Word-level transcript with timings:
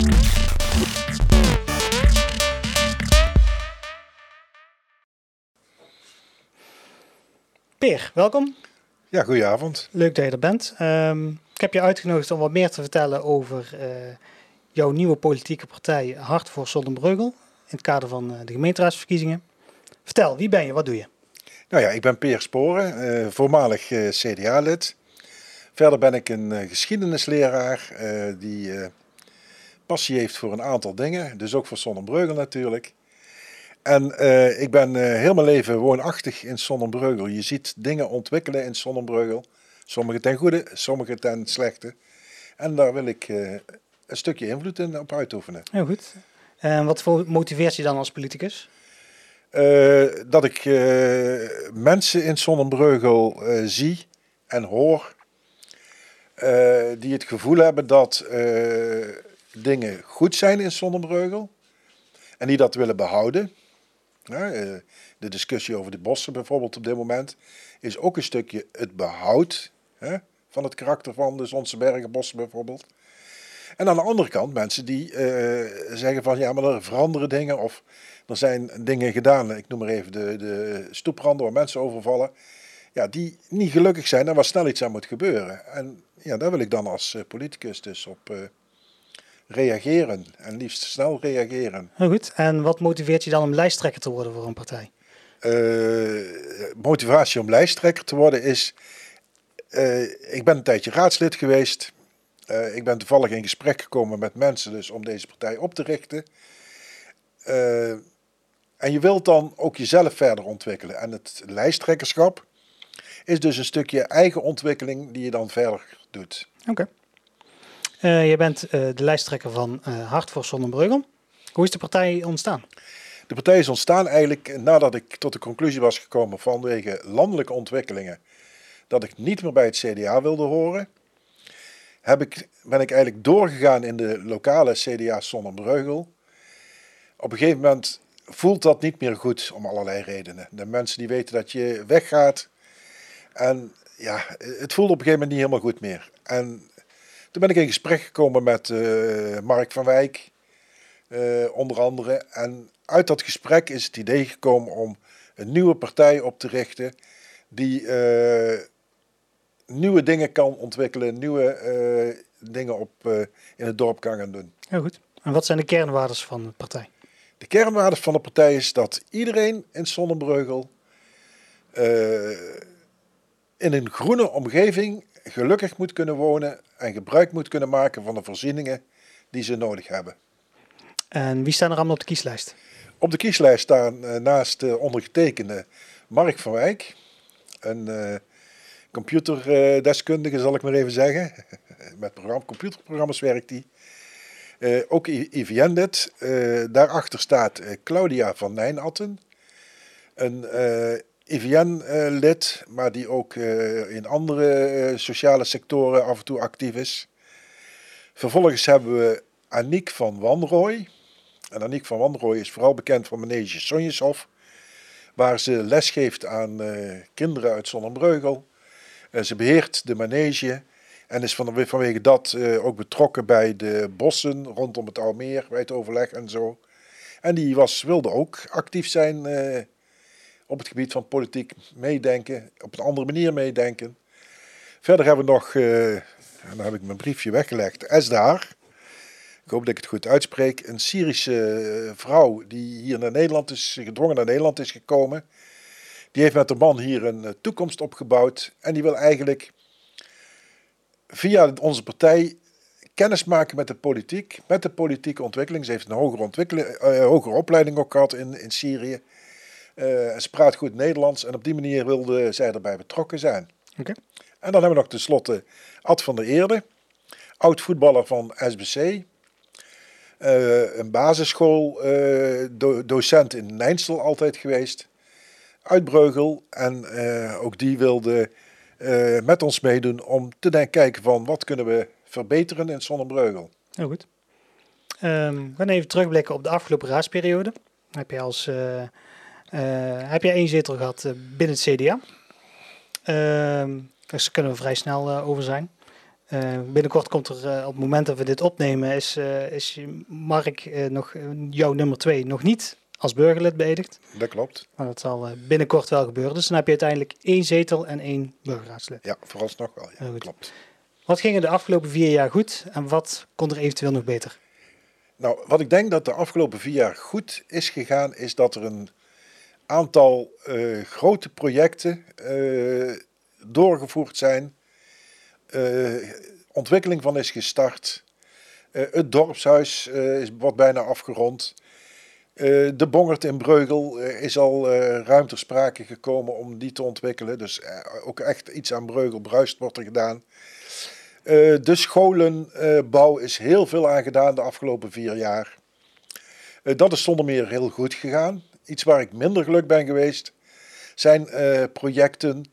Peer, 0.00 0.08
welkom. 8.14 8.54
Ja, 9.08 9.22
goedenavond. 9.22 9.88
Leuk 9.90 10.14
dat 10.14 10.24
je 10.24 10.30
er 10.30 10.38
bent. 10.38 10.74
Ehm, 10.78 11.28
ik 11.28 11.60
heb 11.60 11.72
je 11.72 11.80
uitgenodigd 11.80 12.30
om 12.30 12.38
wat 12.38 12.50
meer 12.50 12.70
te 12.70 12.80
vertellen 12.80 13.24
over 13.24 13.70
uh, 13.74 13.80
jouw 14.70 14.90
nieuwe 14.90 15.16
politieke 15.16 15.66
partij 15.66 16.16
Hart 16.18 16.48
voor 16.48 16.68
Zonnebreugel. 16.68 17.26
In 17.26 17.32
het 17.66 17.80
kader 17.80 18.08
van 18.08 18.32
uh, 18.32 18.36
de 18.44 18.52
gemeenteraadsverkiezingen. 18.52 19.42
Vertel, 20.04 20.36
wie 20.36 20.48
ben 20.48 20.66
je? 20.66 20.72
Wat 20.72 20.86
doe 20.86 20.96
je? 20.96 21.06
Nou 21.68 21.82
ja, 21.82 21.90
ik 21.90 22.00
ben 22.00 22.18
Peer 22.18 22.40
Sporen, 22.40 23.04
uh, 23.04 23.26
voormalig 23.30 23.86
CDA-lid. 24.10 24.96
Verder 25.74 25.98
ben 25.98 26.14
ik 26.14 26.28
een 26.28 26.68
geschiedenisleraar 26.68 27.92
die 28.38 28.90
passie 29.90 30.18
heeft 30.18 30.36
voor 30.36 30.52
een 30.52 30.62
aantal 30.62 30.94
dingen. 30.94 31.38
Dus 31.38 31.54
ook 31.54 31.66
voor 31.66 31.76
Zonnebreugel 31.76 32.34
natuurlijk. 32.34 32.92
En 33.82 34.14
uh, 34.20 34.60
ik 34.60 34.70
ben 34.70 34.94
uh, 34.94 35.02
heel 35.02 35.34
mijn 35.34 35.46
leven 35.46 35.78
woonachtig 35.78 36.44
in 36.44 36.58
Sonnenbreugel. 36.58 37.26
Je 37.26 37.42
ziet 37.42 37.74
dingen 37.76 38.08
ontwikkelen 38.08 38.64
in 38.64 38.74
Sonnenbreugel. 38.74 39.44
Sommige 39.84 40.20
ten 40.20 40.36
goede, 40.36 40.66
sommige 40.72 41.16
ten 41.16 41.46
slechte. 41.46 41.94
En 42.56 42.74
daar 42.74 42.92
wil 42.92 43.06
ik 43.06 43.28
uh, 43.28 43.50
een 44.06 44.16
stukje 44.16 44.46
invloed 44.46 44.78
in 44.78 44.98
op 44.98 45.12
uitoefenen. 45.12 45.62
Heel 45.70 45.86
goed. 45.86 46.14
En 46.58 46.84
wat 46.84 47.02
voor 47.02 47.24
motiveert 47.26 47.76
je 47.76 47.82
dan 47.82 47.96
als 47.96 48.10
politicus? 48.10 48.68
dat 50.26 50.44
ik 50.44 50.64
mensen 51.72 52.24
in 52.24 52.36
Sonnenbreugel 52.36 53.42
zie 53.64 54.06
en 54.46 54.62
hoor 54.62 55.14
die 56.98 57.12
het 57.12 57.24
gevoel 57.24 57.56
hebben 57.56 57.86
dat 57.86 58.24
dingen 59.52 60.02
goed 60.02 60.34
zijn 60.34 60.60
in 60.60 60.72
Sonnenbreugel 60.72 61.50
en 62.38 62.46
die 62.46 62.56
dat 62.56 62.74
willen 62.74 62.96
behouden. 62.96 63.52
Eh, 64.24 64.74
de 65.18 65.28
discussie 65.28 65.76
over 65.76 65.90
de 65.90 65.98
bossen 65.98 66.32
bijvoorbeeld 66.32 66.76
op 66.76 66.84
dit 66.84 66.96
moment 66.96 67.36
is 67.80 67.98
ook 67.98 68.16
een 68.16 68.22
stukje 68.22 68.66
het 68.72 68.96
behoud 68.96 69.72
van 70.48 70.64
het 70.64 70.74
karakter 70.74 71.14
van 71.14 71.36
de 71.36 71.46
Zonse 71.46 71.76
bergenbossen 71.76 72.36
bijvoorbeeld. 72.36 72.84
En 73.76 73.88
aan 73.88 73.94
de 73.94 74.02
andere 74.02 74.28
kant 74.28 74.54
mensen 74.54 74.84
die 74.84 75.12
uh, 75.12 75.16
zeggen 75.96 76.22
van 76.22 76.38
ja, 76.38 76.52
maar 76.52 76.64
er 76.64 76.82
veranderen 76.82 77.28
dingen 77.28 77.58
of 77.58 77.82
er 78.26 78.36
zijn 78.36 78.70
dingen 78.80 79.12
gedaan. 79.12 79.56
Ik 79.56 79.68
noem 79.68 79.78
maar 79.78 79.88
even 79.88 80.12
de, 80.12 80.36
de 80.36 80.86
stoepranden 80.90 81.44
waar 81.44 81.52
mensen 81.52 81.80
overvallen. 81.80 82.30
Ja, 82.92 83.06
die 83.06 83.38
niet 83.48 83.70
gelukkig 83.70 84.06
zijn 84.06 84.28
en 84.28 84.34
waar 84.34 84.44
snel 84.44 84.68
iets 84.68 84.82
aan 84.84 84.90
moet 84.90 85.06
gebeuren. 85.06 85.66
En 85.66 86.04
ja, 86.22 86.36
daar 86.36 86.50
wil 86.50 86.60
ik 86.60 86.70
dan 86.70 86.86
als 86.86 87.14
uh, 87.14 87.22
politicus 87.28 87.80
dus 87.80 88.06
op, 88.06 88.50
reageren. 89.50 90.26
En 90.36 90.56
liefst 90.56 90.82
snel 90.82 91.18
reageren. 91.20 91.90
Heel 91.94 92.08
goed. 92.08 92.32
En 92.34 92.62
wat 92.62 92.80
motiveert 92.80 93.24
je 93.24 93.30
dan 93.30 93.42
om 93.42 93.54
lijsttrekker 93.54 94.00
te 94.00 94.10
worden 94.10 94.32
voor 94.32 94.46
een 94.46 94.54
partij? 94.54 94.90
Uh, 95.40 96.74
motivatie 96.76 97.40
om 97.40 97.50
lijsttrekker 97.50 98.04
te 98.04 98.16
worden 98.16 98.42
is. 98.42 98.74
Uh, 99.70 100.02
ik 100.34 100.44
ben 100.44 100.56
een 100.56 100.62
tijdje 100.62 100.90
raadslid 100.90 101.34
geweest. 101.34 101.92
Uh, 102.50 102.76
ik 102.76 102.84
ben 102.84 102.98
toevallig 102.98 103.30
in 103.30 103.42
gesprek 103.42 103.82
gekomen 103.82 104.18
met 104.18 104.34
mensen 104.34 104.72
dus 104.72 104.90
om 104.90 105.04
deze 105.04 105.26
partij 105.26 105.56
op 105.56 105.74
te 105.74 105.82
richten. 105.82 106.24
en 108.76 108.92
je 108.92 109.00
wilt 109.00 109.24
dan 109.24 109.52
ook 109.56 109.76
jezelf 109.76 110.14
verder 110.14 110.44
ontwikkelen. 110.44 110.96
En 110.96 111.12
het 111.12 111.42
lijsttrekkerschap 111.46 112.44
is 113.24 113.40
dus 113.40 113.56
een 113.56 113.64
stukje 113.64 114.02
eigen 114.02 114.42
ontwikkeling 114.42 115.12
die 115.12 115.24
je 115.24 115.30
dan 115.30 115.50
verder 115.50 115.98
doet. 116.10 116.48
Oké. 116.68 116.88
Uh, 118.02 118.30
je 118.30 118.36
bent 118.36 118.64
uh, 118.64 118.70
de 118.70 119.04
lijsttrekker 119.04 119.50
van 119.50 119.82
uh, 119.88 120.10
Hart 120.10 120.30
voor 120.30 120.44
Zonnebreugel. 120.44 121.04
Hoe 121.52 121.64
is 121.64 121.70
de 121.70 121.78
partij 121.78 122.22
ontstaan? 122.24 122.64
De 123.26 123.34
partij 123.34 123.58
is 123.58 123.68
ontstaan 123.68 124.08
eigenlijk 124.08 124.56
nadat 124.60 124.94
ik 124.94 125.16
tot 125.16 125.32
de 125.32 125.38
conclusie 125.38 125.80
was 125.80 125.98
gekomen 125.98 126.38
vanwege 126.38 127.00
landelijke 127.04 127.52
ontwikkelingen 127.52 128.18
dat 128.86 129.04
ik 129.04 129.18
niet 129.18 129.42
meer 129.42 129.52
bij 129.52 129.64
het 129.64 129.76
CDA 129.76 130.22
wilde 130.22 130.42
horen. 130.42 130.88
Heb 132.00 132.20
ik, 132.20 132.48
ben 132.62 132.80
ik 132.80 132.90
eigenlijk 132.90 133.24
doorgegaan 133.24 133.84
in 133.84 133.96
de 133.96 134.22
lokale 134.24 134.72
CDA 134.72 135.20
Zonnebreugel. 135.20 136.12
Op 137.16 137.32
een 137.32 137.38
gegeven 137.38 137.60
moment 137.60 138.00
voelt 138.24 138.62
dat 138.62 138.82
niet 138.82 139.00
meer 139.00 139.16
goed 139.16 139.50
om 139.54 139.66
allerlei 139.66 140.02
redenen. 140.02 140.48
De 140.50 140.66
mensen 140.66 140.98
die 140.98 141.08
weten 141.08 141.34
dat 141.34 141.52
je 141.52 141.84
weggaat. 141.86 142.48
En 143.32 143.72
ja, 143.96 144.24
het 144.38 144.72
voelde 144.72 144.92
op 144.92 144.98
een 144.98 145.04
gegeven 145.04 145.12
moment 145.12 145.30
niet 145.30 145.38
helemaal 145.38 145.60
goed 145.60 145.80
meer. 145.80 146.10
En 146.22 146.69
toen 147.30 147.40
ben 147.40 147.50
ik 147.50 147.56
in 147.56 147.66
gesprek 147.66 148.00
gekomen 148.00 148.42
met 148.42 148.68
uh, 148.68 149.38
Mark 149.38 149.72
van 149.72 149.84
Wijk, 149.84 150.30
uh, 151.08 151.44
onder 151.52 151.80
andere. 151.80 152.22
En 152.30 152.70
uit 152.84 153.06
dat 153.06 153.22
gesprek 153.22 153.70
is 153.70 153.84
het 153.84 153.96
idee 153.96 154.24
gekomen 154.24 154.72
om 154.72 154.96
een 155.34 155.52
nieuwe 155.52 155.74
partij 155.74 156.20
op 156.20 156.38
te 156.38 156.48
richten 156.48 156.94
die 157.48 157.80
uh, 157.80 158.58
nieuwe 159.66 160.02
dingen 160.02 160.32
kan 160.32 160.56
ontwikkelen, 160.56 161.18
nieuwe 161.18 162.16
dingen 162.38 162.78
op, 162.78 162.90
in 163.56 163.66
het 163.66 163.78
dorp 163.78 164.00
kan 164.00 164.18
gaan 164.18 164.30
doen. 164.30 164.52
Heel 164.68 164.80
goed. 164.80 165.00
En 165.22 165.32
wat 165.32 165.46
zijn 165.46 165.58
de 165.58 165.64
kernwaarden 165.64 166.16
van 166.16 166.42
de 166.42 166.50
partij? 166.50 166.88
De 167.38 167.46
kernwaarden 167.46 167.98
van 167.98 168.12
de 168.12 168.18
partij 168.18 168.54
is 168.54 168.72
dat 168.72 169.02
iedereen 169.10 169.64
in 169.72 169.86
Sonnenbreugel 169.86 170.70
in 173.56 173.72
een 173.72 173.90
groene 173.90 174.30
omgeving 174.30 175.04
gelukkig 175.24 175.76
moet 175.76 175.92
kunnen 175.92 176.14
wonen 176.14 176.60
en 176.76 176.92
gebruik 176.92 177.32
moet 177.32 177.48
kunnen 177.48 177.68
maken 177.68 178.02
van 178.02 178.14
de 178.14 178.22
voorzieningen 178.22 178.82
die 179.30 179.42
ze 179.42 179.56
nodig 179.56 179.88
hebben. 179.88 180.14
En 181.08 181.44
wie 181.44 181.52
staan 181.52 181.70
er 181.70 181.76
allemaal 181.76 181.94
op 181.94 182.00
de 182.00 182.04
kieslijst? 182.04 182.54
Op 182.98 183.10
de 183.10 183.16
kieslijst 183.16 183.62
staan 183.62 184.04
uh, 184.04 184.16
naast 184.16 184.60
de 184.60 184.78
ondergetekende 184.78 185.66
Mark 186.06 186.38
van 186.38 186.52
Wijk, 186.52 186.94
een 187.60 187.86
uh, 187.86 188.14
computerdeskundige 188.90 190.38
zal 190.38 190.54
ik 190.54 190.62
maar 190.62 190.72
even 190.72 190.90
zeggen. 190.90 191.32
Met 191.98 192.14
programma, 192.14 192.44
computerprogramma's 192.44 193.20
werkt 193.20 193.50
hij. 193.50 193.64
Uh, 194.58 194.82
ook 194.88 195.06
IVN-lid. 195.06 196.12
daarachter 196.70 197.20
staat 197.20 197.60
Claudia 197.84 198.34
van 198.34 198.52
Nijnatten, 198.52 199.18
een 200.14 200.44
IVN-lid, 201.30 202.62
maar 202.68 202.92
die 202.92 203.08
ook 203.08 203.34
uh, 203.34 203.90
in 203.90 204.06
andere 204.06 204.72
uh, 204.90 204.98
sociale 204.98 205.44
sectoren 205.44 206.04
af 206.04 206.18
en 206.18 206.24
toe 206.24 206.40
actief 206.40 206.74
is. 206.74 207.08
Vervolgens 208.14 208.66
hebben 208.66 208.98
we 208.98 209.22
Aniek 209.48 209.90
van 209.90 210.18
Wanrooy. 210.18 210.88
En 211.50 211.62
Aniek 211.62 211.86
van 211.86 211.98
Wanrooy 211.98 212.38
is 212.38 212.50
vooral 212.50 212.74
bekend 212.74 213.08
van 213.08 213.20
Manege 213.20 213.60
Sonjeshof, 213.60 214.28
waar 215.14 215.40
ze 215.40 215.52
lesgeeft 215.52 216.26
aan 216.26 216.62
uh, 216.62 216.92
kinderen 217.14 217.52
uit 217.52 217.68
Zonnebreugel. 217.68 218.46
ze 219.22 219.36
beheert 219.36 219.86
de 219.86 219.94
manege 219.94 220.62
en 221.06 221.22
is 221.22 221.34
van, 221.34 221.66
vanwege 221.66 222.00
dat 222.00 222.36
ook 222.60 222.76
betrokken 222.76 223.26
bij 223.26 223.56
de 223.56 223.90
bossen 223.96 224.44
rondom 224.44 224.86
het 224.86 224.98
Almeer, 224.98 225.46
bij 225.50 225.58
het 225.58 225.70
overleg 225.70 226.10
en 226.10 226.28
zo. 226.28 226.58
En 227.20 227.34
die 227.34 227.54
was, 227.54 227.82
wilde 227.82 228.10
ook 228.10 228.44
actief 228.48 228.88
zijn 228.88 229.26
op 230.50 230.58
het 230.58 230.68
gebied 230.68 230.92
van 230.92 231.08
politiek 231.08 231.52
meedenken, 231.74 232.50
op 232.60 232.78
een 232.78 232.84
andere 232.84 233.06
manier 233.06 233.32
meedenken. 233.32 233.96
Verder 234.80 235.06
hebben 235.06 235.24
we 235.24 235.32
nog, 235.32 235.54
uh, 235.54 235.94
en 235.94 236.56
dan 236.56 236.64
heb 236.64 236.74
ik 236.74 236.82
mijn 236.82 236.96
briefje 236.96 237.30
weggelegd, 237.30 237.86
Esdaar. 237.86 238.56
Ik 239.44 239.50
hoop 239.50 239.60
dat 239.60 239.68
ik 239.68 239.76
het 239.76 239.86
goed 239.86 240.06
uitspreek. 240.06 240.66
Een 240.66 240.80
Syrische 240.80 241.54
eh, 241.86 241.92
vrouw 241.96 242.42
die 242.48 242.82
hier 242.82 242.98
naar 242.98 243.10
Nederland 243.10 243.50
is, 243.50 243.78
gedwongen 243.82 244.16
naar 244.16 244.24
Nederland 244.24 244.58
is 244.58 244.70
gekomen. 244.70 245.24
Die 246.10 246.22
heeft 246.22 246.34
met 246.34 246.48
de 246.48 246.54
man 246.54 246.80
hier 246.80 247.04
een 247.04 247.24
eh, 247.24 247.32
toekomst 247.40 247.80
opgebouwd. 247.80 248.52
En 248.60 248.74
die 248.74 248.82
wil 248.82 248.96
eigenlijk 248.96 249.52
via 251.08 251.52
onze 251.60 251.82
partij 251.82 252.36
kennis 252.94 253.24
maken 253.24 253.56
met 253.56 253.66
de 253.66 253.74
politiek, 253.74 254.38
met 254.46 254.62
de 254.62 254.70
politieke 254.70 255.22
ontwikkeling. 255.22 255.64
Ze 255.64 255.70
heeft 255.70 255.88
een 255.88 257.02
hogere 257.02 257.34
opleiding 257.34 257.78
ook 257.78 257.92
gehad 257.92 258.14
in, 258.14 258.40
in 258.40 258.50
Syrië. 258.50 259.00
Uh, 259.80 260.18
ze 260.18 260.28
praat 260.30 260.54
goed 260.54 260.74
Nederlands 260.74 261.24
en 261.24 261.34
op 261.34 261.44
die 261.44 261.54
manier 261.54 261.86
wilde 261.86 262.32
zij 262.32 262.52
erbij 262.52 262.76
betrokken 262.76 263.18
zijn. 263.18 263.50
Okay. 263.78 263.94
En 264.40 264.52
dan 264.52 264.60
hebben 264.60 264.70
we 264.70 264.76
nog 264.76 264.88
tenslotte 264.88 265.44
Ad 265.82 266.02
van 266.02 266.16
der 266.16 266.24
Eerde, 266.24 266.62
oud 267.36 267.60
voetballer 267.60 268.06
van 268.06 268.32
SBC. 268.36 268.76
Uh, 268.76 269.02
eh, 270.18 270.78
een 270.78 270.90
basisschooldocent 270.90 273.34
uh, 273.34 273.40
in 273.40 273.56
Nijnsel 273.56 274.00
altijd 274.00 274.36
geweest. 274.36 274.88
Uit 275.62 275.84
Breugel. 275.84 276.42
En 276.50 276.84
uh, 276.92 277.44
ook 277.44 277.58
die 277.58 277.78
wilde 277.78 278.30
met 279.24 279.42
ons 279.42 279.60
meedoen 279.60 280.02
om 280.02 280.30
te 280.38 280.50
denken, 280.50 280.70
kijken 280.70 281.02
van 281.02 281.24
wat 281.24 281.44
kunnen 281.44 281.66
we 281.66 281.88
verbeteren 282.04 282.68
in 282.68 282.80
Zonnebreugel. 282.80 283.50
Heel 283.72 283.88
goed. 283.88 284.06
Um, 285.02 285.50
we 285.50 285.56
gaan 285.56 285.68
even 285.68 285.88
terugblikken 285.88 286.34
op 286.34 286.42
de 286.42 286.48
afgelopen 286.48 286.88
raadsperiode. 286.88 287.52
Heb 287.90 288.10
je 288.10 288.20
als 288.20 288.50
heb 290.06 290.22
jij 290.22 290.34
één 290.34 290.48
zetel 290.48 290.76
gehad 290.76 291.04
uh, 291.04 291.12
binnen 291.36 291.56
het 291.56 291.60
CDA? 291.60 292.00
Ehm, 293.02 293.78
dus 294.06 294.24
daar 294.24 294.32
kunnen 294.32 294.52
we 294.52 294.58
vrij 294.58 294.74
snel 294.74 295.10
uh, 295.10 295.28
over 295.28 295.42
zijn. 295.42 295.70
Uh, 296.28 296.60
binnenkort 296.72 297.08
komt 297.08 297.28
er, 297.28 297.44
uh, 297.44 297.66
op 297.66 297.72
het 297.72 297.80
moment 297.80 298.06
dat 298.06 298.18
we 298.18 298.24
dit 298.24 298.40
opnemen, 298.40 298.92
is, 298.92 299.16
uh, 299.16 299.52
is 299.52 299.80
Mark 300.06 300.88
nog 300.88 301.14
jouw 301.50 301.72
nummer 301.72 301.98
twee 301.98 302.26
nog 302.26 302.42
niet 302.42 302.76
als 302.98 303.14
burgerlid 303.14 303.56
beëdigd. 303.56 304.00
Dat 304.18 304.28
klopt. 304.28 304.68
Maar 304.76 304.86
dat 304.86 305.00
zal 305.00 305.28
binnenkort 305.48 305.88
wel 305.88 306.04
gebeuren. 306.04 306.34
Dus 306.34 306.46
dan 306.46 306.56
heb 306.56 306.64
je 306.64 306.70
uiteindelijk 306.70 307.14
één 307.22 307.44
zetel 307.44 307.86
en 307.86 308.00
één 308.00 308.34
burgerraadslid. 308.42 309.04
Ja, 309.04 309.16
vooralsnog 309.22 309.70
wel. 309.74 309.90
Ja, 309.98 310.18
klopt. 310.18 310.52
Wat 311.04 311.20
ging 311.20 311.34
er 311.34 311.40
de 311.40 311.48
afgelopen 311.48 311.90
vier 311.90 312.10
jaar 312.10 312.30
goed 312.30 312.64
en 312.72 312.88
wat 312.88 313.26
kon 313.34 313.50
er 313.50 313.56
eventueel 313.56 313.92
nog 313.92 314.04
beter? 314.04 314.38
Nou, 315.16 315.38
wat 315.46 315.60
ik 315.60 315.70
denk 315.70 315.90
dat 315.90 316.04
de 316.04 316.12
afgelopen 316.12 316.58
vier 316.58 316.74
jaar 316.74 316.96
goed 316.96 317.42
is 317.46 317.70
gegaan, 317.70 318.14
is 318.14 318.34
dat 318.34 318.54
er 318.54 318.64
een 318.64 318.88
aantal 319.70 320.32
grote 320.84 321.28
projecten 321.28 322.04
doorgevoerd 323.46 324.16
zijn 324.16 324.54
uh, 325.54 326.10
ontwikkeling 326.52 327.02
van 327.02 327.18
is 327.18 327.30
gestart. 327.30 328.04
Het 328.70 329.12
dorpshuis 329.12 329.86
is, 329.86 330.30
wordt 330.38 330.56
bijna 330.56 330.80
afgerond. 330.80 331.54
de 332.74 332.86
Bongert 332.90 333.24
in 333.24 333.38
Breugel 333.38 333.98
is 333.98 334.38
al 334.38 334.70
ruim 335.02 335.26
ter 335.26 335.38
sprake 335.38 335.84
gekomen 335.84 336.36
om 336.36 336.58
die 336.58 336.72
te 336.72 336.82
ontwikkelen. 336.82 337.38
Dus 337.38 337.60
ook 338.04 338.20
echt 338.20 338.48
iets 338.48 338.72
aan 338.72 338.86
Breugel-Bruist 338.86 339.58
wordt 339.58 339.76
er 339.76 339.84
gedaan. 339.84 340.24
de 341.62 341.74
scholenbouw 341.74 343.16
is 343.18 343.38
heel 343.38 343.66
veel 343.66 343.88
aan 343.88 344.02
gedaan 344.02 344.34
de 344.34 344.40
afgelopen 344.40 344.92
vier 344.92 345.16
jaar. 345.16 345.58
dat 346.62 346.92
is 346.92 347.02
zonder 347.02 347.24
meer 347.24 347.48
heel 347.48 347.68
goed 347.68 347.94
gegaan. 347.94 348.42
Iets 348.70 348.82
waar 348.82 349.00
ik 349.00 349.12
minder 349.12 349.44
geluk 349.44 349.66
ben 349.66 349.86
geweest, 349.86 350.32
zijn 350.94 351.28
projecten 351.72 352.44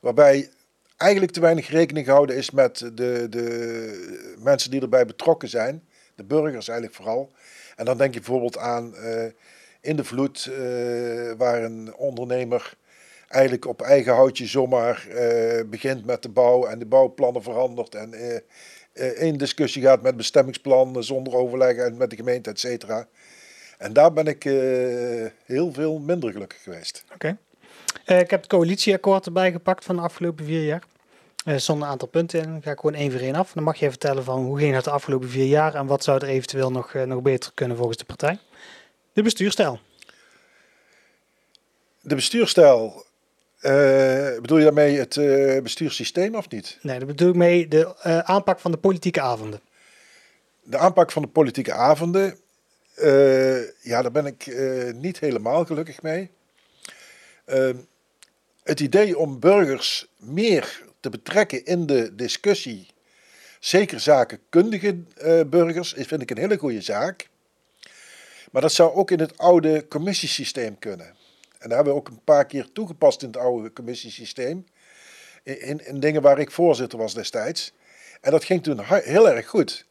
waarbij 0.00 0.48
eigenlijk 0.96 1.32
te 1.32 1.40
weinig 1.40 1.68
rekening 1.68 2.06
gehouden 2.06 2.36
is 2.36 2.50
met 2.50 2.78
de, 2.78 3.26
de 3.30 4.36
mensen 4.38 4.70
die 4.70 4.80
erbij 4.80 5.06
betrokken 5.06 5.48
zijn. 5.48 5.82
De 6.14 6.24
burgers 6.24 6.68
eigenlijk 6.68 6.98
vooral. 6.98 7.32
En 7.76 7.84
dan 7.84 7.96
denk 7.96 8.14
je 8.14 8.20
bijvoorbeeld 8.20 8.58
aan 8.58 8.94
uh, 8.96 9.24
In 9.80 9.96
de 9.96 10.04
Vloed, 10.04 10.48
uh, 10.50 10.56
waar 11.36 11.62
een 11.62 11.94
ondernemer 11.94 12.74
eigenlijk 13.28 13.66
op 13.66 13.82
eigen 13.82 14.12
houtje 14.12 14.46
zomaar 14.46 15.06
begint 15.66 16.06
met 16.06 16.22
de 16.22 16.28
bouw 16.28 16.66
en 16.66 16.78
de 16.78 16.86
bouwplannen 16.86 17.42
verandert. 17.42 17.94
En 17.94 18.14
in 19.16 19.36
discussie 19.36 19.82
gaat 19.82 20.02
met 20.02 20.16
bestemmingsplan 20.16 21.04
zonder 21.04 21.34
overleg 21.34 21.90
met 21.90 22.10
de 22.10 22.16
gemeente, 22.16 22.50
et 22.50 22.60
cetera. 22.60 23.08
En 23.82 23.92
daar 23.92 24.12
ben 24.12 24.26
ik 24.26 24.42
heel 25.44 25.72
veel 25.72 25.98
minder 25.98 26.32
gelukkig 26.32 26.62
geweest. 26.62 27.04
Oké. 27.14 27.38
ik 28.06 28.30
heb 28.30 28.40
het 28.40 28.46
coalitieakkoord 28.46 29.26
erbij 29.26 29.52
gepakt 29.52 29.84
van 29.84 29.96
de 29.96 30.02
afgelopen 30.02 30.44
vier 30.44 30.64
jaar. 30.64 30.82
Er 31.44 31.60
stonden 31.60 31.86
een 31.86 31.92
aantal 31.92 32.08
punten 32.08 32.40
in. 32.40 32.50
Dan 32.50 32.62
ga 32.62 32.70
ik 32.70 32.80
gewoon 32.80 32.94
één 32.94 33.10
voor 33.10 33.20
één 33.20 33.34
af. 33.34 33.52
Dan 33.52 33.62
mag 33.62 33.76
je 33.76 33.88
vertellen 33.88 34.24
van 34.24 34.44
hoe 34.44 34.58
ging 34.58 34.74
het 34.74 34.84
de 34.84 34.90
afgelopen 34.90 35.28
vier 35.28 35.46
jaar 35.46 35.74
en 35.74 35.86
wat 35.86 36.04
zou 36.04 36.18
er 36.18 36.28
eventueel 36.28 36.70
nog, 36.70 36.94
nog 36.94 37.22
beter 37.22 37.52
kunnen 37.54 37.76
volgens 37.76 37.98
de 37.98 38.04
partij. 38.04 38.38
De 39.12 39.22
bestuurstijl. 39.22 39.80
De 42.00 42.14
bestuurstijl. 42.14 43.04
Uh, 43.62 43.70
bedoel 44.40 44.58
je 44.58 44.64
daarmee 44.64 44.98
het 44.98 45.16
uh, 45.16 45.62
bestuurssysteem 45.62 46.34
of 46.34 46.48
niet? 46.48 46.78
Nee, 46.82 46.98
dat 46.98 47.08
bedoel 47.08 47.28
ik 47.28 47.34
mee 47.34 47.68
de 47.68 47.96
aanpak 48.24 48.60
van 48.60 48.70
de 48.70 48.76
politieke 48.76 49.20
avonden. 49.20 49.60
De 50.62 50.78
aanpak 50.78 51.12
van 51.12 51.22
de 51.22 51.28
politieke 51.28 51.72
avonden. 51.72 52.38
Ja, 53.82 54.02
daar 54.02 54.10
ben 54.12 54.26
ik 54.26 54.56
niet 54.94 55.18
helemaal 55.18 55.64
gelukkig 55.64 56.02
mee. 56.02 56.30
het 58.62 58.80
idee 58.80 59.18
om 59.18 59.40
burgers 59.40 60.06
meer 60.16 60.82
te 61.00 61.10
betrekken 61.10 61.64
in 61.64 61.86
de 61.86 62.14
discussie. 62.14 62.86
Zeker 63.60 64.00
zakenkundige 64.00 64.98
uh, 65.24 65.40
burgers 65.46 65.94
vind 65.96 66.22
ik 66.22 66.30
een 66.30 66.38
hele 66.38 66.58
goede 66.58 66.80
zaak. 66.80 67.28
Maar 68.52 68.62
dat 68.62 68.72
zou 68.72 68.94
ook 68.94 69.10
in 69.10 69.20
het 69.20 69.38
oude 69.38 69.88
commissiesysteem 69.88 70.78
kunnen. 70.78 71.06
En 71.58 71.68
daar 71.68 71.76
hebben 71.76 71.92
we 71.92 71.98
ook 71.98 72.08
een 72.08 72.24
paar 72.24 72.46
keer 72.46 72.72
toegepast 72.72 73.22
in 73.22 73.28
het 73.28 73.36
oude 73.36 73.72
commissiesysteem. 73.72 74.66
In, 75.42 75.86
in 75.86 76.00
dingen 76.00 76.22
waar 76.22 76.38
ik 76.38 76.50
voorzitter 76.50 76.98
was 76.98 77.14
destijds. 77.14 77.72
En 78.20 78.30
dat 78.30 78.44
ging 78.44 78.62
toen 78.62 78.80
heel 78.84 79.28
erg 79.28 79.46
goed. 79.46 79.86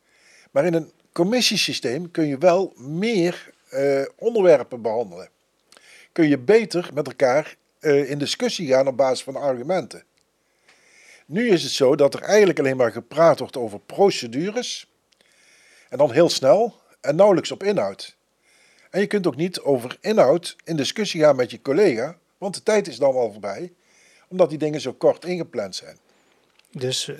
Maar 0.51 0.65
in 0.65 0.73
een 0.73 0.91
commissiesysteem 1.11 2.11
kun 2.11 2.27
je 2.27 2.37
wel 2.37 2.73
meer 2.75 3.51
uh, 3.73 4.05
onderwerpen 4.15 4.81
behandelen. 4.81 5.29
Kun 6.11 6.27
je 6.27 6.37
beter 6.37 6.89
met 6.93 7.07
elkaar 7.07 7.55
uh, 7.79 8.09
in 8.09 8.17
discussie 8.17 8.67
gaan 8.67 8.87
op 8.87 8.97
basis 8.97 9.23
van 9.23 9.35
argumenten. 9.35 10.03
Nu 11.25 11.49
is 11.49 11.63
het 11.63 11.71
zo 11.71 11.95
dat 11.95 12.13
er 12.13 12.21
eigenlijk 12.21 12.59
alleen 12.59 12.77
maar 12.77 12.91
gepraat 12.91 13.39
wordt 13.39 13.57
over 13.57 13.79
procedures. 13.79 14.91
En 15.89 15.97
dan 15.97 16.11
heel 16.11 16.29
snel 16.29 16.75
en 17.01 17.15
nauwelijks 17.15 17.51
op 17.51 17.63
inhoud. 17.63 18.15
En 18.89 18.99
je 18.99 19.07
kunt 19.07 19.27
ook 19.27 19.35
niet 19.35 19.59
over 19.59 19.97
inhoud 20.01 20.55
in 20.63 20.75
discussie 20.75 21.21
gaan 21.21 21.35
met 21.35 21.51
je 21.51 21.61
collega, 21.61 22.17
want 22.37 22.55
de 22.55 22.63
tijd 22.63 22.87
is 22.87 22.97
dan 22.97 23.13
al 23.13 23.31
voorbij, 23.31 23.73
omdat 24.27 24.49
die 24.49 24.57
dingen 24.57 24.81
zo 24.81 24.93
kort 24.93 25.25
ingepland 25.25 25.75
zijn. 25.75 25.97
Dus 26.71 27.07
uh, 27.07 27.17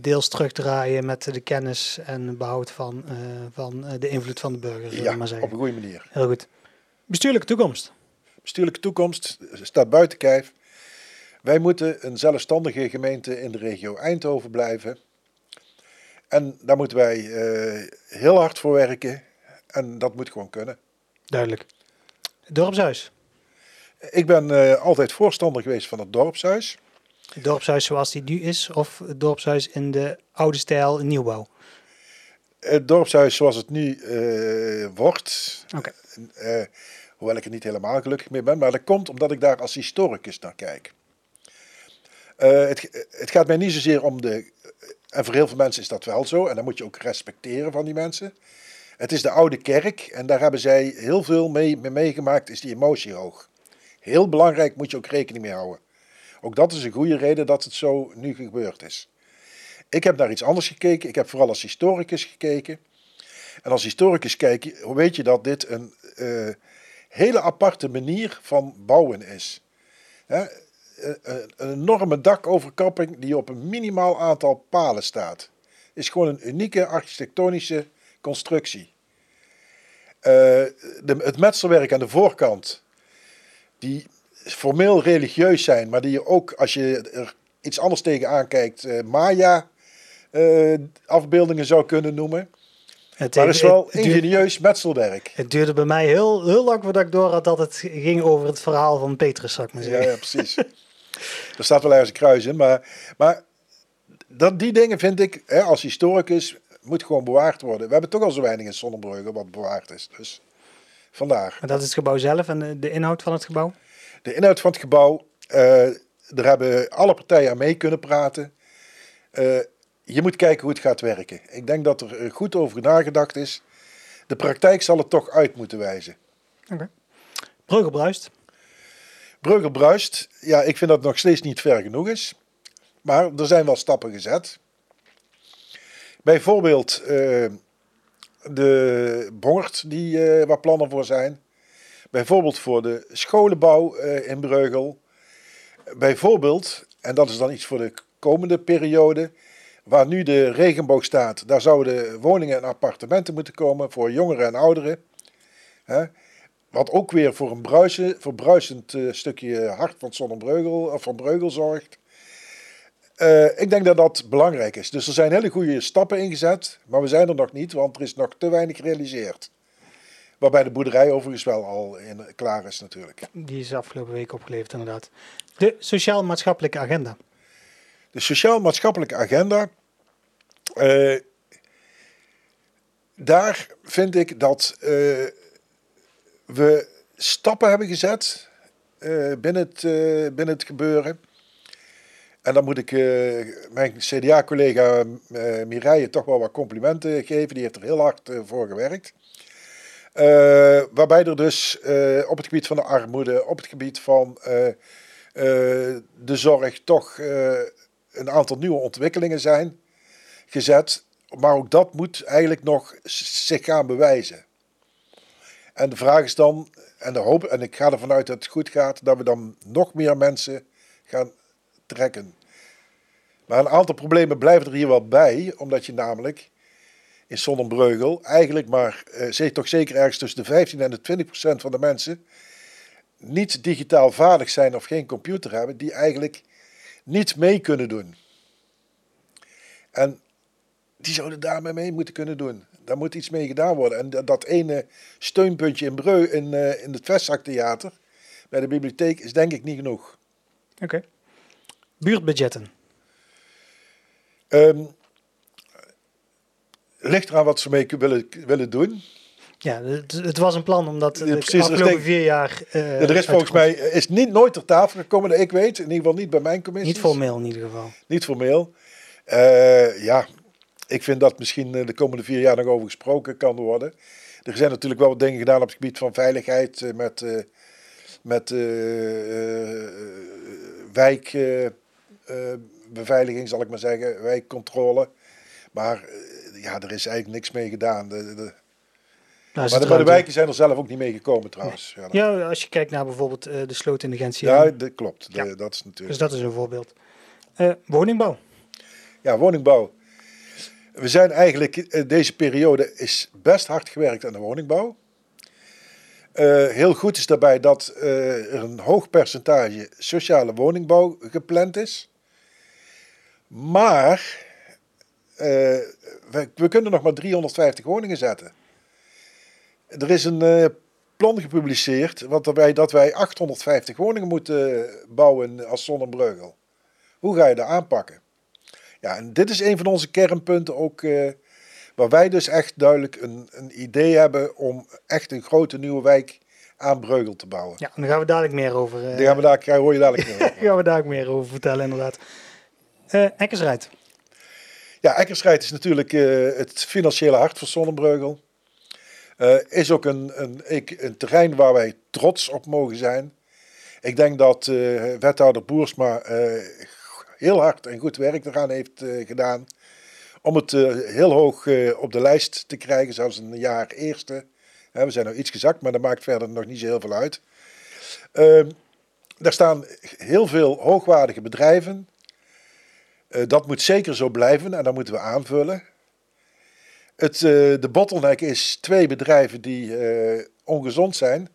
deels 0.00 0.28
terugdraaien 0.28 1.06
met 1.06 1.22
de 1.22 1.40
kennis 1.40 1.98
en 2.04 2.36
behoud 2.36 2.70
van, 2.70 3.04
uh, 3.08 3.14
van 3.52 3.86
eh, 3.86 3.92
de 3.98 4.08
invloed 4.08 4.40
van 4.40 4.52
de 4.52 4.58
burger. 4.58 5.02
Ja, 5.02 5.16
maar 5.16 5.28
zeggen. 5.28 5.46
op 5.46 5.52
een 5.52 5.58
goede 5.58 5.72
manier. 5.72 6.06
Heel 6.10 6.26
goed. 6.26 6.48
Bestuurlijke 7.04 7.46
toekomst. 7.46 7.92
Bestuurlijke 8.42 8.80
toekomst 8.80 9.38
staat 9.52 9.90
buiten 9.90 10.18
kijf. 10.18 10.52
Wij 11.42 11.58
moeten 11.58 12.06
een 12.06 12.18
zelfstandige 12.18 12.88
gemeente 12.88 13.40
in 13.40 13.52
de 13.52 13.58
regio 13.58 13.96
Eindhoven 13.96 14.50
blijven. 14.50 14.98
En 16.28 16.58
daar 16.62 16.76
moeten 16.76 16.96
wij 16.96 17.18
uh, 17.18 17.88
heel 18.08 18.38
hard 18.38 18.58
voor 18.58 18.72
werken. 18.72 19.22
En 19.66 19.98
dat 19.98 20.14
moet 20.14 20.32
gewoon 20.32 20.50
kunnen. 20.50 20.78
Duidelijk. 21.26 21.66
Dorpshuis. 22.48 23.10
Ik 24.10 24.26
ben 24.26 24.80
altijd 24.80 25.12
voorstander 25.12 25.62
geweest 25.62 25.88
van 25.88 25.98
het 25.98 26.12
dorpshuis. 26.12 26.78
Het 27.32 27.44
dorpshuis 27.44 27.84
zoals 27.84 28.10
die 28.10 28.22
nu 28.22 28.40
is, 28.40 28.70
of 28.70 28.98
het 28.98 29.20
dorpshuis 29.20 29.68
in 29.68 29.90
de 29.90 30.18
oude 30.32 30.58
stijl 30.58 30.98
nieuwbouw? 30.98 31.46
Het 32.60 32.88
dorpshuis 32.88 33.36
zoals 33.36 33.56
het 33.56 33.70
nu 33.70 33.96
uh, 33.96 34.88
wordt. 34.94 35.64
Okay. 35.76 36.68
hoewel 37.16 37.36
ik 37.36 37.44
er 37.44 37.50
niet 37.50 37.64
helemaal 37.64 38.02
gelukkig 38.02 38.30
mee 38.30 38.42
ben. 38.42 38.58
Maar 38.58 38.70
dat 38.70 38.84
komt 38.84 39.08
omdat 39.08 39.32
ik 39.32 39.40
daar 39.40 39.60
als 39.60 39.74
historicus 39.74 40.38
naar 40.38 40.54
kijk. 40.54 40.92
Uh, 42.38 42.66
het, 42.66 43.06
het, 43.10 43.30
gaat 43.30 43.46
mij 43.46 43.56
niet 43.56 43.72
zozeer 43.72 44.02
om 44.02 44.20
de. 44.20 44.52
En 45.08 45.24
voor 45.24 45.34
heel 45.34 45.48
veel 45.48 45.56
mensen 45.56 45.82
is 45.82 45.88
dat 45.88 46.04
wel 46.04 46.24
zo. 46.24 46.46
En 46.46 46.54
dan 46.54 46.64
moet 46.64 46.78
je 46.78 46.84
ook 46.84 46.96
respecteren 46.96 47.72
van 47.72 47.84
die 47.84 47.94
mensen. 47.94 48.34
Het 48.96 49.12
is 49.12 49.22
de 49.22 49.30
oude 49.30 49.56
kerk. 49.56 50.00
En 50.00 50.26
daar 50.26 50.40
hebben 50.40 50.60
zij 50.60 50.94
heel 50.96 51.22
veel 51.22 51.48
mee, 51.48 51.76
mee 51.76 51.90
meegemaakt. 51.90 52.50
Is 52.50 52.60
die 52.60 52.74
emotie 52.74 53.12
hoog. 53.12 53.48
Heel 54.00 54.28
belangrijk 54.28 54.76
moet 54.76 54.90
je 54.90 54.96
ook 54.96 55.06
rekening 55.06 55.44
mee 55.44 55.54
houden. 55.54 55.78
Ook 56.44 56.56
dat 56.56 56.72
is 56.72 56.84
een 56.84 56.92
goede 56.92 57.16
reden 57.16 57.46
dat 57.46 57.64
het 57.64 57.72
zo 57.72 58.12
nu 58.14 58.34
gebeurd 58.34 58.82
is. 58.82 59.08
Ik 59.88 60.04
heb 60.04 60.16
naar 60.16 60.30
iets 60.30 60.42
anders 60.42 60.68
gekeken. 60.68 61.08
Ik 61.08 61.14
heb 61.14 61.28
vooral 61.28 61.48
als 61.48 61.62
historicus 61.62 62.24
gekeken. 62.24 62.78
En 63.62 63.70
als 63.70 63.82
historicus 63.82 64.36
kijk 64.36 64.64
je, 64.64 64.94
weet 64.94 65.16
je 65.16 65.22
dat 65.22 65.44
dit 65.44 65.68
een 65.68 65.94
uh, 66.16 66.48
hele 67.08 67.40
aparte 67.40 67.88
manier 67.88 68.38
van 68.42 68.74
bouwen 68.78 69.22
is. 69.22 69.62
Eh, 70.26 70.40
een, 70.96 71.52
een 71.56 71.72
enorme 71.72 72.20
dakoverkapping 72.20 73.18
die 73.18 73.36
op 73.36 73.48
een 73.48 73.68
minimaal 73.68 74.20
aantal 74.20 74.66
palen 74.68 75.02
staat. 75.02 75.50
Is 75.92 76.08
gewoon 76.08 76.28
een 76.28 76.48
unieke 76.48 76.86
architectonische 76.86 77.86
constructie. 78.20 78.92
De, 80.20 81.16
het 81.18 81.38
metselwerk 81.38 81.92
aan 81.92 81.98
de 81.98 82.08
voorkant, 82.08 82.82
die 83.78 84.06
formeel 84.44 85.02
religieus 85.02 85.64
zijn, 85.64 85.88
maar 85.88 86.00
die 86.00 86.10
je 86.10 86.26
ook 86.26 86.52
als 86.52 86.74
je 86.74 87.10
er 87.12 87.34
iets 87.60 87.80
anders 87.80 88.00
tegenaan 88.00 88.48
kijkt, 88.48 88.84
uh, 88.84 89.02
Maya 89.02 89.68
uh, 90.30 90.78
afbeeldingen 91.06 91.66
zou 91.66 91.84
kunnen 91.84 92.14
noemen. 92.14 92.48
Het, 93.14 93.34
maar 93.34 93.46
het 93.46 93.54
is 93.54 93.62
wel 93.62 93.90
ingenieus 93.90 94.58
metselwerk. 94.58 95.32
Het 95.34 95.50
duurde 95.50 95.72
bij 95.72 95.84
mij 95.84 96.06
heel, 96.06 96.46
heel 96.46 96.64
lang 96.64 96.82
voordat 96.82 97.02
ik 97.02 97.12
door 97.12 97.30
had 97.30 97.44
dat 97.44 97.58
het 97.58 97.76
ging 97.76 98.22
over 98.22 98.46
het 98.46 98.60
verhaal 98.60 98.98
van 98.98 99.16
Petrus, 99.16 99.52
zou 99.52 99.66
ik 99.66 99.74
maar 99.74 99.82
zeggen. 99.82 100.02
Ja, 100.02 100.10
ja 100.10 100.16
precies. 100.16 100.56
er 101.58 101.64
staat 101.64 101.82
wel 101.82 101.90
ergens 101.90 102.08
een 102.08 102.16
kruis 102.16 102.46
in, 102.46 102.56
maar, 102.56 102.88
maar 103.16 103.42
dat, 104.26 104.58
die 104.58 104.72
dingen 104.72 104.98
vind 104.98 105.20
ik, 105.20 105.42
hè, 105.46 105.62
als 105.62 105.82
historicus, 105.82 106.56
moet 106.84 107.04
gewoon 107.04 107.24
bewaard 107.24 107.62
worden. 107.62 107.86
We 107.86 107.92
hebben 107.92 108.10
toch 108.10 108.22
al 108.22 108.30
zo 108.30 108.40
weinig 108.40 108.66
in 108.66 108.74
Sonnenbrugge 108.74 109.32
wat 109.32 109.50
bewaard 109.50 109.90
is. 109.90 110.08
Dus 110.16 110.40
vandaar. 111.10 111.58
En 111.60 111.68
dat 111.68 111.78
is 111.78 111.84
het 111.84 111.94
gebouw 111.94 112.16
zelf 112.16 112.48
en 112.48 112.80
de, 112.80 112.90
inhoud 112.90 113.22
van 113.22 113.32
het 113.32 113.44
gebouw? 113.44 113.72
De 114.24 114.34
inhoud 114.34 114.60
van 114.60 114.70
het 114.70 114.80
gebouw, 114.80 115.26
uh, 115.48 115.56
daar 116.28 116.44
hebben 116.44 116.88
alle 116.88 117.14
partijen 117.14 117.50
aan 117.50 117.58
mee 117.58 117.76
kunnen 117.76 117.98
praten. 117.98 118.54
Uh, 119.32 119.58
je 120.04 120.22
moet 120.22 120.36
kijken 120.36 120.60
hoe 120.60 120.70
het 120.70 120.78
gaat 120.78 121.00
werken. 121.00 121.40
Ik 121.50 121.66
denk 121.66 121.84
dat 121.84 122.00
er 122.00 122.30
goed 122.30 122.54
over 122.54 122.80
nagedacht 122.80 123.36
is. 123.36 123.62
De 124.26 124.36
praktijk 124.36 124.82
zal 124.82 124.98
het 124.98 125.10
toch 125.10 125.30
uit 125.30 125.56
moeten 125.56 125.78
wijzen. 125.78 126.16
Oké. 126.70 126.88
Okay. 127.66 127.90
Bruist. 127.90 128.30
Bruist. 129.72 130.28
Ja, 130.40 130.62
ik 130.62 130.76
vind 130.76 130.90
dat 130.90 130.98
het 130.98 131.08
nog 131.08 131.18
steeds 131.18 131.40
niet 131.40 131.60
ver 131.60 131.82
genoeg 131.82 132.08
is. 132.08 132.34
Maar 133.00 133.34
er 133.36 133.46
zijn 133.46 133.64
wel 133.64 133.76
stappen 133.76 134.12
gezet. 134.12 134.58
Bijvoorbeeld 136.22 137.02
uh, 137.02 137.46
de 138.42 139.28
Bongert, 139.32 139.90
die, 139.90 140.38
uh, 140.38 140.44
waar 140.44 140.60
plannen 140.60 140.90
voor 140.90 141.04
zijn. 141.04 141.43
Bijvoorbeeld 142.14 142.58
voor 142.58 142.82
de 142.82 143.06
scholenbouw 143.12 143.96
uh, 143.96 144.28
in 144.28 144.40
Breugel. 144.40 144.98
Bijvoorbeeld, 145.96 146.86
en 147.00 147.14
dat 147.14 147.28
is 147.28 147.38
dan 147.38 147.52
iets 147.52 147.64
voor 147.64 147.78
de 147.78 147.92
komende 148.18 148.58
periode, 148.58 149.30
waar 149.84 150.06
nu 150.06 150.22
de 150.22 150.50
regenboog 150.50 151.04
staat, 151.04 151.48
daar 151.48 151.60
zouden 151.60 152.20
woningen 152.20 152.56
en 152.56 152.64
appartementen 152.64 153.34
moeten 153.34 153.54
komen 153.54 153.90
voor 153.90 154.12
jongeren 154.12 154.46
en 154.46 154.54
ouderen. 154.54 155.02
Wat 156.70 156.90
ook 156.90 157.10
weer 157.10 157.34
voor 157.34 157.50
een 157.50 157.62
bruisen, 157.62 158.16
verbruisend 158.18 158.92
uh, 158.92 159.12
stukje 159.12 159.66
hart 159.68 159.94
van 159.98 160.12
Sonnenbreugel, 160.12 160.82
of 160.82 161.02
van 161.02 161.16
Breugel 161.16 161.50
zorgt. 161.50 161.98
Ik 163.56 163.70
denk 163.70 163.84
dat 163.84 163.96
dat 163.96 164.24
belangrijk 164.30 164.76
is. 164.76 164.90
Dus 164.90 165.06
er 165.06 165.12
zijn 165.12 165.32
hele 165.32 165.48
goede 165.48 165.80
stappen 165.80 166.18
ingezet, 166.18 166.78
maar 166.86 167.00
we 167.00 167.06
zijn 167.06 167.28
er 167.28 167.34
nog 167.34 167.52
niet, 167.52 167.72
want 167.72 167.96
er 167.96 168.02
is 168.02 168.14
nog 168.14 168.34
te 168.38 168.48
weinig 168.48 168.76
gerealiseerd. 168.76 169.50
Waarbij 170.38 170.62
de 170.62 170.70
boerderij 170.70 171.10
overigens 171.10 171.44
wel 171.44 171.64
al 171.64 171.96
in, 171.96 172.26
klaar 172.36 172.64
is 172.64 172.80
natuurlijk. 172.80 173.20
Die 173.32 173.60
is 173.60 173.74
afgelopen 173.74 174.12
week 174.12 174.32
opgeleverd 174.32 174.72
inderdaad. 174.72 175.10
De 175.56 175.76
sociaal-maatschappelijke 175.78 176.78
agenda. 176.78 177.16
De 178.10 178.20
sociaal-maatschappelijke 178.20 179.14
agenda. 179.14 179.68
Uh, 180.74 181.18
daar 183.14 183.66
vind 183.82 184.14
ik 184.14 184.40
dat 184.40 184.76
uh, 184.80 184.88
we 186.44 186.88
stappen 187.16 187.68
hebben 187.68 187.88
gezet 187.88 188.48
uh, 188.98 189.32
binnen, 189.38 189.68
het, 189.68 189.80
binnen 190.34 190.54
het 190.54 190.64
gebeuren. 190.64 191.20
En 192.42 192.54
dan 192.54 192.64
moet 192.64 192.78
ik 192.78 192.92
mijn 193.72 193.94
CDA-collega 193.98 195.04
Mireille 195.66 196.10
toch 196.10 196.24
wel 196.24 196.38
wat 196.38 196.50
complimenten 196.50 197.24
geven. 197.24 197.54
Die 197.54 197.62
heeft 197.62 197.76
er 197.76 197.82
heel 197.82 198.00
hard 198.00 198.30
voor 198.44 198.66
gewerkt. 198.66 199.12
Waarbij 200.92 201.24
er 201.24 201.36
dus 201.36 201.78
op 202.26 202.36
het 202.36 202.46
gebied 202.46 202.66
van 202.66 202.76
de 202.76 202.82
armoede, 202.82 203.46
op 203.46 203.56
het 203.56 203.66
gebied 203.66 204.00
van 204.00 204.38
de 205.32 206.36
zorg, 206.36 206.80
toch 206.84 207.18
een 208.12 208.30
aantal 208.30 208.56
nieuwe 208.56 208.78
ontwikkelingen 208.78 209.40
zijn 209.40 209.80
gezet. 210.46 211.04
Maar 211.38 211.54
ook 211.54 211.70
dat 211.70 211.94
moet 211.94 212.22
eigenlijk 212.24 212.62
nog 212.62 212.94
zich 213.02 213.64
gaan 213.64 213.86
bewijzen. 213.86 214.44
En 215.72 215.90
de 215.90 215.96
vraag 215.96 216.24
is 216.24 216.34
dan, 216.34 216.68
en, 216.98 217.12
de 217.12 217.18
hoop, 217.18 217.44
en 217.44 217.62
ik 217.62 217.76
ga 217.76 217.90
ervan 217.90 218.12
uit 218.12 218.26
dat 218.26 218.36
het 218.36 218.46
goed 218.46 218.68
gaat, 218.68 219.04
dat 219.04 219.16
we 219.16 219.24
dan 219.24 219.56
nog 219.64 219.94
meer 219.94 220.16
mensen 220.16 220.66
gaan 221.04 221.30
trekken. 221.86 222.34
Maar 223.46 223.58
een 223.58 223.68
aantal 223.68 223.94
problemen 223.94 224.38
blijven 224.38 224.66
er 224.66 224.72
hier 224.72 224.88
wel 224.88 225.08
bij, 225.08 225.54
omdat 225.56 225.86
je 225.86 225.92
namelijk 225.92 226.50
in 227.26 227.38
Sonnenbreugel 227.38 228.22
eigenlijk 228.22 228.68
maar, 228.68 229.02
eh, 229.12 229.46
toch 229.46 229.68
zeker 229.68 229.96
ergens 229.96 230.18
tussen 230.18 230.42
de 230.42 230.48
15 230.48 230.80
en 230.80 230.90
de 230.90 231.00
20 231.00 231.26
procent 231.26 231.60
van 231.60 231.70
de 231.70 231.78
mensen 231.78 232.24
niet 233.16 233.64
digitaal 233.64 234.12
vaardig 234.12 234.50
zijn 234.50 234.74
of 234.74 234.84
geen 234.84 235.06
computer 235.06 235.52
hebben, 235.52 235.76
die 235.76 235.92
eigenlijk 235.92 236.42
niet 237.04 237.36
mee 237.36 237.58
kunnen 237.58 237.88
doen. 237.88 238.14
En 239.90 240.20
die 240.96 241.14
zouden 241.14 241.40
daarmee 241.40 241.72
mee 241.72 241.92
moeten 241.92 242.14
kunnen 242.14 242.36
doen. 242.36 242.64
Daar 242.84 242.96
moet 242.96 243.14
iets 243.14 243.30
mee 243.30 243.46
gedaan 243.46 243.74
worden. 243.74 243.98
En 243.98 244.24
dat, 244.24 244.44
ene 244.44 244.86
steunpuntje 245.18 245.86
in 245.86 245.94
Breu 245.94 246.24
in, 246.24 246.52
uh, 246.52 246.82
in 246.82 246.92
het 246.92 247.04
Vestzaktheater 247.04 247.92
bij 248.48 248.60
de 248.60 248.66
bibliotheek 248.66 249.20
is 249.20 249.32
denk 249.32 249.52
ik 249.52 249.62
niet 249.62 249.76
genoeg. 249.76 250.18
Oké. 250.82 251.04
Buurtbudgetten. 251.98 252.66
Um, 254.48 254.88
ligt 257.10 257.28
eraan 257.28 257.44
wat 257.44 257.60
ze 257.60 257.68
mee 257.68 257.86
willen, 257.98 258.28
willen 258.46 258.70
doen. 258.70 259.02
Ja, 259.58 259.82
het, 259.82 260.12
het, 260.12 260.38
was 260.38 260.54
een 260.54 260.62
plan 260.62 260.88
omdat 260.88 261.16
de 261.16 261.24
precies, 261.24 261.60
afgelopen 261.60 261.86
denk, 261.86 262.00
vier 262.00 262.24
jaar... 262.24 262.62
Uh, 262.72 263.00
er 263.00 263.16
is 263.16 263.26
volgens 263.26 263.50
mij 263.50 263.70
is 263.70 264.08
niet 264.08 264.30
nooit 264.30 264.52
ter 264.52 264.64
tafel 264.64 265.00
gekomen 265.00 265.30
dat 265.30 265.38
ik 265.38 265.52
weet. 265.52 265.78
In 265.78 265.84
ieder 265.84 265.96
geval 265.96 266.14
niet 266.14 266.30
bij 266.30 266.40
mijn 266.40 266.62
commissie. 266.62 266.92
Niet 266.92 267.02
formeel 267.02 267.38
in 267.38 267.44
ieder 267.44 267.62
geval. 267.62 267.90
Niet 268.06 268.24
formeel. 268.24 268.72
Uh, 269.32 270.04
ja, 270.04 270.26
ik 270.86 271.02
vind 271.02 271.20
dat 271.20 271.38
misschien 271.38 271.74
eh, 271.74 271.86
de 271.86 271.94
komende 271.94 272.24
vier 272.24 272.40
jaar 272.40 272.56
nog 272.56 272.66
over 272.66 272.86
gesproken 272.86 273.36
kan 273.36 273.56
worden. 273.56 273.94
Er 274.42 274.56
zijn 274.56 274.70
natuurlijk 274.70 275.00
wel 275.00 275.10
wat 275.10 275.20
dingen 275.20 275.38
gedaan 275.38 275.60
op 275.60 275.68
het 275.68 275.72
gebied 275.72 275.98
van 275.98 276.14
veiligheid 276.14 276.92
met, 276.94 277.20
uh, 277.20 277.38
met 278.22 278.50
wijkbeveiliging, 280.92 283.48
zal 283.48 283.60
ik 283.60 283.68
maar 283.68 283.78
zeggen, 283.78 284.22
wijkcontrole. 284.22 285.08
Maar 285.72 286.04
ja, 286.64 286.80
er 286.80 286.92
is 286.92 287.06
eigenlijk 287.06 287.28
niks 287.36 287.50
mee 287.50 287.68
gedaan. 287.68 288.08
De, 288.08 288.34
de, 288.34 288.52
nou, 289.54 289.70
maar, 289.70 289.80
de, 289.80 289.86
de 289.86 290.04
wijken 290.04 290.32
zijn 290.32 290.48
er 290.48 290.54
zelf 290.54 290.76
ook 290.76 290.88
niet 290.88 290.98
mee 290.98 291.12
gekomen 291.12 291.50
trouwens. 291.50 291.94
Ja, 291.96 292.08
ja 292.10 292.48
als 292.48 292.62
je 292.62 292.68
kijkt 292.68 292.90
naar 292.90 293.04
bijvoorbeeld 293.04 293.48
uh, 293.48 293.54
de 293.66 293.74
slootintelligentie. 293.74 294.48
Ja, 294.48 294.70
dat 294.70 294.94
klopt. 294.94 295.28
Ja. 295.30 295.44
De, 295.44 295.56
dat 295.56 295.74
is 295.74 295.84
natuurlijk. 295.84 296.08
Dus 296.08 296.18
dat 296.18 296.32
is 296.32 296.40
een 296.40 296.52
voorbeeld. 296.52 296.92
Uh, 297.56 297.72
woningbouw. 297.86 298.38
Ja, 299.20 299.38
woningbouw. 299.38 299.92
We 300.92 301.08
zijn 301.08 301.30
eigenlijk, 301.30 301.76
uh, 301.76 302.02
deze 302.06 302.36
periode 302.36 302.92
is 302.94 303.30
best 303.42 303.66
hard 303.66 303.88
gewerkt 303.88 304.24
aan 304.24 304.32
de 304.32 304.38
woningbouw. 304.38 304.96
heel 306.68 306.94
goed 306.94 307.16
is 307.16 307.26
daarbij 307.26 307.60
dat 307.60 307.94
er 308.00 308.54
een 308.54 308.78
hoog 308.78 309.10
percentage 309.10 309.88
sociale 309.98 310.54
woningbouw 310.54 311.18
gepland 311.20 311.76
is. 311.76 312.08
Maar 313.46 314.43
we, 315.36 316.48
we 316.54 316.68
kunnen 316.68 316.92
nog 316.92 317.02
maar 317.02 317.12
350 317.12 317.84
woningen 317.84 318.16
zetten. 318.16 318.52
Er 319.88 320.10
is 320.10 320.24
een 320.24 320.42
uh, 320.42 320.64
plan 321.16 321.40
gepubliceerd 321.40 322.20
waarbij 322.20 322.72
dat 322.72 322.92
wij 322.92 323.14
850 323.14 323.96
woningen 323.96 324.28
moeten 324.28 324.88
bouwen 325.08 325.66
als 325.68 325.84
Zonnebreugel. 325.84 326.56
Hoe 327.18 327.36
ga 327.36 327.46
je 327.46 327.54
dat 327.54 327.66
aanpakken? 327.66 328.20
Ja, 329.00 329.16
en 329.16 329.32
dit 329.32 329.50
is 329.50 329.60
een 329.60 329.76
van 329.76 329.86
onze 329.86 330.10
kernpunten 330.10 330.76
ook, 330.76 331.02
uh, 331.02 331.30
waar 331.94 332.08
wij 332.08 332.28
dus 332.28 332.48
echt 332.48 332.72
duidelijk 332.76 333.16
een, 333.20 333.48
een 333.50 333.82
idee 333.82 334.16
hebben 334.16 334.56
om 334.56 334.86
echt 335.06 335.32
een 335.32 335.42
grote 335.42 335.78
nieuwe 335.78 336.02
wijk 336.02 336.38
aan 336.76 337.00
Breugel 337.00 337.36
te 337.36 337.46
bouwen. 337.46 337.76
Ja, 337.78 337.90
daar 337.94 338.08
gaan 338.08 338.18
we 338.18 338.24
dadelijk 338.24 338.54
meer 338.54 338.74
over. 338.74 338.98
Uh, 338.98 339.08
daar 339.08 339.26
gaan 339.26 339.36
we 339.36 339.42
daar, 339.42 339.76
hoor 339.76 339.92
je 339.92 339.98
dadelijk 339.98 340.28
meer 340.28 340.36
over. 340.50 340.66
gaan 340.66 340.76
we 340.76 340.82
dadelijk 340.82 341.08
meer 341.08 341.28
over 341.28 341.50
vertellen, 341.50 341.84
inderdaad. 341.84 342.18
Uh. 343.10 343.28
Ja, 345.04 345.16
Eckersrijd 345.16 345.62
is 345.62 345.70
natuurlijk 345.70 346.10
het 346.56 346.84
financiële 346.84 347.36
hart 347.36 347.58
van 347.58 347.68
Zonnebreugel. 347.68 348.40
Uh, 349.38 349.56
is 349.68 349.90
ook 349.90 350.04
een, 350.04 350.32
een, 350.34 350.60
een, 350.98 351.16
terrein 351.16 351.56
waar 351.56 351.72
wij 351.72 351.94
trots 352.10 352.48
op 352.48 352.66
mogen 352.66 352.96
zijn. 352.96 353.32
Ik 354.00 354.16
denk 354.16 354.38
dat 354.38 354.66
uh, 354.66 355.16
wethouder 355.18 355.64
Boersma 355.64 356.22
heel 357.36 357.60
hard 357.60 357.86
en 357.86 357.98
goed 357.98 358.16
werk 358.16 358.44
eraan 358.44 358.70
heeft 358.70 359.04
gedaan. 359.26 359.66
Om 360.42 360.56
het 360.56 360.70
heel 361.06 361.32
hoog 361.32 361.66
op 361.96 362.12
de 362.12 362.20
lijst 362.20 362.64
te 362.68 362.76
krijgen, 362.76 363.14
zelfs 363.14 363.38
een 363.38 363.58
jaar 363.58 363.86
eerste. 363.86 364.44
we 364.92 365.10
zijn 365.10 365.24
nou 365.24 365.36
iets 365.36 365.50
gezakt, 365.50 365.80
maar 365.80 365.92
dat 365.92 366.00
maakt 366.00 366.22
verder 366.22 366.48
nog 366.48 366.66
niet 366.66 366.78
zo 366.78 366.86
heel 366.86 367.00
veel 367.00 367.14
uit. 367.14 367.40
Ehm, 368.32 368.70
daar 369.38 369.52
staan 369.52 369.84
heel 370.16 370.46
veel 370.46 370.78
hoogwaardige 370.80 371.40
bedrijven. 371.40 372.08
Dat 373.46 373.66
moet 373.66 373.82
zeker 373.82 374.16
zo 374.16 374.28
blijven 374.28 374.74
en 374.74 374.84
dat 374.84 374.94
moeten 374.94 375.14
we 375.14 375.20
aanvullen. 375.20 375.82
Het, 377.16 377.34
uh, 377.34 377.50
de 377.80 377.88
bottleneck 377.90 378.40
is 378.40 378.76
twee 378.76 379.06
bedrijven 379.06 379.60
die 379.60 379.86
uh, 379.86 380.44
ongezond 380.64 381.16
zijn. 381.16 381.48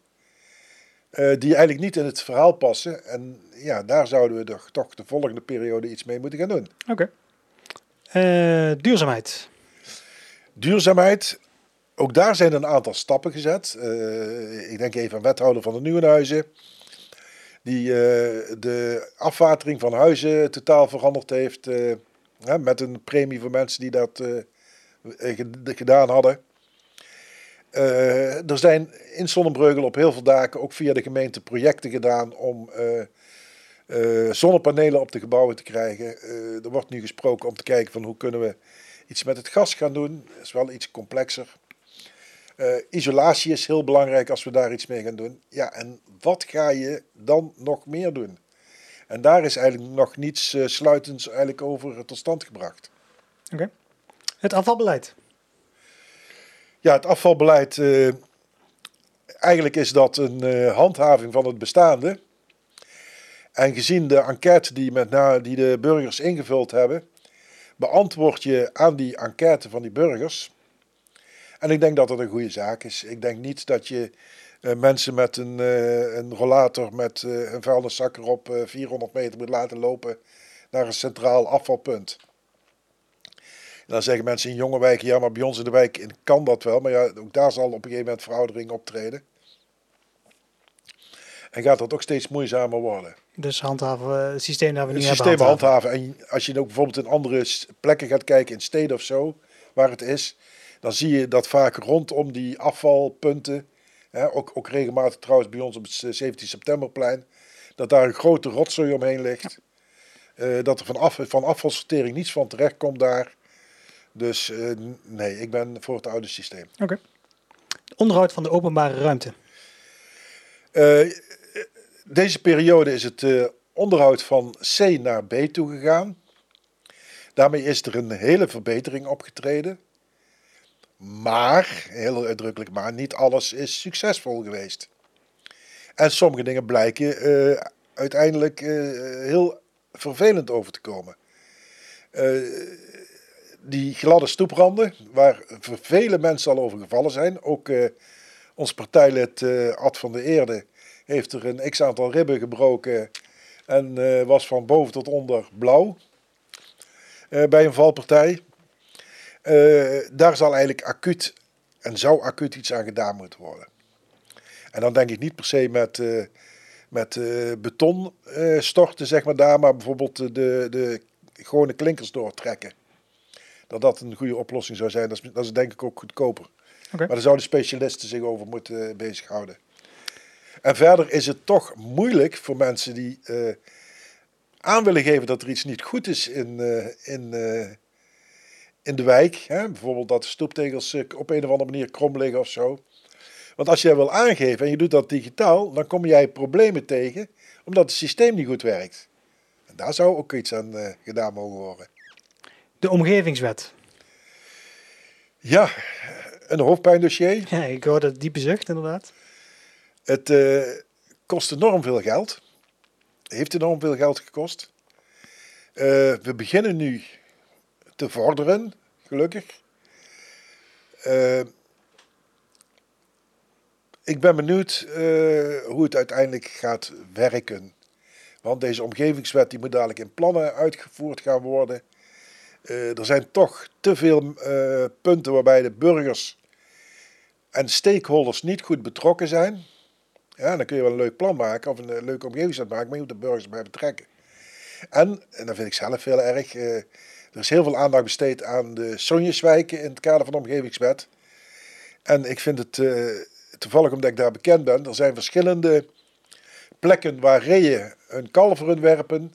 Die 1.12 1.56
eigenlijk 1.56 1.80
niet 1.80 1.96
in 1.96 2.06
het 2.06 2.22
verhaal 2.22 2.52
passen. 2.52 3.06
En 3.06 3.42
ja, 3.56 3.84
daar 3.84 4.08
zouden 4.08 4.38
we 4.38 4.44
toch, 4.44 4.72
toch 4.72 4.96
de 4.96 5.04
volgende 5.06 5.42
periode 5.42 5.90
iets 5.90 6.04
mee 6.04 6.20
moeten 6.20 6.40
gaan 6.40 6.48
doen. 6.48 6.68
Oké. 6.88 7.10
Okay. 8.12 8.76
duurzaamheid. 8.76 9.50
Duurzaamheid. 10.54 11.40
Ook 11.96 12.14
daar 12.14 12.36
zijn 12.36 12.54
een 12.54 12.66
aantal 12.66 12.94
stappen 12.94 13.32
gezet. 13.32 13.78
ik 14.70 14.78
denk 14.78 14.96
even 14.96 15.18
aan 15.18 15.24
wethouder 15.24 15.62
van 15.62 15.74
de 15.74 15.82
Nieuwenhuizen. 15.82 16.46
Die 17.62 17.88
de 18.60 19.12
afwatering 19.18 19.80
van 19.80 19.94
huizen 19.94 20.52
totaal 20.52 20.88
veranderd 20.88 21.30
heeft. 21.30 21.68
met 22.60 22.82
een 22.82 23.04
premie 23.04 23.40
voor 23.40 23.52
mensen 23.52 23.82
die 23.82 23.92
dat 23.92 24.20
eh, 24.20 25.38
gedaan 25.64 26.10
hadden. 26.10 26.42
Er 28.48 28.58
zijn 28.58 28.94
in 29.16 29.30
Zonnebreugel 29.30 29.84
op 29.84 29.96
heel 29.96 30.12
veel 30.12 30.24
daken 30.24 30.62
ook 30.62 30.74
via 30.74 30.94
de 30.94 31.02
gemeente 31.02 31.42
projecten 31.42 31.92
gedaan 31.92 32.36
om 32.36 32.70
zonnepanelen 34.32 35.00
op 35.00 35.12
de 35.12 35.20
gebouwen 35.20 35.56
te 35.56 35.64
krijgen. 35.64 36.22
er 36.64 36.70
wordt 36.70 36.90
nu 36.90 37.02
gesproken 37.02 37.50
om 37.50 37.56
te 37.56 37.64
kijken 37.64 37.92
van 37.92 38.04
hoe 38.04 38.18
kunnen 38.18 38.40
we 38.40 38.56
iets 39.08 39.24
met 39.24 39.38
het 39.38 39.48
gas 39.48 39.74
gaan 39.74 39.94
doen. 39.94 40.24
Dat 40.36 40.44
is 40.44 40.52
wel 40.52 40.72
iets 40.72 40.92
complexer. 40.92 41.59
Isolatie 42.90 43.52
is 43.52 43.66
heel 43.66 43.84
belangrijk 43.84 44.30
als 44.30 44.44
we 44.44 44.52
daar 44.52 44.72
iets 44.72 44.86
mee 44.86 45.04
gaan 45.04 45.16
doen. 45.16 45.42
Ja, 45.50 45.74
en 45.74 46.00
wat 46.22 46.44
ga 46.44 46.70
je 46.70 47.04
dan 47.14 47.54
nog 47.56 47.86
meer 47.86 48.14
doen? 48.14 48.38
En 49.08 49.22
daar 49.22 49.44
is 49.44 49.56
eigenlijk 49.56 49.92
nog 49.92 50.18
niets 50.18 50.58
sluitends 50.66 51.28
eigenlijk 51.28 51.62
over 51.62 52.06
tot 52.06 52.18
stand 52.18 52.44
gebracht. 52.44 52.90
Oké. 53.54 53.70
Het 54.38 54.54
afvalbeleid. 54.54 55.16
Ja, 56.80 56.94
het 56.94 57.06
afvalbeleid. 57.06 57.78
eh, 57.78 58.08
eigenlijk 59.40 59.76
is 59.76 59.92
dat 59.92 60.18
een 60.18 60.44
eh, 60.44 60.76
handhaving 60.76 61.34
van 61.34 61.46
het 61.48 61.58
bestaande. 61.58 62.20
En 63.52 63.74
gezien 63.74 64.08
de 64.08 64.20
enquête 64.20 64.74
die, 64.74 64.92
met 64.92 65.10
na, 65.10 65.40
die 65.40 65.56
de 65.56 65.78
burgers 65.82 66.20
ingevuld 66.20 66.72
hebben, 66.72 67.10
beantwoord 67.76 68.44
je 68.44 68.70
aan 68.74 68.96
die 68.96 69.18
enquête 69.18 69.70
van 69.70 69.82
die 69.82 69.92
burgers. 69.92 70.52
En 71.60 71.72
ik 71.72 71.80
denk 71.80 71.96
dat 71.96 72.08
dat 72.08 72.20
een 72.20 72.28
goede 72.28 72.50
zaak 72.50 72.84
is. 72.84 73.04
Ik 73.04 73.22
denk 73.22 73.38
niet 73.38 73.66
dat 73.66 73.88
je 73.88 74.12
eh, 74.62 74.76
mensen 74.76 75.14
met 75.14 75.38
een, 75.38 75.60
eh, 75.60 76.16
een 76.16 76.34
rollator 76.36 76.96
met 76.96 77.24
eh, 77.24 77.54
een 77.54 77.64
vuilniszak 77.64 78.18
erop 78.18 78.50
eh, 78.50 78.62
400 78.66 79.14
meter 79.14 79.38
moet 79.38 79.50
laten 79.50 79.80
lopen 79.80 80.18
naar 80.70 80.86
een 80.86 80.94
centraal 80.94 81.48
afvalpunt. 81.48 82.18
En 83.80 83.96
dan 83.96 84.04
zeggen 84.04 84.24
mensen 84.26 84.50
in 84.50 84.56
jonge 84.56 84.80
wijken, 84.80 85.08
ja, 85.08 85.20
maar 85.20 85.32
bij 85.32 85.42
ons 85.44 85.58
in 85.58 85.64
de 85.64 85.70
wijk 85.70 86.06
kan 86.24 86.44
dat 86.44 86.64
wel. 86.64 86.80
Maar 86.80 86.92
ja, 86.92 87.12
ook 87.18 87.34
daar 87.34 87.52
zal 87.52 87.66
op 87.66 87.74
een 87.74 87.82
gegeven 87.82 88.04
moment 88.06 88.24
veroudering 88.24 88.72
optreden. 88.72 89.24
En 91.52 91.64
gaat 91.64 91.78
dat 91.80 91.94
ook 91.94 92.02
steeds 92.02 92.28
moeizamer 92.28 92.80
worden. 92.80 93.16
Dus 93.36 93.62
handhaven, 93.62 94.32
het 94.32 94.44
systeem 94.44 94.74
dat 94.74 94.88
we 94.88 94.94
nu 94.94 94.98
Het 95.00 95.08
hebben. 95.08 95.26
systeem 95.26 95.48
handhaven. 95.48 95.90
handhaven. 95.90 96.18
En 96.24 96.30
als 96.30 96.46
je 96.46 96.60
ook 96.60 96.66
bijvoorbeeld 96.66 96.98
in 96.98 97.08
andere 97.12 97.46
plekken 97.80 98.08
gaat 98.08 98.24
kijken, 98.24 98.56
in 98.56 98.62
steden 98.62 98.96
of 98.96 99.02
zo, 99.02 99.38
waar 99.74 99.90
het 99.90 100.02
is, 100.02 100.38
dan 100.80 100.94
zie 100.94 101.10
je 101.10 101.28
dat 101.28 101.48
vaak 101.48 101.76
rondom 101.76 102.32
die 102.32 102.60
afvalpunten, 102.60 103.68
hè, 104.10 104.34
ook, 104.34 104.52
ook 104.54 104.70
regelmatig 104.70 105.20
trouwens 105.20 105.50
bij 105.50 105.60
ons 105.60 105.76
op 105.76 105.84
het 105.84 106.16
17 106.16 106.48
septemberplein, 106.48 107.26
dat 107.76 107.90
daar 107.90 108.06
een 108.08 108.14
grote 108.14 108.50
rotzooi 108.50 108.94
omheen 108.94 109.22
ligt. 109.22 109.60
Eh, 110.36 110.64
dat 110.64 110.80
er 110.80 110.86
van, 110.86 110.96
af, 110.96 111.20
van 111.22 111.44
afvalsortering 111.44 112.16
niets 112.16 112.32
van 112.32 112.48
terecht 112.48 112.78
komt 112.78 113.00
daar. 113.00 113.36
Dus 114.12 114.50
eh, 114.50 114.72
nee, 115.04 115.40
ik 115.40 115.52
ben 115.52 115.78
voor 115.80 115.96
het 115.96 116.08
oude 116.08 116.28
systeem. 116.28 116.66
Oké. 116.78 117.00
Onderhoud 117.96 118.34
van 118.34 118.44
de 118.44 118.50
openbare 118.50 119.02
ruimte. 119.02 119.34
Eh, 120.72 121.12
deze 122.04 122.42
periode 122.42 122.94
is 122.94 123.04
het 123.04 123.52
onderhoud 123.74 124.24
van 124.24 124.56
C 124.78 124.80
naar 124.80 125.26
B 125.26 125.34
toegegaan. 125.34 126.18
Daarmee 127.34 127.64
is 127.64 127.82
er 127.82 127.96
een 127.96 128.12
hele 128.12 128.48
verbetering 128.48 129.06
opgetreden. 129.06 129.80
Maar, 131.00 131.86
heel 131.90 132.26
uitdrukkelijk 132.26 132.72
maar, 132.72 132.94
niet 132.94 133.14
alles 133.14 133.54
is 133.54 133.82
succesvol 133.82 134.44
geweest. 134.44 134.90
En 135.96 136.12
sommige 136.12 136.44
dingen 136.44 136.66
blijken 136.66 137.18
eh, 137.18 137.62
uiteindelijk 137.94 138.62
eh, 138.62 138.70
heel 139.26 139.60
vervelend 139.94 140.50
over 140.50 140.72
te 140.72 140.80
komen. 140.80 141.16
Eh, 142.12 142.42
die 143.60 143.94
gladde 143.94 144.28
stoepranden, 144.28 144.94
waar 145.12 145.44
vele 145.62 146.18
mensen 146.18 146.52
al 146.52 146.60
over 146.60 146.80
gevallen 146.80 147.12
zijn. 147.12 147.42
Ook 147.42 147.72
ons 148.56 148.74
partijlid 148.74 149.44
Ad 149.76 149.98
van 149.98 150.12
der 150.12 150.24
Eerde 150.24 150.66
heeft 151.06 151.34
er 151.34 151.46
een 151.46 151.70
x-aantal 151.70 152.12
ribben 152.12 152.40
gebroken 152.40 153.12
en 153.66 153.96
was 154.26 154.48
van 154.48 154.66
boven 154.66 154.92
tot 154.94 155.08
onder 155.08 155.50
blauw 155.58 155.98
bij 157.30 157.66
een 157.66 157.74
valpartij. 157.74 158.42
Eh, 159.42 160.00
daar 160.12 160.38
zal 160.38 160.50
eigenlijk 160.52 160.82
acuut 160.82 161.34
en 161.80 161.98
zou 161.98 162.22
acuut 162.22 162.56
iets 162.56 162.74
aan 162.74 162.84
gedaan 162.84 163.16
moeten 163.16 163.40
worden. 163.40 163.68
En 164.72 164.82
dan 164.82 164.94
denk 164.94 165.10
ik 165.10 165.20
niet 165.20 165.36
per 165.36 165.46
se 165.46 165.68
met, 165.72 166.00
eh, 166.00 166.24
met 166.90 167.16
eh, 167.16 167.52
beton 167.58 168.14
storten, 168.60 169.08
zeg 169.08 169.24
maar 169.24 169.36
daar, 169.36 169.60
maar 169.60 169.76
bijvoorbeeld 169.76 170.16
de, 170.18 170.68
de, 170.70 171.02
gewone 171.34 171.74
klinkers 171.74 172.12
doortrekken. 172.12 172.72
Dat 173.68 173.82
dat 173.82 174.00
een 174.00 174.16
goede 174.16 174.36
oplossing 174.36 174.78
zou 174.78 174.90
zijn. 174.90 175.10
Dat 175.10 175.20
is, 175.24 175.32
dat 175.34 175.44
is 175.44 175.54
denk 175.54 175.74
ik 175.74 175.84
ook 175.84 176.00
goedkoper. 176.00 176.46
Oké. 176.86 176.98
Maar 176.98 177.08
daar 177.08 177.22
zouden 177.22 177.44
specialisten 177.44 178.08
zich 178.08 178.22
over 178.22 178.48
moeten 178.48 178.98
bezighouden. 178.98 179.58
En 180.62 180.76
verder 180.76 181.12
is 181.12 181.26
het 181.26 181.46
toch 181.46 181.76
moeilijk 181.76 182.38
voor 182.38 182.58
mensen 182.58 182.94
die 182.94 183.20
aan 184.58 184.84
willen 184.84 185.04
geven 185.04 185.26
dat 185.26 185.42
er 185.42 185.50
iets 185.50 185.64
niet 185.64 185.82
goed 185.82 186.08
is 186.08 186.28
in, 186.28 186.60
in, 187.04 187.34
in 188.84 188.96
de 188.96 189.04
wijk. 189.04 189.36
Hè? 189.36 189.70
Bijvoorbeeld 189.70 190.08
dat 190.08 190.22
de 190.22 190.28
stoeptegels 190.28 190.94
eh, 190.94 191.04
op 191.16 191.30
een 191.30 191.44
of 191.44 191.50
andere 191.50 191.72
manier 191.72 191.92
krom 191.92 192.18
liggen 192.18 192.40
of 192.40 192.48
zo. 192.48 192.80
Want 193.56 193.70
als 193.70 193.82
jij 193.82 193.96
wil 193.96 194.12
aangeven 194.12 194.66
en 194.66 194.72
je 194.72 194.78
doet 194.78 194.92
dat 194.92 195.10
digitaal, 195.10 195.72
dan 195.72 195.88
kom 195.88 196.06
jij 196.06 196.28
problemen 196.28 196.86
tegen 196.86 197.30
omdat 197.66 197.84
het 197.84 197.94
systeem 197.94 198.36
niet 198.36 198.48
goed 198.48 198.62
werkt. 198.62 199.08
En 199.66 199.76
daar 199.76 199.94
zou 199.94 200.18
ook 200.18 200.34
iets 200.34 200.54
aan 200.54 200.78
eh, 200.78 200.94
gedaan 201.04 201.34
mogen 201.34 201.58
worden. 201.58 201.88
De 202.80 202.90
omgevingswet. 202.90 203.74
Ja, 205.40 205.70
een 206.48 206.60
hoofdpijndossier. 206.60 207.48
Ja, 207.50 207.64
ik 207.64 207.84
hoorde 207.84 208.08
het 208.08 208.22
diepe 208.22 208.40
zucht 208.40 208.70
inderdaad. 208.70 209.14
Het 210.04 210.30
eh, 210.30 210.62
kost 211.26 211.52
enorm 211.52 211.84
veel 211.84 212.02
geld. 212.02 212.42
Heeft 213.24 213.54
enorm 213.54 213.80
veel 213.80 213.96
geld 213.96 214.20
gekost. 214.20 214.72
We 215.74 216.34
beginnen 216.36 216.76
nu 216.76 217.04
te 218.00 218.10
vorderen, 218.10 218.74
gelukkig. 219.08 219.46
Eh, 221.04 221.40
ik 224.04 224.20
ben 224.20 224.36
benieuwd 224.36 224.86
eh, 224.88 225.66
hoe 225.66 225.84
het 225.84 225.96
uiteindelijk 225.96 226.46
gaat 226.46 226.92
werken. 227.14 227.74
Want 228.42 228.62
deze 228.62 228.84
omgevingswet 228.84 229.50
die 229.50 229.60
moet 229.60 229.72
dadelijk 229.72 230.00
in 230.00 230.14
plannen 230.14 230.54
uitgevoerd 230.54 231.22
gaan 231.22 231.42
worden. 231.42 231.82
Eh, 232.62 232.98
er 232.98 233.06
zijn 233.06 233.32
toch 233.32 233.68
te 233.80 233.96
veel 233.96 234.34
punten 235.02 235.34
waarbij 235.34 235.62
de 235.62 235.72
burgers 235.72 236.40
en 237.50 237.70
stakeholders 237.70 238.42
niet 238.42 238.62
goed 238.62 238.82
betrokken 238.82 239.28
zijn. 239.28 239.64
Ja, 240.30 240.58
dan 240.58 240.66
kun 240.66 240.76
je 240.76 240.82
wel 240.82 240.92
een 240.92 240.98
leuk 240.98 241.18
plan 241.18 241.36
maken 241.36 241.72
of 241.72 241.80
een 241.80 242.04
leuke 242.06 242.26
omgevingswet 242.26 242.70
maken, 242.70 242.88
maar 242.88 242.96
je 242.96 243.02
moet 243.02 243.12
de 243.12 243.20
burgers 243.20 243.44
erbij 243.44 243.64
betrekken. 243.64 244.06
En, 244.90 245.24
en 245.30 245.46
dat 245.46 245.56
vind 245.56 245.68
ik 245.68 245.74
zelf 245.74 246.04
heel 246.04 246.22
erg, 246.22 246.54
er 247.32 247.40
is 247.40 247.50
heel 247.50 247.64
veel 247.64 247.78
aandacht 247.78 248.04
besteed 248.04 248.44
aan 248.44 248.74
de 248.74 248.98
Sonjeswijken 248.98 249.82
in 249.82 249.90
het 249.90 250.00
kader 250.00 250.24
van 250.24 250.32
de 250.32 250.38
omgevingswet. 250.38 251.08
En 252.04 252.26
ik 252.26 252.40
vind 252.40 252.58
het 252.58 252.78
eh, 252.78 253.06
toevallig 253.58 253.92
omdat 253.92 254.10
ik 254.10 254.18
daar 254.18 254.32
bekend 254.32 254.64
ben, 254.64 254.86
er 254.86 254.96
zijn 254.96 255.14
verschillende 255.14 255.86
plekken 256.80 257.20
waar 257.20 257.44
reeën 257.44 257.94
hun 258.08 258.32
kalveren 258.32 258.82
werpen 258.82 259.34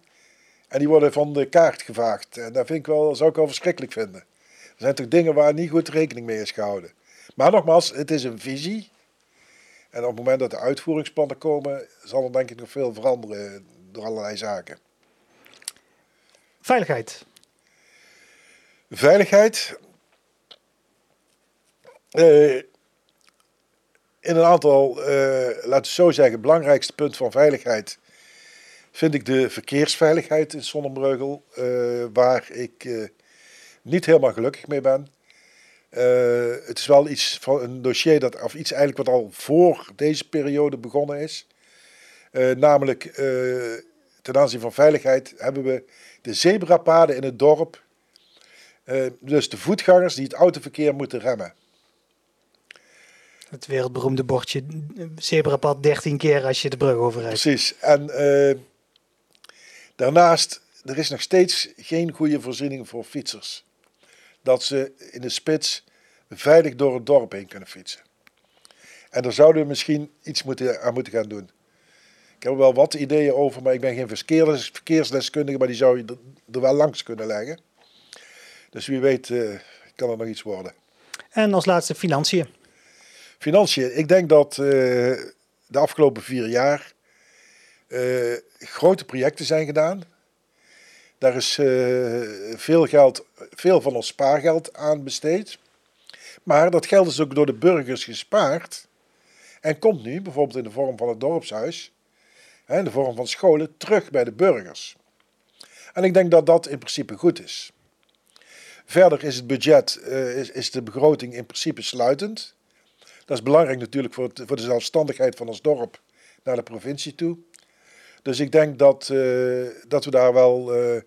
en 0.68 0.78
die 0.78 0.88
worden 0.88 1.12
van 1.12 1.32
de 1.32 1.48
kaart 1.48 1.82
gevaagd. 1.82 2.36
En 2.36 2.52
dat 2.52 2.66
vind 2.66 2.78
ik 2.78 2.86
wel, 2.86 3.16
zou 3.16 3.30
ik 3.30 3.36
wel 3.36 3.46
verschrikkelijk 3.46 3.92
vinden. 3.92 4.20
Er 4.20 4.74
zijn 4.76 4.94
toch 4.94 5.08
dingen 5.08 5.34
waar 5.34 5.54
niet 5.54 5.70
goed 5.70 5.88
rekening 5.88 6.26
mee 6.26 6.40
is 6.40 6.50
gehouden. 6.50 6.90
Maar 7.34 7.50
nogmaals, 7.50 7.90
het 7.90 8.10
is 8.10 8.24
een 8.24 8.38
visie. 8.38 8.90
En 9.90 10.02
op 10.02 10.08
het 10.08 10.16
moment 10.16 10.38
dat 10.38 10.50
de 10.50 10.58
uitvoeringsplannen 10.58 11.38
komen, 11.38 11.86
zal 12.04 12.24
er 12.24 12.32
denk 12.32 12.50
ik 12.50 12.58
nog 12.58 12.70
veel 12.70 12.94
veranderen 12.94 13.66
door 13.92 14.04
allerlei 14.04 14.36
zaken. 14.36 14.78
Veiligheid. 16.60 17.24
Veiligheid. 18.96 19.78
Eh, 22.10 22.54
in 24.20 24.36
een 24.36 24.42
aantal, 24.42 25.02
eh 25.02 25.66
laten 25.66 25.82
we 25.82 25.88
zo 25.88 26.10
zeggen, 26.10 26.40
belangrijkste 26.40 26.92
punt 26.92 27.16
van 27.16 27.30
veiligheid 27.30 27.98
vind 28.90 29.14
ik 29.14 29.26
de 29.26 29.50
verkeersveiligheid 29.50 30.52
in 30.52 30.62
Sonnenbreugel, 30.62 31.44
eh, 31.54 31.64
waar 32.12 32.50
ik 32.50 32.88
niet 33.82 34.06
helemaal 34.06 34.32
gelukkig 34.32 34.66
mee 34.66 34.80
ben. 34.80 35.08
Het 36.66 36.78
is 36.78 36.86
wel 36.86 37.08
iets 37.08 37.38
van 37.40 37.62
een 37.62 37.82
dossier 37.82 38.20
dat, 38.20 38.42
of 38.42 38.54
iets 38.54 38.72
eigenlijk 38.72 39.08
wat 39.08 39.16
al 39.16 39.28
voor 39.32 39.88
deze 39.96 40.28
periode 40.28 40.78
begonnen 40.78 41.18
is. 41.18 41.46
Namelijk 42.56 43.02
ten 44.22 44.36
aanzien 44.36 44.60
van 44.60 44.72
veiligheid 44.72 45.34
hebben 45.36 45.62
we 45.62 45.84
de 46.22 46.34
zebrapaden 46.34 47.16
in 47.16 47.22
het 47.22 47.38
dorp. 47.38 47.83
Eh, 48.84 49.06
dus 49.20 49.48
de 49.48 49.56
voetgangers 49.56 50.14
die 50.14 50.24
het 50.24 50.32
autoverkeer 50.32 50.94
moeten 50.94 51.20
remmen. 51.20 51.54
Het 53.48 53.66
wereldberoemde 53.66 54.24
bordje 54.24 54.64
zebrapad 55.16 55.82
13 55.82 56.16
keer 56.16 56.44
als 56.44 56.62
je 56.62 56.70
de 56.70 56.76
brug 56.76 56.96
overrijdt. 56.96 57.40
Precies. 57.40 57.78
En 57.78 58.10
eh, 58.10 58.56
daarnaast, 59.96 60.60
er 60.84 60.98
is 60.98 61.10
nog 61.10 61.20
steeds 61.20 61.68
geen 61.76 62.12
goede 62.12 62.40
voorziening 62.40 62.88
voor 62.88 63.04
fietsers. 63.04 63.64
Dat 64.42 64.62
ze 64.62 64.92
in 65.10 65.20
de 65.20 65.28
spits 65.28 65.84
veilig 66.30 66.74
door 66.74 66.94
het 66.94 67.06
dorp 67.06 67.32
heen 67.32 67.46
kunnen 67.46 67.68
fietsen. 67.68 68.00
En 69.10 69.22
daar 69.22 69.32
zouden 69.32 69.62
we 69.62 69.68
misschien 69.68 70.10
iets 70.22 70.42
moeten, 70.42 70.82
aan 70.82 70.94
moeten 70.94 71.12
gaan 71.12 71.28
doen. 71.28 71.50
Ik 72.36 72.42
heb 72.42 72.52
er 72.52 72.58
wel 72.58 72.74
wat 72.74 72.94
ideeën 72.94 73.32
over, 73.32 73.62
maar 73.62 73.74
ik 73.74 73.80
ben 73.80 73.94
geen 73.94 74.08
verkeers- 74.08 74.70
verkeersdeskundige, 74.72 75.58
maar 75.58 75.66
die 75.66 75.76
zou 75.76 75.98
je 75.98 76.04
er 76.52 76.60
wel 76.60 76.74
langs 76.74 77.02
kunnen 77.02 77.26
leggen. 77.26 77.58
Dus 78.74 78.86
wie 78.86 79.00
weet 79.00 79.30
eh, 79.30 79.58
kan 79.94 80.10
er 80.10 80.16
nog 80.16 80.26
iets 80.26 80.42
worden. 80.42 80.72
En 81.30 81.54
als 81.54 81.64
laatste 81.64 81.94
financiën. 81.94 82.46
Financiën. 83.38 83.98
Ik 83.98 84.08
denk 84.08 84.28
dat 84.28 84.50
eh, 84.50 84.66
de 85.66 85.78
afgelopen 85.78 86.22
vier 86.22 86.48
jaar 86.48 86.92
eh, 87.86 88.32
grote 88.58 89.04
projecten 89.04 89.44
zijn 89.44 89.66
gedaan. 89.66 90.02
Daar 91.18 91.36
is 91.36 91.54
veel, 92.60 92.86
geld, 92.86 93.24
veel 93.50 93.80
van 93.80 93.94
ons 93.94 94.06
spaargeld 94.06 94.76
aan 94.76 95.04
besteed. 95.04 95.58
Maar 96.42 96.70
dat 96.70 96.86
geld 96.86 97.06
is 97.06 97.20
ook 97.20 97.34
door 97.34 97.46
de 97.46 97.54
burgers 97.54 98.04
gespaard. 98.04 98.86
En 99.60 99.78
komt 99.78 100.02
nu, 100.02 100.20
bijvoorbeeld 100.20 100.58
in 100.58 100.64
de 100.64 100.70
vorm 100.70 100.96
van 100.96 101.08
het 101.08 101.20
dorpshuis, 101.20 101.92
in 102.66 102.84
de 102.84 102.90
vorm 102.90 103.16
van 103.16 103.26
scholen, 103.26 103.76
terug 103.76 104.10
bij 104.10 104.24
de 104.24 104.32
burgers. 104.32 104.96
En 105.92 106.04
ik 106.04 106.14
denk 106.14 106.30
dat 106.30 106.46
dat 106.46 106.68
in 106.68 106.78
principe 106.78 107.16
goed 107.16 107.42
is. 107.42 107.73
Verder 108.84 109.24
is 109.24 109.36
het 109.36 109.46
budget, 109.46 109.96
eh, 109.96 110.36
is, 110.38 110.50
is 110.50 110.70
de 110.70 110.82
begroting 110.82 111.34
in 111.34 111.46
principe 111.46 111.82
sluitend. 111.82 112.54
Dat 113.24 113.36
is 113.36 113.42
belangrijk 113.42 113.78
natuurlijk 113.78 114.14
voor, 114.14 114.24
het- 114.28 114.42
voor 114.46 114.56
de 114.56 114.62
zelfstandigheid 114.62 115.36
van 115.36 115.48
ons 115.48 115.60
dorp 115.62 116.00
naar 116.42 116.56
de 116.56 116.62
provincie 116.62 117.14
toe. 117.14 117.38
Dus 118.22 118.40
ik 118.40 118.52
denk 118.52 118.78
dat, 118.78 119.08
eh, 119.08 119.62
dat 119.88 120.04
we 120.04 120.10
daar 120.10 120.32
wel 120.32 120.74
eh, 120.74 121.00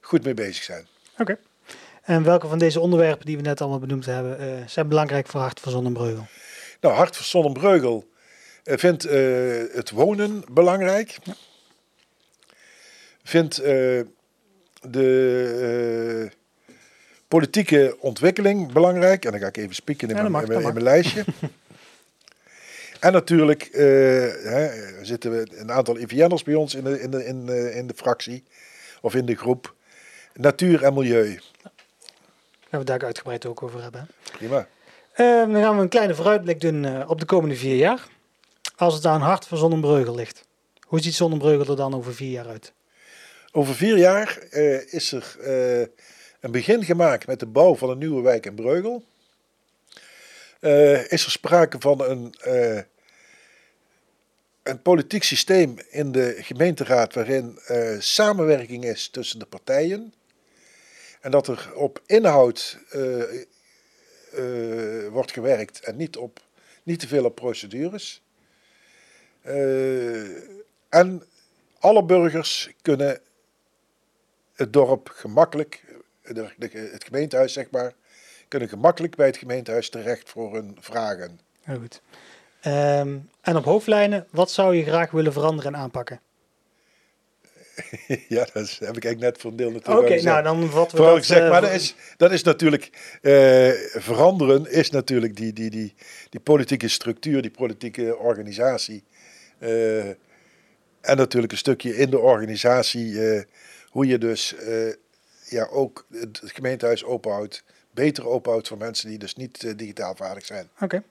goed 0.00 0.24
mee 0.24 0.34
bezig 0.34 0.62
zijn. 0.62 0.86
Oké. 1.18 1.38
En 2.02 2.22
welke 2.22 2.46
van 2.48 2.58
deze 2.58 2.80
onderwerpen 2.80 3.26
die 3.26 3.36
we 3.36 3.42
net 3.42 3.60
allemaal 3.60 3.78
benoemd 3.78 4.06
hebben, 4.06 4.70
zijn 4.70 4.88
belangrijk 4.88 5.26
voor 5.26 5.40
Hart 5.40 5.60
van 5.60 5.72
Zonnebreugel? 5.72 6.26
Nou, 6.80 6.94
Hart 6.94 7.16
van 7.16 7.24
Sonnenbreugel 7.24 8.08
eh, 8.64 8.76
vindt 8.78 9.02
het 9.72 9.90
wonen 9.90 10.42
belangrijk. 10.52 11.18
Vindt 13.22 13.56
de 14.80 16.30
politieke 17.28 17.96
ontwikkeling 18.00 18.72
belangrijk. 18.72 19.24
En 19.24 19.30
dan 19.30 19.40
ga 19.40 19.46
ik 19.46 19.56
even 19.56 19.74
spieken 19.74 20.08
in, 20.08 20.14
Ja, 20.14 20.20
mijn, 20.20 20.32
mag, 20.32 20.42
in, 20.42 20.48
dat 20.48 20.56
mijn, 20.56 20.68
in 20.68 20.82
mijn 20.82 20.94
lijstje. 20.94 21.24
en 23.06 23.12
natuurlijk 23.12 23.62
eh, 23.62 23.82
hè, 24.52 24.70
zitten 25.04 25.30
we 25.30 25.48
een 25.56 25.72
aantal 25.72 25.98
IVN'ers 25.98 26.42
bij 26.42 26.54
ons 26.54 26.74
in 26.74 26.84
de, 26.84 27.00
in, 27.00 27.10
de, 27.10 27.24
in, 27.24 27.46
de, 27.46 27.74
in 27.74 27.86
de 27.86 27.94
fractie. 27.96 28.44
Of 29.00 29.14
in 29.14 29.26
de 29.26 29.36
groep. 29.36 29.74
Natuur 30.34 30.82
en 30.82 30.94
milieu. 30.94 31.40
Gaan 32.70 32.80
we 32.80 32.84
daar 32.84 33.04
uitgebreid 33.04 33.46
ook 33.46 33.62
over 33.62 33.82
hebben. 33.82 34.08
Prima. 34.32 34.66
Eh, 35.12 35.26
dan 35.26 35.54
gaan 35.54 35.76
we 35.76 35.82
een 35.82 35.88
kleine 35.88 36.14
vooruitblik 36.14 36.60
doen 36.60 36.84
eh, 36.84 37.10
op 37.10 37.20
de 37.20 37.26
komende 37.26 37.56
vier 37.56 37.76
jaar. 37.76 38.06
Als 38.76 38.94
het 38.94 39.06
aan 39.06 39.20
Hart 39.20 39.46
van 39.46 39.58
Zonnebreugel 39.58 40.14
ligt. 40.14 40.44
Hoe 40.80 41.00
ziet 41.00 41.14
Zonnebreugel 41.14 41.70
er 41.70 41.76
dan 41.76 41.94
over 41.94 42.14
vier 42.14 42.30
jaar 42.30 42.46
uit? 42.46 42.72
Over 43.52 43.74
vier 43.74 43.98
jaar 43.98 44.38
eh, 44.50 44.92
is 44.92 45.12
er 45.12 45.36
een 46.40 46.50
begin 46.50 46.84
gemaakt 46.84 47.26
met 47.26 47.40
de 47.40 47.46
bouw 47.46 47.74
van 47.74 47.90
een 47.90 47.98
nieuwe 47.98 48.22
wijk 48.22 48.46
in 48.46 48.54
Breugel. 48.54 49.04
Eh, 50.60 51.12
is 51.12 51.24
er 51.24 51.30
sprake 51.30 51.80
van 51.80 52.00
een, 52.00 52.34
eh, 52.40 52.80
een 54.62 54.82
politiek 54.82 55.22
systeem 55.22 55.76
in 55.90 56.12
de 56.12 56.36
gemeenteraad 56.40 57.14
waarin 57.14 57.58
eh, 57.66 57.96
samenwerking 57.98 58.84
is 58.84 59.08
tussen 59.08 59.38
de 59.38 59.46
partijen. 59.46 60.14
En 61.20 61.30
dat 61.30 61.48
er 61.48 61.74
op 61.74 62.02
inhoud 62.06 62.78
wordt 65.10 65.32
gewerkt 65.32 65.80
en 65.80 65.96
niet, 65.96 66.16
op, 66.16 66.40
niet 66.82 67.00
te 67.00 67.08
veel 67.08 67.24
op 67.24 67.34
procedures. 67.34 68.22
En 70.88 71.22
alle 71.78 72.04
burgers 72.04 72.70
kunnen 72.82 73.20
het 74.54 74.72
dorp 74.72 75.08
gemakkelijk, 75.08 75.82
de, 76.34 76.48
de- 76.56 76.88
het 76.92 77.04
gemeentehuis 77.04 77.52
zeg 77.52 77.70
maar, 77.70 77.92
kunnen 78.48 78.68
gemakkelijk 78.68 79.16
bij 79.16 79.26
het 79.26 79.36
gemeentehuis 79.36 79.88
terecht 79.90 80.28
voor 80.28 80.54
hun 80.54 80.76
vragen. 80.80 81.40
Heel 81.62 81.78
goed. 81.78 82.00
Ehm, 82.60 83.16
en 83.40 83.56
op 83.56 83.64
hoofdlijnen, 83.64 84.26
wat 84.30 84.50
zou 84.50 84.76
je 84.76 84.82
graag 84.84 85.10
willen 85.10 85.32
veranderen 85.32 85.74
en 85.74 85.80
aanpakken? 85.80 86.20
ja, 88.28 88.46
dat 88.52 88.62
is- 88.62 88.78
heb 88.78 88.96
ik 88.96 89.04
eigenlijk 89.04 89.20
net 89.20 89.38
voor 89.38 89.50
een 89.50 89.56
deel 89.56 89.66
Oké, 89.66 89.76
natuurlijk 89.78 90.06
gezegd. 90.12 90.24
nou 90.24 90.42
dan 90.60 90.70
vatten 90.70 90.98
we 90.98 91.04
dat... 91.04 91.16
gezegd, 91.16 91.40
eh, 91.40 91.50
maar 91.50 91.60
dat 91.60 91.70
is, 91.72 91.94
dat 92.16 92.32
is 92.32 92.42
natuurlijk, 92.42 92.90
eh, 93.22 93.70
veranderen 94.00 94.70
is 94.70 94.90
natuurlijk 94.90 95.36
die, 95.36 95.52
die, 95.52 95.70
die, 95.70 95.94
die 96.30 96.40
politieke 96.40 96.88
structuur, 96.88 97.42
die 97.42 97.50
politieke 97.50 98.16
organisatie. 98.16 99.04
Eh, 99.58 100.08
en 101.00 101.16
natuurlijk 101.16 101.52
een 101.52 101.58
stukje 101.58 101.96
in 101.96 102.10
de 102.10 102.18
organisatie, 102.18 103.20
hoe 103.90 104.06
je 104.06 104.18
dus 104.18 104.54
ja, 105.48 105.66
ook 105.66 106.06
het 106.10 106.40
gemeentehuis 106.44 107.04
openhoudt, 107.04 107.64
beter 107.90 108.28
openhoudt 108.28 108.68
voor 108.68 108.78
mensen 108.78 109.08
die 109.08 109.18
dus 109.18 109.34
niet 109.34 109.64
eh, 109.64 109.72
digitaal 109.76 110.14
vaardig 110.14 110.46
zijn. 110.46 110.68
Oké. 110.80 111.02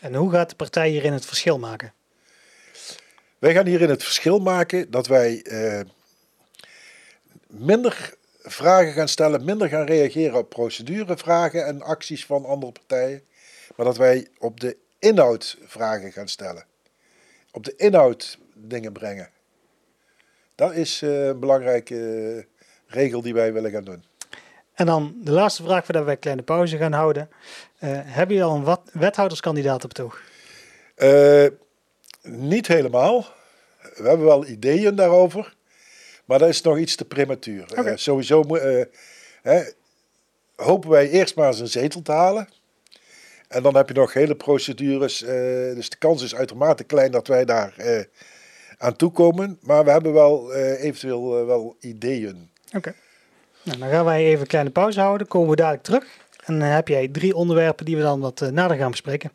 En 0.00 0.14
hoe 0.14 0.30
gaat 0.30 0.50
de 0.50 0.56
partij 0.56 0.88
hierin 0.88 1.12
het 1.12 1.26
verschil 1.26 1.58
maken? 1.58 1.92
Wij 3.38 3.54
gaan 3.54 3.66
hierin 3.66 3.90
het 3.90 4.02
verschil 4.02 4.38
maken 4.38 4.90
dat 4.90 5.06
wij 5.06 5.42
eh, 5.42 5.80
minder 7.46 8.14
vragen 8.42 8.92
gaan 8.92 9.08
stellen, 9.08 9.44
minder 9.44 9.68
gaan 9.68 9.86
reageren 9.86 10.38
op 10.38 10.48
procedurevragen 10.48 11.66
en 11.66 11.82
acties 11.82 12.26
van 12.26 12.44
andere 12.44 12.72
partijen, 12.72 13.22
maar 13.76 13.86
dat 13.86 13.96
wij 13.96 14.28
op 14.38 14.60
de 14.60 14.76
inhoud 14.98 15.58
vragen 15.64 16.12
gaan 16.12 16.28
stellen. 16.28 16.64
Op 17.50 17.64
de 17.64 17.76
inhoud 17.76 18.38
dingen 18.54 18.92
brengen. 18.92 19.30
Dat 20.54 20.74
is 20.74 21.02
eh, 21.02 21.26
een 21.26 21.40
belangrijke 21.40 22.46
regel 22.86 23.22
die 23.22 23.34
wij 23.34 23.52
willen 23.52 23.70
gaan 23.70 23.84
doen. 23.84 24.04
En 24.74 24.86
dan 24.86 25.14
de 25.22 25.30
laatste 25.30 25.62
vraag 25.62 25.84
voordat 25.84 26.04
wij 26.04 26.12
een 26.12 26.18
kleine 26.18 26.42
pauze 26.42 26.76
gaan 26.76 26.92
houden. 26.92 27.28
Eh 27.78 28.00
heb 28.04 28.30
je 28.30 28.42
al 28.42 28.54
een 28.54 28.64
wat, 28.64 28.80
wethouderskandidaat 28.92 29.84
op 29.84 29.90
het 29.90 30.00
oog? 30.00 30.20
Eh, 30.94 31.46
niet 32.22 32.66
helemaal. 32.66 33.26
We 33.80 34.08
hebben 34.08 34.26
wel 34.26 34.46
ideeën 34.46 34.94
daarover. 34.94 35.54
Maar 36.24 36.38
dat 36.38 36.48
is 36.48 36.60
nog 36.60 36.78
iets 36.78 36.96
te 36.96 37.04
prematuur. 37.04 37.72
Eh, 37.72 37.96
sowieso 37.96 38.44
hè, 39.42 39.62
hopen 40.56 40.90
wij 40.90 41.10
eerst 41.10 41.36
maar 41.36 41.46
eens 41.46 41.60
een 41.60 41.68
zetel 41.68 42.02
te 42.02 42.12
halen. 42.12 42.48
En 43.48 43.62
dan 43.62 43.76
heb 43.76 43.88
je 43.88 43.94
nog 43.94 44.12
hele 44.12 44.36
procedures. 44.36 45.18
dus 45.74 45.90
de 45.90 45.96
kans 45.98 46.22
is 46.22 46.34
uitermate 46.34 46.84
klein 46.84 47.10
dat 47.10 47.26
wij 47.26 47.44
daar 47.44 47.74
aan 48.78 48.96
toekomen. 48.96 49.58
Maar 49.60 49.84
we 49.84 49.90
hebben 49.90 50.12
wel 50.12 50.54
eventueel 50.54 51.46
wel 51.46 51.76
ideeën. 51.80 52.50
Oké. 52.76 52.94
Nou, 53.62 53.78
dan 53.78 53.88
gaan 53.88 54.04
wij 54.04 54.24
even 54.24 54.40
een 54.40 54.46
kleine 54.46 54.70
pauze 54.70 55.00
houden. 55.00 55.26
Komen 55.26 55.50
we 55.50 55.56
dadelijk 55.56 55.82
terug. 55.82 56.04
En 56.44 56.58
dan 56.58 56.68
heb 56.68 56.88
jij 56.88 57.08
drie 57.08 57.34
onderwerpen 57.34 57.84
die 57.84 57.96
we 57.96 58.02
dan 58.02 58.20
wat 58.20 58.40
eh, 58.40 58.48
nader 58.48 58.76
gaan 58.76 58.90
bespreken. 58.90 59.32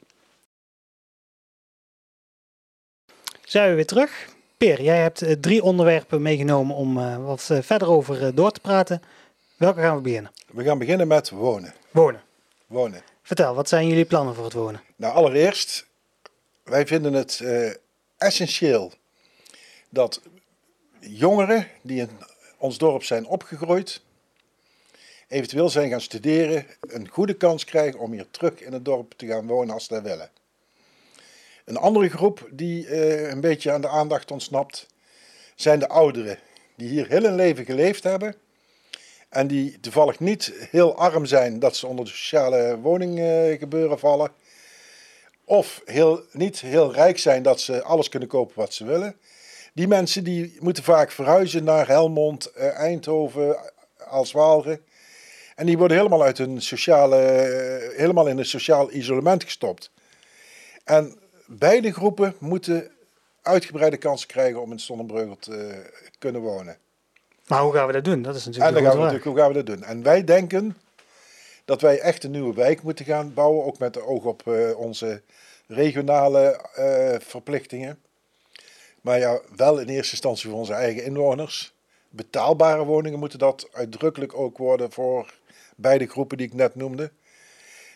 Zijn 3.43 3.69
we 3.69 3.75
weer 3.75 3.85
terug. 3.85 4.29
Peer, 4.57 4.81
jij 4.81 5.01
hebt 5.01 5.21
eh, 5.21 5.35
drie 5.39 5.63
onderwerpen 5.63 6.21
meegenomen 6.21 6.75
om 6.75 6.97
eh, 6.97 7.25
wat 7.25 7.47
eh, 7.49 7.61
verder 7.61 7.87
over 7.87 8.25
eh, 8.25 8.35
door 8.35 8.51
te 8.51 8.59
praten. 8.59 9.01
Welke 9.57 9.79
gaan 9.79 9.95
we 9.95 10.01
beginnen? 10.01 10.31
We 10.47 10.63
gaan 10.63 10.77
beginnen 10.77 11.07
met 11.07 11.29
wonen. 11.29 11.73
Wonen. 11.91 12.21
wonen. 12.67 13.03
Vertel, 13.21 13.55
wat 13.55 13.69
zijn 13.69 13.87
jullie 13.87 14.05
plannen 14.05 14.35
voor 14.35 14.43
het 14.43 14.53
wonen? 14.53 14.81
Nou, 14.95 15.13
allereerst, 15.13 15.85
wij 16.63 16.87
vinden 16.87 17.13
het 17.13 17.39
eh, 17.43 17.71
essentieel 18.17 18.93
dat 19.89 20.21
jongeren 20.99 21.67
die 21.81 21.99
in 21.99 22.09
ons 22.61 22.77
dorp 22.77 23.03
zijn 23.03 23.25
opgegroeid, 23.25 24.01
eventueel 25.27 25.69
zijn 25.69 25.89
gaan 25.89 26.01
studeren, 26.01 26.65
een 26.79 27.07
goede 27.07 27.33
kans 27.33 27.65
krijgen 27.65 27.99
om 27.99 28.11
hier 28.11 28.27
terug 28.31 28.61
in 28.61 28.73
het 28.73 28.85
dorp 28.85 29.13
te 29.17 29.25
gaan 29.25 29.47
wonen 29.47 29.73
als 29.73 29.85
ze 29.85 30.01
willen. 30.01 30.29
Een 31.65 31.77
andere 31.77 32.09
groep 32.09 32.47
die 32.51 32.87
eh, 32.87 33.29
een 33.29 33.41
beetje 33.41 33.71
aan 33.71 33.81
de 33.81 33.87
aandacht 33.87 34.31
ontsnapt, 34.31 34.87
zijn 35.55 35.79
de 35.79 35.87
ouderen, 35.87 36.39
die 36.75 36.89
hier 36.89 37.07
heel 37.07 37.23
hun 37.23 37.35
leven 37.35 37.65
geleefd 37.65 38.03
hebben 38.03 38.35
en 39.29 39.47
die 39.47 39.79
toevallig 39.79 40.19
niet 40.19 40.53
heel 40.71 40.95
arm 40.95 41.25
zijn 41.25 41.59
dat 41.59 41.75
ze 41.75 41.87
onder 41.87 42.05
de 42.05 42.11
sociale 42.11 42.79
woninggebeuren 42.79 43.99
vallen. 43.99 44.31
Of 45.45 45.81
heel, 45.85 46.23
niet 46.31 46.59
heel 46.59 46.93
rijk 46.93 47.17
zijn 47.17 47.43
dat 47.43 47.61
ze 47.61 47.83
alles 47.83 48.09
kunnen 48.09 48.29
kopen 48.29 48.55
wat 48.55 48.73
ze 48.73 48.85
willen. 48.85 49.15
Die 49.73 49.87
mensen 49.87 50.23
die 50.23 50.57
moeten 50.59 50.83
vaak 50.83 51.11
verhuizen 51.11 51.63
naar 51.63 51.87
Helmond, 51.87 52.45
eh, 52.45 52.79
Eindhoven, 52.79 53.57
Alswaalre. 54.07 54.79
En 55.55 55.65
die 55.65 55.77
worden 55.77 55.97
helemaal, 55.97 56.23
uit 56.23 56.37
hun 56.37 56.61
sociale, 56.61 57.17
eh, 57.17 57.97
helemaal 57.97 58.27
in 58.27 58.37
een 58.37 58.45
sociaal 58.45 58.91
isolement 58.91 59.43
gestopt. 59.43 59.91
En 60.83 61.19
beide 61.45 61.93
groepen 61.93 62.35
moeten 62.39 62.91
uitgebreide 63.41 63.97
kansen 63.97 64.27
krijgen 64.27 64.61
om 64.61 64.71
in 64.71 64.79
Sonnenbreugel 64.79 65.37
te 65.39 65.85
kunnen 66.19 66.41
wonen. 66.41 66.77
Maar 67.47 67.61
hoe 67.61 67.73
gaan 67.73 67.87
we 67.87 67.93
dat 67.93 68.03
doen? 68.03 68.21
Dat 68.21 68.35
is 68.35 68.45
En 68.45 68.51
natuurlijk 68.51 68.75
dan 68.75 68.91
gaan 68.91 68.99
we 68.99 69.07
grote 69.07 69.13
natuurlijk, 69.13 69.25
hoe 69.25 69.37
gaan 69.37 69.47
we 69.47 69.63
dat 69.63 69.75
doen? 69.75 69.83
En 69.83 70.03
wij 70.03 70.23
denken 70.23 70.77
dat 71.65 71.81
wij 71.81 71.99
echt 71.99 72.23
een 72.23 72.31
nieuwe 72.31 72.53
wijk 72.53 72.83
moeten 72.83 73.05
gaan 73.05 73.33
bouwen, 73.33 73.65
ook 73.65 73.77
met 73.77 73.93
de 73.93 74.05
oog 74.05 74.23
op 74.23 74.47
eh, 74.47 74.77
onze 74.77 75.21
regionale 75.67 76.59
verplichtingen. 77.19 77.99
Maar 79.01 79.19
ja, 79.19 79.41
wel 79.55 79.79
in 79.79 79.87
eerste 79.87 80.11
instantie 80.11 80.49
voor 80.49 80.59
onze 80.59 80.73
eigen 80.73 81.03
inwoners. 81.03 81.73
Betaalbare 82.09 82.85
woningen 82.85 83.19
moeten 83.19 83.39
dat 83.39 83.67
uitdrukkelijk 83.71 84.33
ook 84.33 84.57
worden 84.57 84.91
voor 84.91 85.33
beide 85.75 86.07
groepen 86.07 86.37
die 86.37 86.47
ik 86.47 86.53
net 86.53 86.75
noemde, 86.75 87.11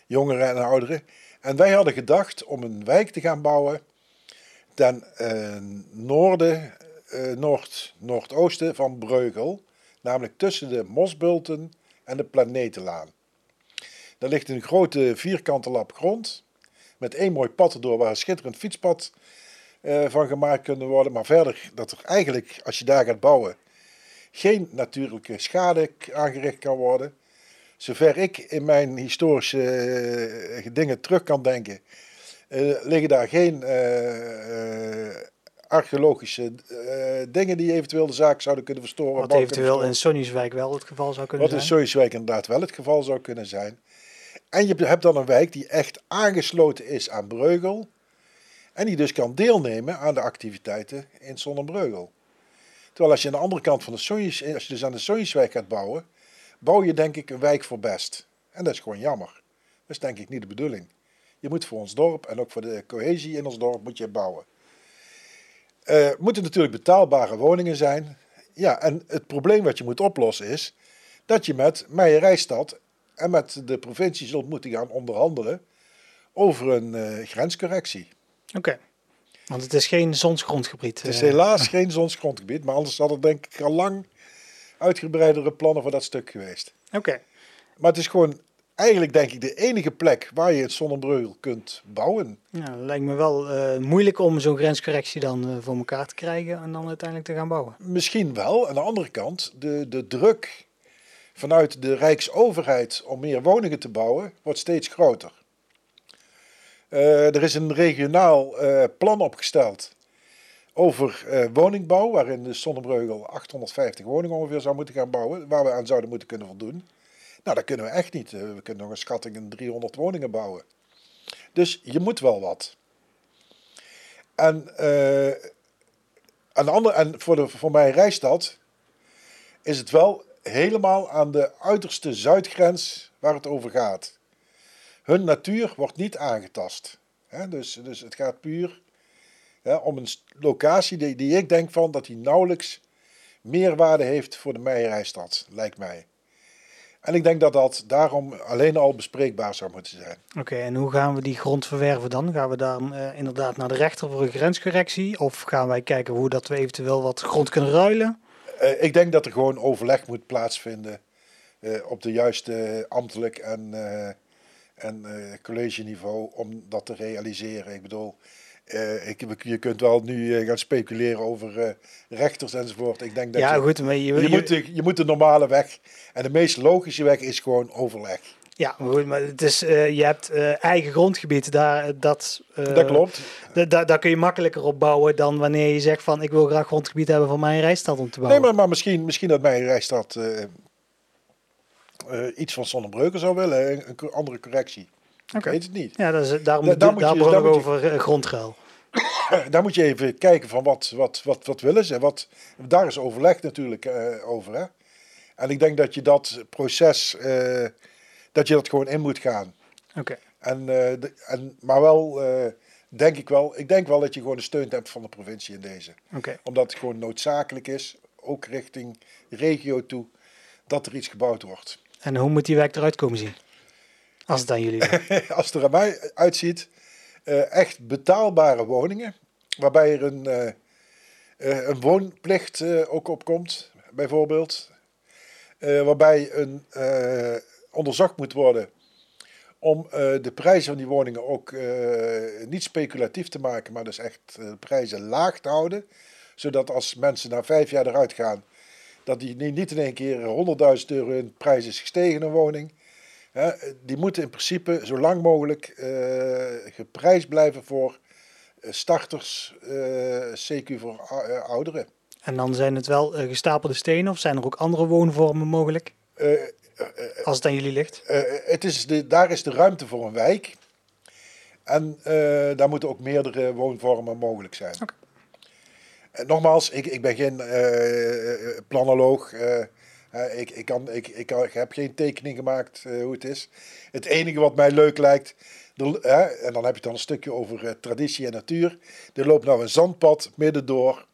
jongeren 0.06 0.48
en 0.48 0.56
ouderen. 0.56 1.02
En 1.40 1.56
wij 1.56 1.72
hadden 1.72 1.92
gedacht 1.92 2.44
om 2.44 2.62
een 2.62 2.84
wijk 2.84 3.10
te 3.10 3.20
gaan 3.20 3.42
bouwen 3.42 3.80
ten 4.74 5.16
eh, 5.16 5.56
noorden, 5.90 6.76
eh, 7.06 7.32
noord, 7.32 7.94
noordoosten 7.98 8.74
van 8.74 8.98
Breugel, 8.98 9.64
Namelijk 10.06 10.38
tussen 10.38 10.68
de 10.68 10.84
Mosbulten 10.84 11.72
en 12.04 12.16
de 12.16 12.24
Planetenlaan. 12.24 13.08
Daar 14.18 14.30
ligt 14.30 14.48
een 14.48 14.62
grote 14.62 15.12
vierkante 15.16 15.70
lap 15.70 15.92
grond. 15.92 16.44
Met 16.96 17.14
één 17.14 17.32
mooi 17.32 17.48
pad 17.48 17.74
erdoor 17.74 17.98
waar 17.98 18.10
een 18.10 18.16
schitterend 18.16 18.56
fietspad 18.56 19.12
van 20.08 20.26
gemaakt 20.26 20.62
kunnen 20.62 20.88
worden. 20.88 21.12
Maar 21.12 21.24
verder 21.24 21.70
dat 21.74 21.90
er 21.90 21.98
eigenlijk, 22.04 22.60
als 22.64 22.78
je 22.78 22.84
daar 22.84 23.04
gaat 23.04 23.20
bouwen, 23.20 23.56
geen 24.30 24.68
natuurlijke 24.70 25.38
schade 25.38 25.90
aangericht 26.12 26.58
kan 26.58 26.76
worden. 26.76 27.14
Zover 27.76 28.16
ik 28.16 28.38
in 28.38 28.64
mijn 28.64 28.96
historische 28.96 29.62
eh, 29.62 30.66
dingen 30.72 31.00
terug 31.00 31.22
kan 31.22 31.42
denken, 31.42 31.80
eh, 32.48 32.74
liggen 32.82 33.08
daar 33.08 33.28
geen 33.28 33.62
eh, 33.62 35.08
eh, 35.08 35.16
archeologische 35.66 36.52
eh, 36.68 37.26
dingen 37.28 37.56
die 37.56 37.72
eventueel 37.72 38.06
de 38.06 38.12
zaak 38.12 38.40
zouden 38.42 38.64
kunnen 38.64 38.82
verstoren. 38.82 39.20
Wat 39.20 39.32
eventueel 39.32 39.82
in 39.82 39.94
Sonnieswijk 39.94 40.52
wel 40.52 40.74
het 40.74 40.84
geval 40.84 41.12
zou 41.12 41.26
kunnen 41.26 41.46
wat 41.46 41.56
in 41.56 41.62
zijn. 41.62 41.78
Sojerswijk 41.78 42.12
inderdaad 42.12 42.46
wel 42.46 42.60
het 42.60 42.72
geval 42.72 43.02
zou 43.02 43.20
kunnen 43.20 43.46
zijn. 43.46 43.78
En 44.48 44.66
je 44.66 44.74
hebt 44.74 45.02
dan 45.02 45.16
een 45.16 45.26
wijk 45.26 45.52
die 45.52 45.66
echt 45.66 46.02
aangesloten 46.08 46.86
is 46.86 47.10
aan 47.10 47.26
Breugel. 47.26 47.88
En 48.76 48.86
die 48.86 48.96
dus 48.96 49.12
kan 49.12 49.34
deelnemen 49.34 49.98
aan 49.98 50.14
de 50.14 50.20
activiteiten 50.20 51.08
in 51.18 51.38
Zonnebreugel. 51.38 52.12
Terwijl 52.86 53.10
als 53.10 53.22
je 53.22 53.28
aan 53.28 53.34
de 53.34 53.40
andere 53.40 53.60
kant 53.60 53.84
van 53.84 53.92
de 53.92 53.98
Sonjes, 53.98 54.44
als 54.54 54.66
je 54.66 54.72
dus 54.72 54.84
aan 54.84 54.92
de 54.92 54.98
Sonjeswijk 54.98 55.52
gaat 55.52 55.68
bouwen, 55.68 56.06
bouw 56.58 56.84
je 56.84 56.94
denk 56.94 57.16
ik 57.16 57.30
een 57.30 57.38
wijk 57.38 57.64
voor 57.64 57.78
best. 57.78 58.26
En 58.50 58.64
dat 58.64 58.72
is 58.72 58.80
gewoon 58.80 58.98
jammer. 58.98 59.42
Dat 59.86 59.96
is 59.96 59.98
denk 59.98 60.18
ik 60.18 60.28
niet 60.28 60.40
de 60.40 60.46
bedoeling. 60.46 60.88
Je 61.38 61.48
moet 61.48 61.64
voor 61.64 61.78
ons 61.78 61.94
dorp 61.94 62.26
en 62.26 62.40
ook 62.40 62.50
voor 62.50 62.62
de 62.62 62.84
cohesie 62.86 63.36
in 63.36 63.46
ons 63.46 63.58
dorp 63.58 63.82
moet 63.82 63.98
je 63.98 64.08
bouwen. 64.08 64.44
Eh, 65.82 66.10
moeten 66.18 66.42
natuurlijk 66.42 66.72
betaalbare 66.72 67.36
woningen 67.36 67.76
zijn. 67.76 68.18
Ja, 68.52 68.80
en 68.80 69.02
het 69.06 69.26
probleem 69.26 69.64
wat 69.64 69.78
je 69.78 69.84
moet 69.84 70.00
oplossen 70.00 70.46
is 70.46 70.74
dat 71.24 71.46
je 71.46 71.54
met 71.54 71.84
Meijerijstad 71.88 72.78
en 73.14 73.30
met 73.30 73.62
de 73.64 73.78
provincie 73.78 74.26
zult 74.26 74.48
moeten 74.48 74.70
gaan 74.70 74.90
onderhandelen 74.90 75.64
over 76.32 76.68
een 76.68 76.94
eh, 76.94 77.26
grenscorrectie. 77.26 78.08
Oké. 78.54 78.78
Want 79.46 79.62
het 79.62 79.74
is 79.74 79.86
geen 79.86 80.14
zonsgrondgebied. 80.14 81.02
Het 81.02 81.14
is 81.14 81.22
eh. 81.22 81.28
helaas 81.28 81.68
geen 81.68 81.90
zonsgrondgebied, 81.90 82.64
maar 82.64 82.74
anders 82.74 82.98
hadden 82.98 83.20
denk 83.20 83.46
ik 83.46 83.60
al 83.60 83.72
lang 83.72 84.06
uitgebreidere 84.78 85.52
plannen 85.52 85.82
voor 85.82 85.92
dat 85.92 86.04
stuk 86.04 86.30
geweest. 86.30 86.72
Oké. 86.92 87.20
Maar 87.76 87.90
het 87.90 88.00
is 88.00 88.06
gewoon 88.06 88.40
eigenlijk 88.74 89.12
denk 89.12 89.32
ik 89.32 89.40
de 89.40 89.54
enige 89.54 89.90
plek 89.90 90.30
waar 90.34 90.52
je 90.52 90.62
het 90.62 90.72
Zonnebreugel 90.72 91.36
kunt 91.40 91.82
bouwen. 91.84 92.38
Ja, 92.50 92.76
lijkt 92.76 93.04
me 93.04 93.14
wel 93.14 93.50
eh, 93.50 93.78
moeilijk 93.78 94.18
om 94.18 94.40
zo'n 94.40 94.56
grenscorrectie 94.56 95.20
dan 95.20 95.48
eh, 95.48 95.56
voor 95.60 95.76
elkaar 95.76 96.06
te 96.06 96.14
krijgen 96.14 96.62
en 96.62 96.72
dan 96.72 96.88
uiteindelijk 96.88 97.28
te 97.28 97.34
gaan 97.34 97.48
bouwen. 97.48 97.76
Misschien 97.78 98.34
wel. 98.34 98.68
Aan 98.68 98.74
de 98.74 98.80
andere 98.80 99.08
kant, 99.08 99.52
de, 99.58 99.88
de 99.88 100.06
druk 100.06 100.66
vanuit 101.32 101.82
de 101.82 101.94
Rijksoverheid 101.94 103.02
om 103.06 103.20
meer 103.20 103.42
woningen 103.42 103.78
te 103.78 103.88
bouwen 103.88 104.32
wordt 104.42 104.58
steeds 104.58 104.88
groter. 104.88 105.32
Eh, 106.88 107.34
er 107.34 107.42
is 107.42 107.54
een 107.54 107.74
regionaal 107.74 108.58
eh, 108.58 108.84
plan 108.98 109.20
opgesteld 109.20 109.94
over 110.72 111.24
eh, 111.28 111.48
woningbouw, 111.52 112.10
waarin 112.10 112.42
de 112.42 112.52
Zonnebreugel 112.52 113.26
850 113.26 114.04
woningen 114.04 114.36
ongeveer 114.36 114.60
zou 114.60 114.74
moeten 114.74 114.94
gaan 114.94 115.10
bouwen, 115.10 115.48
waar 115.48 115.64
we 115.64 115.72
aan 115.72 115.86
zouden 115.86 116.08
moeten 116.08 116.28
kunnen 116.28 116.46
voldoen. 116.46 116.88
Nou, 117.42 117.56
dat 117.56 117.64
kunnen 117.64 117.86
we 117.86 117.92
echt 117.92 118.12
niet. 118.12 118.30
We 118.30 118.60
kunnen 118.62 118.82
nog 118.82 118.92
een 118.92 118.96
schatting 118.96 119.36
in 119.36 119.48
300 119.48 119.94
woningen 119.94 120.30
bouwen. 120.30 120.62
Dus 121.52 121.80
je 121.82 122.00
moet 122.00 122.20
wel 122.20 122.40
wat. 122.40 122.76
En, 124.34 124.64
de 124.64 125.52
andere, 126.52 126.94
en 126.94 127.20
voor, 127.20 127.36
de, 127.36 127.48
voor 127.48 127.70
mijn 127.70 127.92
reisstad 127.92 128.58
is 129.62 129.78
het 129.78 129.90
wel 129.90 130.24
helemaal 130.42 131.10
aan 131.10 131.30
de 131.30 131.50
uiterste 131.60 132.14
zuidgrens 132.14 133.12
waar 133.18 133.34
het 133.34 133.46
over 133.46 133.70
gaat. 133.70 134.15
Hun 135.06 135.24
natuur 135.24 135.72
wordt 135.76 135.96
niet 135.96 136.16
aangetast. 136.16 136.98
Hè? 137.26 137.48
Dus, 137.48 137.80
dus 137.82 138.00
het 138.00 138.14
gaat 138.14 138.40
puur 138.40 138.80
om 139.82 139.96
een 139.96 140.08
locatie 140.38 140.98
die, 140.98 141.14
die 141.14 141.36
ik 141.36 141.48
denk 141.48 141.70
van 141.70 141.90
dat 141.90 142.06
die 142.06 142.16
nauwelijks 142.16 142.80
meerwaarde 143.40 144.04
heeft 144.04 144.36
voor 144.36 144.52
de 144.52 144.58
Meijerijstad, 144.58 145.46
lijkt 145.50 145.78
mij. 145.78 146.06
En 147.00 147.14
ik 147.14 147.24
denk 147.24 147.40
dat 147.40 147.52
dat 147.52 147.84
daarom 147.86 148.32
alleen 148.32 148.76
al 148.76 148.94
bespreekbaar 148.94 149.54
zou 149.54 149.70
moeten 149.72 149.96
zijn. 149.96 150.16
Oké, 150.38 150.56
en 150.56 150.74
hoe 150.74 150.90
gaan 150.90 151.14
we 151.14 151.22
die 151.22 151.36
grond 151.36 151.66
verwerven 151.66 152.10
dan? 152.10 152.32
Gaan 152.32 152.48
we 152.48 152.56
dan 152.56 152.94
eh, 152.94 153.18
inderdaad 153.18 153.56
naar 153.56 153.68
de 153.68 153.74
rechter 153.74 154.10
voor 154.10 154.22
een 154.22 154.28
grenscorrectie? 154.28 155.18
Of 155.18 155.42
gaan 155.42 155.68
wij 155.68 155.82
kijken 155.82 156.14
hoe 156.14 156.28
dat 156.28 156.46
we 156.46 156.56
eventueel 156.56 157.02
wat 157.02 157.20
grond 157.20 157.48
kunnen 157.48 157.70
ruilen? 157.70 158.20
Eh, 158.58 158.82
ik 158.82 158.94
denk 158.94 159.12
dat 159.12 159.26
er 159.26 159.32
gewoon 159.32 159.58
overleg 159.58 160.06
moet 160.06 160.26
plaatsvinden 160.26 161.00
eh, 161.58 161.90
op 161.90 162.02
de 162.02 162.12
juiste 162.12 162.86
ambtelijk 162.88 163.38
en, 163.38 163.74
en 164.76 165.04
eh, 165.04 165.38
collegeniveau 165.42 166.28
om 166.34 166.62
dat 166.68 166.86
te 166.86 166.94
realiseren. 166.94 167.74
Ik 167.74 167.82
bedoel, 167.82 168.14
eh, 168.64 169.08
ik, 169.08 169.24
je 169.42 169.58
kunt 169.58 169.80
wel 169.80 170.00
nu 170.04 170.36
eh, 170.38 170.46
gaan 170.46 170.58
speculeren 170.58 171.20
over 171.20 171.76
rechters 172.08 172.54
enzovoort. 172.54 173.02
Ik 173.02 173.14
denk 173.14 173.32
dat 173.32 173.42
Ja, 173.42 173.54
je, 173.54 173.60
goed, 173.60 173.82
maar 173.82 173.96
je, 173.96 174.14
je, 174.14 174.20
je- 174.22 174.28
moet 174.28 174.48
de, 174.48 174.74
je 174.74 174.82
moet 174.82 174.96
de 174.96 175.04
normale 175.04 175.48
weg. 175.48 175.78
En 176.12 176.22
de 176.22 176.30
meest 176.30 176.56
logische 176.56 177.04
weg 177.04 177.18
is 177.20 177.40
gewoon 177.40 177.72
overleg. 177.72 178.20
ja, 178.50 178.74
maar 178.78 178.92
goed, 178.92 179.06
maar 179.06 179.20
het 179.20 179.42
is, 179.42 179.58
je 179.60 180.04
hebt 180.04 180.30
eigen 180.60 180.92
grondgebied, 180.92 181.52
daar, 181.52 181.98
dat, 181.98 182.42
dat 182.54 182.86
klopt. 182.86 183.20
da- 183.54 183.64
da- 183.64 183.84
daar 183.84 183.98
kun 183.98 184.10
je 184.10 184.16
makkelijker 184.16 184.62
op 184.62 184.78
bouwen 184.80 185.16
dan 185.16 185.38
wanneer 185.38 185.72
je 185.74 185.80
zegt 185.80 186.02
van 186.02 186.22
ik 186.22 186.30
wil 186.30 186.46
graag 186.46 186.66
grondgebied 186.66 187.08
hebben 187.08 187.28
voor 187.28 187.38
mijn 187.40 187.60
rijstad 187.60 187.98
om 187.98 188.10
te 188.10 188.18
Nee, 188.20 188.28
bouwen. 188.28 188.46
maar, 188.48 188.54
maar 188.54 188.68
misschien, 188.68 189.04
misschien 189.04 189.28
dat 189.28 189.40
mijn 189.42 189.62
Rijstad 189.64 190.16
eh, 192.10 192.26
iets 192.36 192.54
van 192.54 192.66
Zonnebreuken 192.66 193.20
zou 193.20 193.34
willen. 193.34 193.88
Een, 193.88 194.10
andere 194.12 194.40
correctie. 194.40 194.88
Ik 195.34 195.44
weet 195.44 195.62
het 195.62 195.72
niet. 195.72 195.96
Ja, 195.96 196.10
dat 196.10 196.26
is, 196.26 196.42
daarom 196.42 196.66
Da- 196.66 196.72
da, 196.74 196.78
daar 196.78 196.92
moet 196.92 197.00
je- 197.00 197.30
daar 197.30 197.42
moet 197.42 197.52
je- 197.52 197.58
over 197.58 197.92
eh, 197.92 197.98
grondruil. 197.98 198.56
Daar 199.50 199.62
moet 199.62 199.74
je 199.74 199.82
even 199.82 200.18
kijken 200.18 200.48
van 200.48 200.62
wat, 200.64 200.90
wat, 200.96 201.22
wat, 201.24 201.46
wat 201.46 201.60
willen 201.60 201.84
ze. 201.84 201.98
Wat, 201.98 202.28
daar 202.56 202.86
is 202.86 202.98
overleg 202.98 203.42
natuurlijk 203.42 203.84
eh, 203.84 204.28
over. 204.28 204.54
Hè? 204.54 204.64
En 205.34 205.50
ik 205.50 205.58
denk 205.58 205.76
dat 205.76 205.94
je 205.94 206.02
dat 206.02 206.44
proces, 206.50 207.16
dat 208.32 208.48
je 208.48 208.54
dat 208.54 208.68
gewoon 208.68 208.88
in 208.88 209.00
moet 209.00 209.18
gaan. 209.18 209.54
Oké, 209.96 210.18
En, 210.38 210.66
de- 210.66 211.12
en, 211.26 211.56
maar 211.60 211.80
wel, 211.80 212.20
denk 212.88 213.16
ik 213.16 213.28
wel, 213.28 213.58
ik 213.58 213.68
denk 213.68 213.86
wel 213.88 214.00
dat 214.00 214.14
je 214.14 214.20
gewoon 214.20 214.36
de 214.36 214.42
steun 214.42 214.66
hebt 214.68 214.88
van 214.90 215.02
de 215.02 215.08
provincie 215.08 215.54
in 215.54 215.60
deze. 215.60 215.92
Omdat 216.42 216.70
het 216.70 216.74
gewoon 216.80 216.98
noodzakelijk 216.98 217.68
is, 217.68 217.96
ook 218.20 218.44
richting 218.44 219.00
regio 219.30 219.86
toe, 219.86 220.04
dat 220.66 220.86
er 220.86 220.94
iets 220.94 221.08
gebouwd 221.08 221.42
wordt. 221.42 221.78
En 222.06 222.16
hoe 222.16 222.30
moet 222.30 222.46
die 222.46 222.56
wijk 222.56 222.76
eruit 222.76 222.96
komen 222.96 223.18
zien? 223.18 223.34
Als 224.26 224.40
het 224.40 224.48
jullie. 224.48 224.82
Als 225.36 225.46
het 225.46 225.54
er 225.54 225.64
aan 225.64 225.70
mij 225.70 226.10
uitziet, 226.14 226.68
eh, 227.24 227.52
echt 227.52 227.86
betaalbare 227.86 228.64
woningen, 228.64 229.14
waarbij 229.58 229.92
er 229.92 230.02
een, 230.02 230.26
eh, 230.26 230.46
eh, 231.36 231.68
een 231.68 231.80
woonplicht 231.80 232.62
ook 232.88 233.08
op 233.08 233.24
komt, 233.24 233.70
bijvoorbeeld. 233.90 234.70
Waarbij 235.58 236.32
een, 236.32 236.64
onderzocht 237.70 238.16
moet 238.16 238.32
worden 238.32 238.68
om 239.58 239.86
de 240.22 240.32
prijzen 240.34 240.64
van 240.64 240.76
die 240.76 240.86
woningen 240.86 241.28
ook 241.28 241.54
niet 242.48 242.62
speculatief 242.62 243.28
te 243.28 243.38
maken, 243.38 243.72
maar 243.72 243.84
dus 243.84 243.98
echt 243.98 244.20
de 244.36 244.56
prijzen 244.56 245.08
laag 245.08 245.38
te 245.38 245.48
houden. 245.48 245.86
Zodat 246.34 246.70
als 246.70 246.94
mensen 246.94 247.30
na 247.30 247.42
vijf 247.42 247.70
jaar 247.70 247.86
eruit 247.86 248.12
gaan, 248.12 248.44
dat 249.06 249.20
die 249.20 249.36
niet 249.36 249.70
in 249.70 249.78
één 249.78 249.94
keer 249.94 250.18
100.000 250.78 250.86
euro 250.86 251.10
in 251.10 251.34
prijs 251.38 251.66
is 251.66 251.80
gestegen 251.80 252.22
een 252.22 252.30
woning. 252.30 252.72
Die 253.84 253.96
moeten 253.96 254.22
in 254.22 254.28
principe 254.28 254.80
zo 254.84 254.98
lang 254.98 255.22
mogelijk 255.22 255.68
eh, 255.68 256.72
geprijsd 256.74 257.28
blijven 257.28 257.64
voor 257.64 257.98
eh, 258.60 258.72
starters, 258.72 259.56
eh, 259.62 260.32
CQ 260.32 260.78
voor 260.78 261.00
ou- 261.00 261.38
ouderen. 261.38 261.86
En 262.22 262.36
dan 262.36 262.54
zijn 262.54 262.74
het 262.74 262.86
wel 262.86 263.10
gestapelde 263.10 263.74
stenen 263.74 264.12
of 264.12 264.18
zijn 264.18 264.36
er 264.36 264.44
ook 264.44 264.54
andere 264.54 264.86
woonvormen 264.86 265.46
mogelijk? 265.46 265.92
Als 267.24 267.36
het 267.36 267.46
aan 267.46 267.54
jullie 267.54 267.72
ligt. 267.72 268.02
het 268.44 268.64
is 268.64 268.86
de, 268.86 269.06
daar 269.06 269.30
is 269.30 269.42
de 269.42 269.50
ruimte 269.50 269.86
voor 269.86 270.06
een 270.06 270.12
wijk. 270.12 270.56
En 271.64 271.98
daar 272.56 272.68
moeten 272.68 272.88
ook 272.88 273.00
meerdere 273.00 273.52
woonvormen 273.52 274.16
mogelijk 274.16 274.54
zijn. 274.54 274.74
Oké. 274.82 274.94
En 276.16 276.26
nogmaals, 276.26 276.70
ik, 276.70 276.86
ik 276.86 277.02
ben 277.02 277.14
geen 277.14 277.40
eh, 277.40 278.58
planoloog. 278.68 279.32
eh, 279.32 279.60
eh, 280.10 280.38
ik, 280.38 280.50
ik, 280.50 280.64
kan, 280.64 280.90
ik, 280.90 281.08
ik, 281.08 281.30
heb 281.52 281.72
geen 281.72 281.94
tekening 281.94 282.36
gemaakt 282.36 282.82
eh, 282.86 283.02
hoe 283.02 283.12
het 283.12 283.24
is. 283.24 283.48
Het 283.90 284.04
enige 284.04 284.40
wat 284.40 284.56
mij 284.56 284.70
leuk 284.70 284.98
lijkt, 284.98 285.34
en 285.76 286.52
dan 286.52 286.64
heb 286.64 286.74
je 286.74 286.80
dan 286.80 286.92
een 286.92 286.98
stukje 286.98 287.32
over 287.32 287.66
eh, 287.66 287.72
traditie 287.80 288.26
en 288.26 288.32
natuur. 288.32 288.78
Er 289.14 289.26
loopt 289.26 289.44
nou 289.44 289.62
een 289.62 289.68
zandpad 289.68 290.30
midden 290.34 290.66
door, 290.66 291.06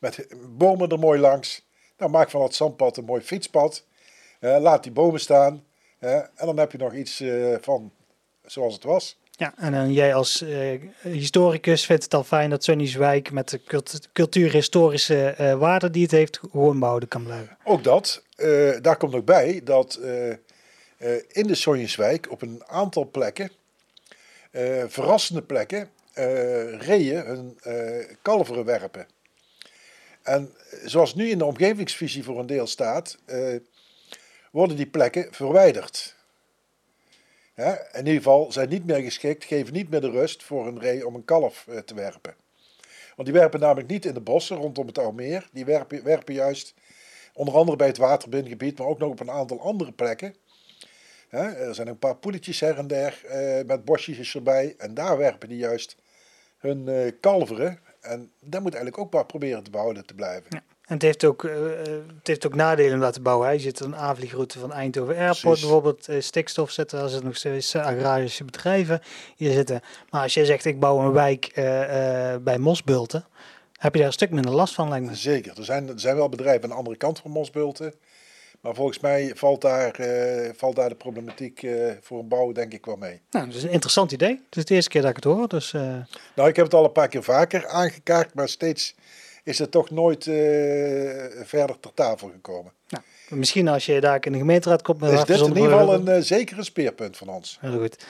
met 0.00 0.26
bomen 0.48 0.88
er 0.88 0.98
mooi 0.98 1.20
langs. 1.20 1.66
Nou, 1.96 2.10
maak 2.10 2.30
van 2.30 2.40
dat 2.40 2.54
zandpad 2.54 2.96
een 2.96 3.04
mooi 3.04 3.22
fietspad. 3.22 3.84
Eh, 4.40 4.58
laat 4.60 4.82
die 4.82 4.92
bomen 4.92 5.20
staan. 5.20 5.64
en 5.98 6.30
dan 6.36 6.58
heb 6.58 6.72
je 6.72 6.78
nog 6.78 6.94
iets 6.94 7.20
eh, 7.20 7.54
van 7.60 7.92
zoals 8.44 8.74
het 8.74 8.84
was. 8.84 9.18
Ja, 9.38 9.54
en 9.56 9.72
dan 9.72 9.92
jij 9.92 10.14
als 10.14 10.42
uh, 10.42 10.80
historicus 11.02 11.86
vindt 11.86 12.02
het 12.02 12.14
al 12.14 12.24
fijn 12.24 12.50
dat 12.50 12.64
Sunniswijk 12.64 13.30
met 13.30 13.48
de 13.48 13.62
cult 13.64 14.08
cultuurhistorische 14.12 15.34
uh, 15.40 15.54
waarde 15.54 15.90
die 15.90 16.02
het 16.02 16.10
heeft 16.10 16.38
gewoon 16.38 16.78
behouden 16.78 17.08
kan 17.08 17.24
blijven. 17.24 17.56
Ook 17.64 17.84
dat. 17.84 18.22
Daar 18.80 18.96
komt 18.96 19.14
ook 19.14 19.24
bij 19.24 19.60
dat 19.64 20.00
in 21.28 21.46
de 21.46 21.54
Sonjeswijk 21.54 22.30
op 22.30 22.42
een 22.42 22.62
aantal 22.66 23.10
plekken, 23.10 23.50
verrassende 24.86 25.42
plekken, 25.42 25.90
reeën 26.78 27.24
hun 27.24 27.58
kalveren 28.22 28.64
werpen. 28.64 29.06
En 30.22 30.52
zoals 30.84 31.14
nu 31.14 31.28
in 31.28 31.38
de 31.38 31.44
omgevingsvisie 31.44 32.24
voor 32.24 32.38
een 32.38 32.46
deel 32.46 32.66
staat, 32.66 33.18
worden 34.50 34.76
die 34.76 34.86
plekken 34.86 35.28
verwijderd. 35.30 36.16
In 37.66 37.98
ieder 37.98 38.12
geval 38.12 38.52
zijn 38.52 38.68
niet 38.68 38.86
meer 38.86 39.02
geschikt, 39.02 39.44
geven 39.44 39.72
niet 39.72 39.90
meer 39.90 40.00
de 40.00 40.10
rust 40.10 40.42
voor 40.42 40.66
een 40.66 40.80
ree 40.80 41.06
om 41.06 41.14
een 41.14 41.24
kalf 41.24 41.66
eh, 41.68 41.78
te 41.78 41.94
werpen. 41.94 42.34
Want 43.16 43.28
die 43.28 43.38
werpen 43.38 43.60
namelijk 43.60 43.88
niet 43.88 44.04
in 44.04 44.14
de 44.14 44.20
bossen 44.20 44.56
rondom 44.56 44.86
het 44.86 44.98
Almeer. 44.98 45.48
Die 45.52 45.64
werpen, 45.64 46.04
werpen 46.04 46.34
juist 46.34 46.74
onder 47.32 47.54
andere 47.54 47.76
bij 47.76 47.86
het 47.86 47.96
waterbindgebied, 47.96 48.78
maar 48.78 48.86
ook 48.86 48.98
nog 48.98 49.10
op 49.10 49.20
een 49.20 49.30
aantal 49.30 49.60
andere 49.60 49.92
plekken. 49.92 50.34
er 51.28 51.74
zijn 51.74 51.88
een 51.88 51.98
paar 51.98 52.16
poeletjes 52.16 52.60
her 52.60 52.78
en 52.78 52.86
der 52.86 53.24
eh, 53.24 53.66
met 53.66 53.84
bosjes 53.84 54.34
erbij. 54.34 54.74
En 54.78 54.94
daar 54.94 55.16
werpen 55.16 55.48
die 55.48 55.58
juist 55.58 55.96
hun 56.58 56.86
uh, 56.88 57.12
kalveren. 57.20 57.78
En 58.00 58.32
dat 58.40 58.62
moet 58.62 58.74
eigenlijk 58.74 58.98
ook 58.98 59.12
maar 59.12 59.26
proberen 59.26 59.62
te 59.62 59.70
behouden 59.70 60.06
te 60.06 60.14
blijven. 60.14 60.46
Ja. 60.48 60.62
En 60.88 60.94
het 60.94 61.02
heeft 61.02 61.24
ook, 61.24 61.42
uh, 61.42 61.52
het 62.18 62.26
heeft 62.26 62.46
ook 62.46 62.54
nadelen 62.54 62.94
om 62.94 63.00
dat 63.00 63.12
te 63.12 63.20
bouwen. 63.20 63.52
Je 63.52 63.58
zit 63.58 63.80
een 63.80 63.96
aanvliegroute 63.96 64.58
van 64.58 64.72
Eindhoven 64.72 65.16
Airport 65.16 65.60
bijvoorbeeld. 65.60 66.08
Uh, 66.08 66.20
stikstof 66.20 66.70
zetten, 66.70 66.98
er 66.98 67.08
zitten 67.08 67.26
nog 67.26 67.36
steeds 67.36 67.76
agrarische 67.76 68.44
bedrijven 68.44 69.02
hier 69.36 69.52
zitten. 69.52 69.80
Maar 70.10 70.22
als 70.22 70.34
jij 70.34 70.44
zegt 70.44 70.64
ik 70.64 70.80
bouw 70.80 71.00
een 71.00 71.12
wijk 71.12 71.50
bij 72.42 72.58
Mosbulten, 72.58 73.24
heb 73.72 73.92
je 73.92 73.98
daar 73.98 74.08
een 74.08 74.14
stuk 74.14 74.30
minder 74.30 74.52
last 74.52 74.74
van 74.74 74.88
lijkt 74.88 75.06
me. 75.06 75.14
Zeker, 75.14 75.58
er 75.58 75.64
zijn, 75.64 75.88
er 75.88 76.00
zijn 76.00 76.16
wel 76.16 76.28
bedrijven 76.28 76.62
aan 76.62 76.68
de 76.68 76.74
andere 76.74 76.96
kant 76.96 77.18
van 77.18 77.30
Mosbulten. 77.30 77.94
Maar 78.60 78.74
volgens 78.74 79.00
mij 79.00 79.32
valt 79.34 79.60
daar, 79.60 80.00
valt 80.56 80.76
daar 80.76 80.88
de 80.88 80.94
problematiek 80.94 81.66
voor 82.00 82.18
een 82.18 82.28
bouw 82.28 82.52
denk 82.52 82.72
ik 82.72 82.86
wel 82.86 82.96
mee. 82.96 83.20
Nou, 83.30 83.46
dat 83.46 83.54
is 83.54 83.62
een 83.62 83.70
interessant 83.70 84.12
idee. 84.12 84.42
Het 84.46 84.56
is 84.56 84.64
de 84.64 84.74
eerste 84.74 84.90
keer 84.90 85.00
dat 85.00 85.10
ik 85.10 85.16
het 85.16 85.24
hoor. 85.24 85.48
Dus, 85.48 85.72
Nou, 86.34 86.48
ik 86.48 86.56
heb 86.56 86.64
het 86.64 86.74
al 86.74 86.84
een 86.84 86.92
paar 86.92 87.08
keer 87.08 87.22
vaker 87.22 87.66
aangekaart, 87.66 88.34
maar 88.34 88.48
steeds 88.48 88.94
is 89.48 89.58
het 89.58 89.70
toch 89.70 89.90
nooit 89.90 90.26
uh, 90.26 90.34
verder 91.42 91.80
ter 91.80 91.94
tafel 91.94 92.28
gekomen. 92.28 92.72
Nou, 92.88 93.02
misschien 93.28 93.68
als 93.68 93.86
je 93.86 94.00
daar 94.00 94.24
in 94.26 94.32
de 94.32 94.38
gemeenteraad 94.38 94.82
komt. 94.82 95.00
Met 95.00 95.12
is 95.12 95.24
dit 95.24 95.40
in 95.40 95.46
ieder 95.46 95.62
geval 95.62 95.94
een 95.94 96.08
uh, 96.08 96.16
zekere 96.20 96.64
speerpunt 96.64 97.16
van 97.16 97.28
ons. 97.28 97.58
Heel 97.60 97.78
goed. 97.78 98.04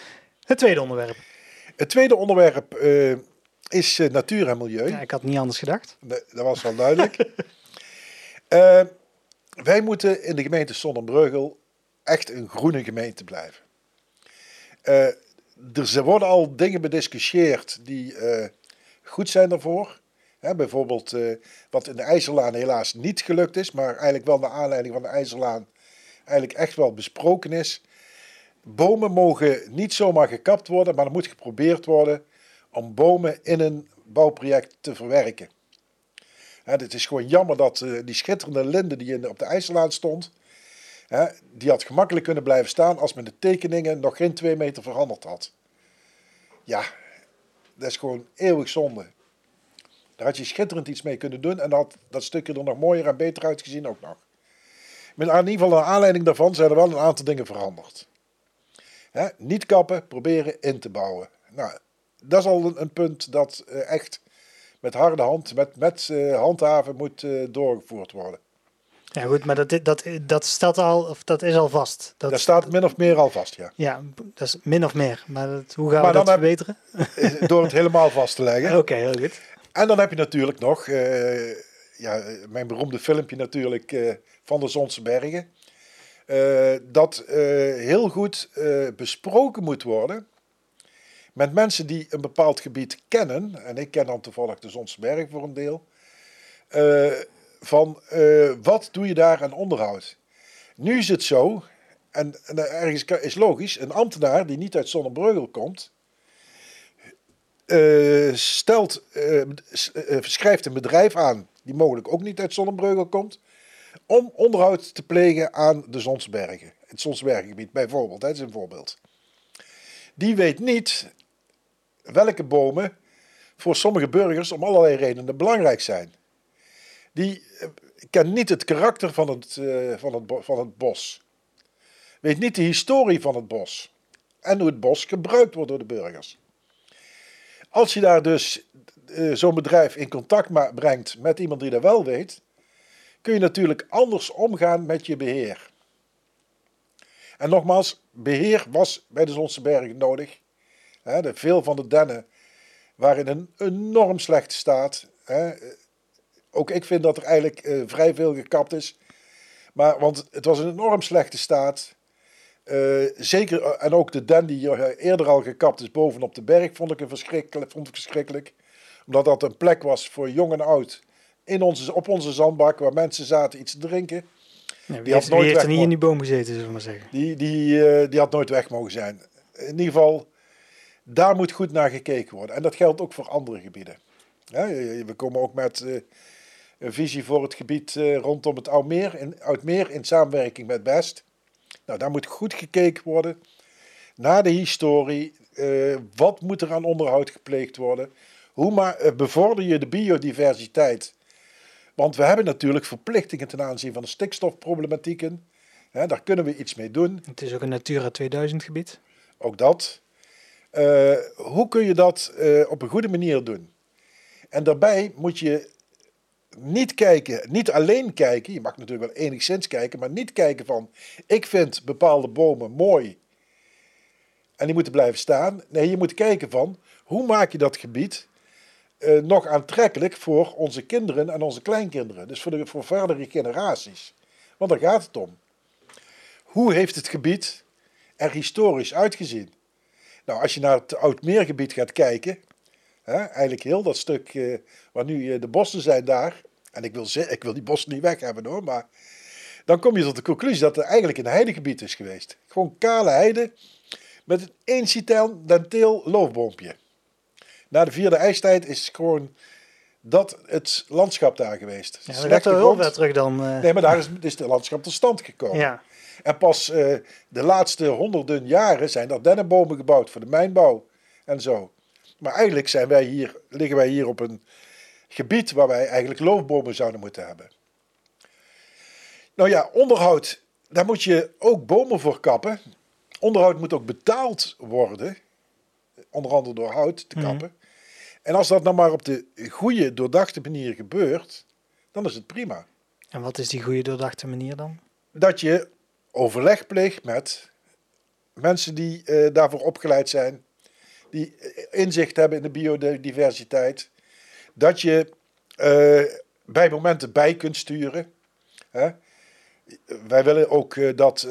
Het 0.45 0.59
tweede 0.59 0.81
onderwerp. 0.81 1.17
Het 1.77 1.89
tweede 1.89 2.17
onderwerp 2.17 2.79
uh, 2.83 3.17
is 3.69 3.99
natuur 4.11 4.49
en 4.49 4.59
milieu. 4.59 4.89
Ja, 4.89 5.01
ik 5.01 5.11
had 5.11 5.23
niet 5.23 5.39
anders 5.39 5.59
gedacht. 5.59 5.97
Nee, 6.01 6.23
dat 6.33 6.45
was 6.45 6.63
wel 6.63 6.75
duidelijk. 6.75 7.17
wij 9.71 9.81
moeten 9.81 10.23
in 10.25 10.37
de 10.37 10.43
gemeente 10.43 10.75
Sonnenbreugel 10.75 11.59
echt 12.03 12.31
een 12.31 12.49
groene 12.49 12.85
gemeente 12.85 13.25
blijven. 13.25 13.63
er 14.83 16.03
worden 16.03 16.29
al 16.29 16.57
dingen 16.57 16.81
bediscussieerd 16.81 17.79
die 17.83 18.15
goed 19.03 19.29
zijn 19.31 19.49
daarvoor 19.49 20.01
bijvoorbeeld 20.41 21.13
uh, 21.13 21.37
wat 21.71 21.87
in 21.87 21.97
de 21.97 22.03
IJzerlaan 22.03 22.55
helaas 22.55 22.95
niet 22.95 23.21
gelukt 23.21 23.57
is, 23.57 23.71
maar 23.71 23.95
eigenlijk 23.95 24.27
wel 24.27 24.39
naar 24.39 24.51
aanleiding 24.51 24.95
van 24.95 25.03
de 25.03 25.09
IJzerlaan 25.09 25.67
eigenlijk 26.25 26.59
echt 26.59 26.77
wel 26.77 26.95
besproken 26.95 27.53
is. 27.53 27.83
Bomen 28.63 29.13
mogen 29.13 29.63
niet 29.71 29.95
zomaar 29.95 30.29
gekapt 30.29 30.69
worden, 30.69 30.95
maar 30.95 31.05
er 31.05 31.11
moet 31.11 31.27
geprobeerd 31.27 31.85
worden 31.85 32.25
om 32.71 32.95
bomen 32.95 33.39
in 33.43 33.61
een 33.61 33.89
bouwproject 34.05 34.77
te 34.81 34.95
verwerken. 34.95 35.49
het 36.65 36.95
is 36.95 37.07
gewoon 37.07 37.29
jammer 37.29 37.57
dat 37.57 37.81
uh, 37.81 38.01
die 38.05 38.15
schitterende 38.15 38.65
linde 38.65 38.97
die 38.97 39.29
op 39.29 39.39
de 39.39 39.45
IJzerlaan 39.45 39.93
stond, 39.93 40.33
die 41.53 41.71
had 41.71 41.85
gemakkelijk 41.85 42.25
kunnen 42.25 42.43
blijven 42.43 42.69
staan 42.69 42.99
als 42.99 43.15
men 43.15 43.25
de 43.25 43.39
tekeningen 43.39 44.01
nog 44.01 44.17
geen 44.17 44.35
twee 44.35 44.57
meter 44.57 44.83
veranderd 44.83 45.25
had. 45.25 45.53
Ja, 46.65 46.83
dat 47.75 47.89
is 47.89 47.97
gewoon 47.97 48.27
eeuwig 48.35 48.69
zonde. 48.69 49.07
Daar 50.19 50.27
had 50.27 50.37
je 50.37 50.45
schitterend 50.45 50.89
iets 50.89 51.03
mee 51.03 51.17
kunnen 51.17 51.41
doen 51.41 51.61
en 51.61 51.73
had 51.73 51.97
dat 52.11 52.23
stukje 52.23 52.53
er 52.53 52.65
nog 52.65 52.79
mooier 52.79 53.07
en 53.07 53.17
beter 53.17 53.45
uitgezien 53.45 53.87
ook 53.87 54.01
nog. 54.01 54.17
Met 55.15 55.29
in 55.29 55.37
ieder 55.37 55.53
geval 55.53 55.69
naar 55.69 55.83
aanleiding 55.83 56.25
daarvan 56.25 56.55
zijn 56.55 56.71
er 56.71 56.77
wel 56.77 56.91
een 56.91 56.99
aantal 56.99 57.25
dingen 57.25 57.47
veranderd. 57.47 58.09
niet 59.37 59.67
kappen, 59.67 60.07
proberen 60.07 60.61
in 60.61 60.79
te 60.79 60.89
bouwen. 60.89 61.29
Nou, 61.51 61.71
dat 62.23 62.41
is 62.41 62.47
al 62.47 62.73
een, 62.77 62.91
punt 62.91 63.33
dat 63.33 63.65
uh, 63.69 63.91
echt 63.91 64.21
met 64.81 64.95
harde 64.95 65.23
hand, 65.23 65.55
met, 65.55 65.77
met 65.77 66.09
uh, 66.11 66.39
handhaven 66.39 66.97
moet 66.97 67.23
uh, 67.23 67.47
doorgevoerd 67.51 68.13
worden. 68.13 68.41
Ja 69.05 69.23
goed, 69.23 69.45
maar 69.45 69.55
dat, 69.55 69.81
dat, 69.83 70.05
dat, 70.23 70.45
staat 70.45 70.79
al, 70.79 71.03
of 71.03 71.25
dat 71.25 71.43
is 71.43 71.57
al 71.57 71.69
vast. 71.69 72.15
Dat, 72.17 72.31
dat 72.31 72.41
staat 72.41 72.71
min 72.71 72.85
of 72.85 72.97
meer 72.97 73.17
al 73.17 73.31
vast, 73.31 73.55
ja. 73.55 73.73
Ja, 73.75 74.01
dat 74.35 74.49
is 74.49 74.57
min 74.63 74.85
of 74.85 74.95
meer. 74.95 75.25
Maar 75.27 75.47
dat, 75.47 75.75
hoe 75.75 75.91
gaan 75.91 76.03
maar 76.03 76.13
we 76.13 76.19
dat 76.19 76.29
verbeteren? 76.29 76.77
Door 77.49 77.63
het 77.63 77.73
helemaal 77.73 78.11
vast 78.11 78.37
te 78.37 78.43
leggen. 78.43 78.79
Oké, 78.79 78.95
heel 78.95 79.19
goed. 79.19 79.41
En 79.73 79.87
dan 79.87 79.99
heb 79.99 80.11
je 80.11 80.17
natuurlijk 80.17 80.59
nog 80.59 80.87
uh, 80.87 81.51
ja, 81.97 82.23
mijn 82.49 82.67
beroemde 82.67 82.99
filmpje 82.99 83.37
natuurlijk 83.37 83.93
uh, 83.93 84.13
van 84.45 84.61
de 84.61 84.69
Zonse 84.69 85.03
Bergen. 85.03 85.51
Uh, 86.27 86.77
dat 86.83 87.25
heel 87.27 88.09
goed 88.09 88.49
besproken 88.97 89.63
moet 89.63 89.83
worden 89.83 90.27
met 91.33 91.53
mensen 91.53 91.87
die 91.87 92.07
een 92.11 92.21
bepaald 92.21 92.61
gebied 92.61 93.03
kennen. 93.09 93.65
En 93.65 93.77
ik 93.77 93.91
ken 93.91 94.07
dan 94.07 94.21
toevallig 94.21 94.59
de 94.59 94.69
Zonse 94.69 95.01
Bergen 95.01 95.31
voor 95.31 95.43
een 95.43 95.55
deel. 95.55 95.85
van 97.61 98.01
wat 98.63 98.89
doe 98.93 99.07
je 99.07 99.15
daar 99.15 99.43
aan 99.43 99.53
onderhoud? 99.53 100.17
Nu 100.77 100.99
is 100.99 101.09
het 101.09 101.23
zo, 101.23 101.65
en, 102.11 102.35
en 102.45 102.59
ergens 102.59 103.05
is 103.05 103.35
logisch, 103.35 103.81
een 103.81 103.93
ambtenaar 103.93 104.47
die 104.47 104.59
niet 104.59 104.77
uit 104.77 104.89
Zonnebreugel 104.89 105.49
komt 105.49 105.93
uh, 107.69 108.35
stelt, 108.35 109.03
uh, 109.17 109.43
schrijft 110.21 110.67
een 110.67 110.73
bedrijf 110.73 111.17
aan, 111.17 111.49
die 111.63 111.75
mogelijk 111.75 112.13
ook 112.13 112.23
niet 112.23 112.41
uit 112.41 112.55
Zonnebreugel 112.55 113.07
komt, 113.07 113.41
om 114.07 114.33
onderhoud 114.35 114.95
te 114.95 115.03
plegen 115.03 115.55
aan 115.55 115.85
de 115.89 116.01
Zonsbergen. 116.01 116.73
Het 116.87 117.01
Zonsbergengebied 117.01 117.73
bijvoorbeeld, 117.73 118.21
dat 118.21 118.31
is 118.31 118.41
een 118.41 118.53
voorbeeld. 118.53 118.99
Die 120.15 120.37
weet 120.37 120.59
niet 120.59 121.07
welke 122.03 122.45
bomen 122.45 122.97
voor 123.57 123.77
sommige 123.77 124.09
burgers 124.09 124.53
om 124.53 124.63
allerlei 124.63 124.97
redenen 124.97 125.37
belangrijk 125.37 125.81
zijn. 125.81 126.15
Die 127.13 127.43
kent 128.11 128.33
niet 128.33 128.49
het 128.49 128.65
karakter 128.65 129.13
van 129.13 129.29
het, 129.29 129.53
van, 129.97 130.15
het, 130.15 130.45
van 130.45 130.59
het 130.59 130.77
bos. 130.77 131.23
Weet 132.21 132.39
niet 132.39 132.55
de 132.55 132.63
historie 132.63 133.21
van 133.21 133.35
het 133.35 133.49
bos. 133.49 133.95
En 134.41 134.59
hoe 134.59 134.69
het 134.69 134.81
bos 134.81 135.05
gebruikt 135.05 135.55
wordt 135.55 135.71
door 135.71 135.79
de 135.79 135.85
burgers. 135.85 136.39
Als 137.69 137.95
je 137.95 138.01
daar 138.01 138.23
dus 138.23 138.63
uh, 139.07 139.35
zo'n 139.35 139.55
bedrijf 139.55 139.97
in 139.97 140.09
contact 140.09 140.75
brengt 140.75 141.19
met 141.19 141.39
iemand 141.39 141.61
die 141.61 141.71
dat 141.71 141.83
wel 141.83 142.05
weet, 142.05 142.41
kun 143.21 143.35
je 143.35 143.41
natuurlijk 143.41 143.87
anders 143.89 144.31
omgaan 144.31 144.87
met 144.87 145.07
je 145.07 145.17
beheer. 145.17 145.71
En 147.39 147.51
nogmaals, 147.51 148.01
beheer 148.11 148.67
was 148.71 149.07
bij 149.09 149.25
de 149.25 149.33
Zonse 149.33 149.61
Bergen 149.61 149.97
nodig. 149.97 150.39
de, 151.03 151.31
veel 151.35 151.63
van 151.63 151.77
de 151.77 151.87
dennen 151.87 152.27
waren 152.95 153.27
in 153.27 153.37
een 153.37 153.53
enorm 153.57 154.19
slechte 154.19 154.55
staat. 154.55 155.07
ook 156.51 156.71
ik 156.71 156.85
vind 156.85 157.03
dat 157.03 157.17
er 157.17 157.23
eigenlijk 157.23 157.67
uh, 157.67 157.83
vrij 157.87 158.15
veel 158.15 158.35
gekapt 158.35 158.73
is. 158.73 158.99
Maar, 159.73 159.99
want 159.99 160.27
het 160.31 160.45
was 160.45 160.59
een 160.59 160.71
enorm 160.71 161.03
slechte 161.03 161.39
staat. 161.39 161.95
Uh, 162.71 163.11
zeker, 163.17 163.63
eh, 163.63 163.85
en 163.85 163.93
ook 163.93 164.13
de 164.13 164.25
den 164.25 164.47
die 164.47 164.97
eerder 164.99 165.29
al 165.29 165.43
gekapt 165.43 165.81
is 165.81 165.91
bovenop 165.91 166.35
de 166.35 166.43
berg, 166.43 166.71
vond 166.73 166.91
ik, 166.91 167.01
een 167.01 167.09
verschrikkelijk, 167.09 167.71
vond 167.71 167.89
ik 167.89 167.95
verschrikkelijk. 167.95 168.55
Omdat 169.07 169.25
dat 169.25 169.43
een 169.43 169.57
plek 169.57 169.83
was 169.83 170.09
voor 170.09 170.31
jong 170.31 170.53
en 170.53 170.61
oud. 170.61 171.03
In 171.45 171.63
onze, 171.63 171.95
op 171.95 172.09
onze 172.09 172.33
zandbak, 172.33 172.79
waar 172.79 172.93
mensen 172.93 173.25
zaten 173.25 173.61
iets 173.61 173.73
te 173.73 173.79
drinken. 173.79 174.25
Die 175.03 175.13
had 175.13 175.29
nooit 175.29 175.45
heeft 175.45 175.63
er 175.63 175.69
niet 175.69 175.81
in 175.81 175.89
die 175.89 175.99
boom 175.99 176.19
gezeten, 176.19 176.47
zullen 176.47 176.67
we 176.67 176.73
maar 176.73 176.81
zeggen. 176.81 177.09
Die, 177.11 177.37
die, 177.37 177.75
uh, 177.75 178.11
die 178.11 178.19
had 178.19 178.31
nooit 178.31 178.51
weg 178.51 178.71
mogen 178.71 178.91
zijn. 178.91 179.23
In 179.53 179.71
ieder 179.71 179.85
geval, 179.85 180.29
daar 181.03 181.37
moet 181.37 181.53
goed 181.53 181.73
naar 181.73 181.91
gekeken 181.91 182.37
worden. 182.37 182.57
En 182.57 182.63
dat 182.63 182.75
geldt 182.75 183.01
ook 183.01 183.13
voor 183.13 183.29
andere 183.29 183.61
gebieden. 183.61 183.97
Ja, 184.45 184.67
we 184.67 185.15
komen 185.17 185.41
ook 185.41 185.55
met 185.55 185.85
een 186.79 186.93
visie 186.93 187.25
voor 187.25 187.43
het 187.43 187.55
gebied 187.55 187.95
rondom 188.21 188.57
het 188.57 188.69
Oudmeer 188.69 189.15
in, 189.15 189.41
Oudmeer 189.41 189.91
in 189.91 190.05
samenwerking 190.05 190.67
met 190.67 190.83
Best. 190.83 191.25
Nou, 191.89 192.01
daar 192.01 192.11
moet 192.11 192.27
goed 192.27 192.55
gekeken 192.55 193.03
worden 193.05 193.43
naar 194.15 194.43
de 194.43 194.51
historie. 194.51 195.33
Uh, 195.55 195.97
wat 196.17 196.41
moet 196.41 196.63
er 196.63 196.73
aan 196.73 196.85
onderhoud 196.85 197.31
gepleegd 197.31 197.77
worden? 197.77 198.13
Hoe 198.53 198.73
maar, 198.73 199.05
uh, 199.05 199.13
bevorder 199.13 199.65
je 199.65 199.79
de 199.79 199.87
biodiversiteit? 199.87 201.15
Want 201.95 202.17
we 202.17 202.25
hebben 202.25 202.45
natuurlijk 202.45 202.85
verplichtingen 202.85 203.49
ten 203.49 203.63
aanzien 203.63 203.93
van 203.93 204.03
de 204.03 204.09
stikstofproblematieken. 204.09 205.49
daar 205.93 206.23
kunnen 206.23 206.45
we 206.45 206.57
iets 206.57 206.75
mee 206.75 206.91
doen. 206.91 207.23
Het 207.27 207.43
is 207.43 207.55
ook 207.55 207.63
een 207.63 207.69
Natura 207.69 208.11
2000 208.11 208.63
gebied. 208.63 209.01
Ook 209.39 209.59
dat. 209.59 210.01
Eh, 210.71 211.17
hoe 211.37 211.69
kun 211.69 211.85
je 211.85 211.95
dat 211.95 212.33
eh, 212.39 212.71
op 212.71 212.83
een 212.83 212.89
goede 212.89 213.09
manier 213.09 213.45
doen? 213.45 213.73
En 214.49 214.65
daarbij 214.65 215.13
moet 215.17 215.39
je 215.39 215.71
niet 216.57 216.95
kijken, 216.95 217.51
niet 217.51 217.71
alleen 217.71 218.15
kijken, 218.15 218.53
je 218.53 218.61
mag 218.61 218.77
natuurlijk 218.77 219.13
wel 219.13 219.25
enigszins 219.25 219.67
kijken, 219.67 219.99
maar 219.99 220.11
niet 220.11 220.33
kijken 220.33 220.67
van 220.67 220.91
ik 221.27 221.47
vind 221.47 221.85
bepaalde 221.85 222.29
bomen 222.29 222.71
mooi 222.71 223.19
en 224.57 224.67
die 224.67 224.75
moeten 224.75 224.93
blijven 224.93 225.19
staan. 225.19 225.63
Nee, 225.69 225.91
je 225.91 225.97
moet 225.97 226.15
kijken 226.15 226.51
van 226.51 226.79
hoe 227.05 227.27
maak 227.27 227.53
je 227.53 227.59
dat 227.59 227.77
gebied 227.77 228.29
eh, 228.99 229.19
nog 229.19 229.47
aantrekkelijk 229.47 230.17
voor 230.17 230.53
onze 230.55 230.83
kinderen 230.83 231.31
en 231.31 231.43
onze 231.43 231.63
kleinkinderen. 231.63 232.29
Dus 232.29 232.43
voor, 232.43 232.51
de, 232.51 232.67
voor 232.67 232.85
verdere 232.85 233.27
generaties. 233.31 234.15
Want 234.57 234.71
daar 234.71 234.81
gaat 234.81 235.07
het 235.07 235.17
om. 235.17 235.39
Hoe 236.45 236.75
heeft 236.75 236.95
het 236.95 237.09
gebied 237.09 237.65
er 238.17 238.31
historisch 238.31 238.95
uitgezien? 238.95 239.53
Nou, 240.25 240.43
als 240.43 240.55
je 240.55 240.61
naar 240.61 240.75
het 240.75 240.97
Oudmeergebied 240.97 241.73
gaat 241.73 241.93
kijken, 241.93 242.39
hè, 243.09 243.25
eigenlijk 243.25 243.63
heel 243.63 243.83
dat 243.83 243.97
stuk 243.97 244.35
uh, 244.35 244.59
waar 244.93 245.05
nu 245.05 245.25
uh, 245.25 245.41
de 245.41 245.49
bossen 245.49 245.81
zijn 245.81 246.05
daar, 246.05 246.43
en 246.73 246.83
ik 246.83 246.95
wil, 246.95 247.07
ik 247.29 247.43
wil 247.43 247.53
die 247.53 247.63
bossen 247.63 247.93
niet 247.93 248.03
weg 248.03 248.21
hebben 248.21 248.47
hoor, 248.47 248.65
maar 248.65 248.87
dan 249.65 249.81
kom 249.81 249.97
je 249.97 250.03
tot 250.03 250.17
de 250.17 250.23
conclusie 250.23 250.61
dat 250.61 250.77
er 250.77 250.83
eigenlijk 250.83 251.19
een 251.19 251.27
heidegebied 251.27 251.83
is 251.83 251.95
geweest. 251.95 252.37
Gewoon 252.47 252.75
kale 252.79 253.11
heide 253.11 253.53
met 254.25 254.43
een 254.43 254.53
incidenteel 254.65 256.03
loofboompje. 256.05 256.77
Na 257.69 257.85
de 257.85 257.91
vierde 257.91 258.17
ijstijd 258.17 258.67
is 258.67 258.89
gewoon 258.93 259.35
dat 260.01 260.39
het 260.47 260.85
landschap 260.89 261.37
daar 261.37 261.57
geweest. 261.57 262.01
Ja, 262.05 262.29
dat 262.29 262.45
heel 262.45 262.77
ver 262.77 262.93
terug 262.93 263.13
dan. 263.13 263.45
Uh... 263.45 263.61
Nee, 263.61 263.73
maar 263.73 263.83
daar 263.83 263.99
is, 263.99 264.09
is 264.21 264.39
het 264.39 264.49
landschap 264.49 264.83
tot 264.83 264.93
stand 264.93 265.23
gekomen. 265.23 265.59
Ja. 265.59 265.83
En 266.23 266.39
pas 266.39 266.71
uh, 266.71 266.97
de 267.29 267.43
laatste 267.43 267.87
honderden 267.87 268.47
jaren 268.47 268.91
zijn 268.91 269.11
er 269.11 269.23
dennenbomen 269.23 269.77
gebouwd 269.77 270.11
voor 270.11 270.21
de 270.21 270.27
mijnbouw 270.27 270.87
en 271.25 271.41
zo. 271.41 271.73
Maar 272.19 272.33
eigenlijk 272.33 272.69
zijn 272.69 272.89
wij 272.89 273.05
hier, 273.05 273.41
liggen 273.49 273.77
wij 273.77 273.89
hier 273.89 274.07
op 274.07 274.21
een 274.21 274.43
gebied 275.09 275.53
waar 275.53 275.69
wij 275.69 275.87
eigenlijk 275.87 276.21
loofbomen 276.21 276.75
zouden 276.75 277.01
moeten 277.01 277.27
hebben. 277.27 277.51
Nou 279.35 279.51
ja, 279.51 279.69
onderhoud, 279.73 280.43
daar 280.69 280.85
moet 280.85 281.03
je 281.03 281.31
ook 281.39 281.67
bomen 281.67 282.01
voor 282.01 282.21
kappen. 282.21 282.61
Onderhoud 283.21 283.59
moet 283.59 283.73
ook 283.73 283.87
betaald 283.87 284.55
worden, 284.59 285.17
onder 286.11 286.33
andere 286.33 286.55
door 286.55 286.73
hout 286.73 287.09
te 287.09 287.19
mhm. 287.19 287.27
kappen. 287.27 287.57
En 288.23 288.35
als 288.35 288.49
dat 288.49 288.63
nou 288.63 288.77
maar 288.77 288.93
op 288.93 289.05
de 289.05 289.25
goede, 289.51 289.95
doordachte 289.95 290.41
manier 290.41 290.75
gebeurt, 290.75 291.45
dan 291.91 292.05
is 292.05 292.15
het 292.15 292.27
prima. 292.27 292.67
En 293.09 293.21
wat 293.21 293.39
is 293.39 293.49
die 293.49 293.63
goede, 293.63 293.83
doordachte 293.83 294.27
manier 294.27 294.57
dan? 294.57 294.79
Dat 295.13 295.41
je 295.41 295.69
overleg 296.11 296.67
pleegt 296.67 297.05
met 297.05 297.51
mensen 298.33 298.75
die 298.75 299.03
uh, 299.05 299.29
daarvoor 299.33 299.61
opgeleid 299.61 300.09
zijn, 300.09 300.45
die 301.11 301.35
inzicht 301.71 302.17
hebben 302.17 302.37
in 302.37 302.43
de 302.43 302.51
biodiversiteit. 302.51 303.91
Dat 304.55 304.81
je 304.81 305.09
uh, 305.61 306.15
bij 306.45 306.71
momenten 306.71 307.13
bij 307.13 307.35
kunt 307.35 307.57
sturen. 307.57 308.13
Hè? 308.71 308.91
Wij 310.09 310.25
willen 310.25 310.51
ook 310.51 310.75
uh, 310.75 310.97
dat 310.97 311.29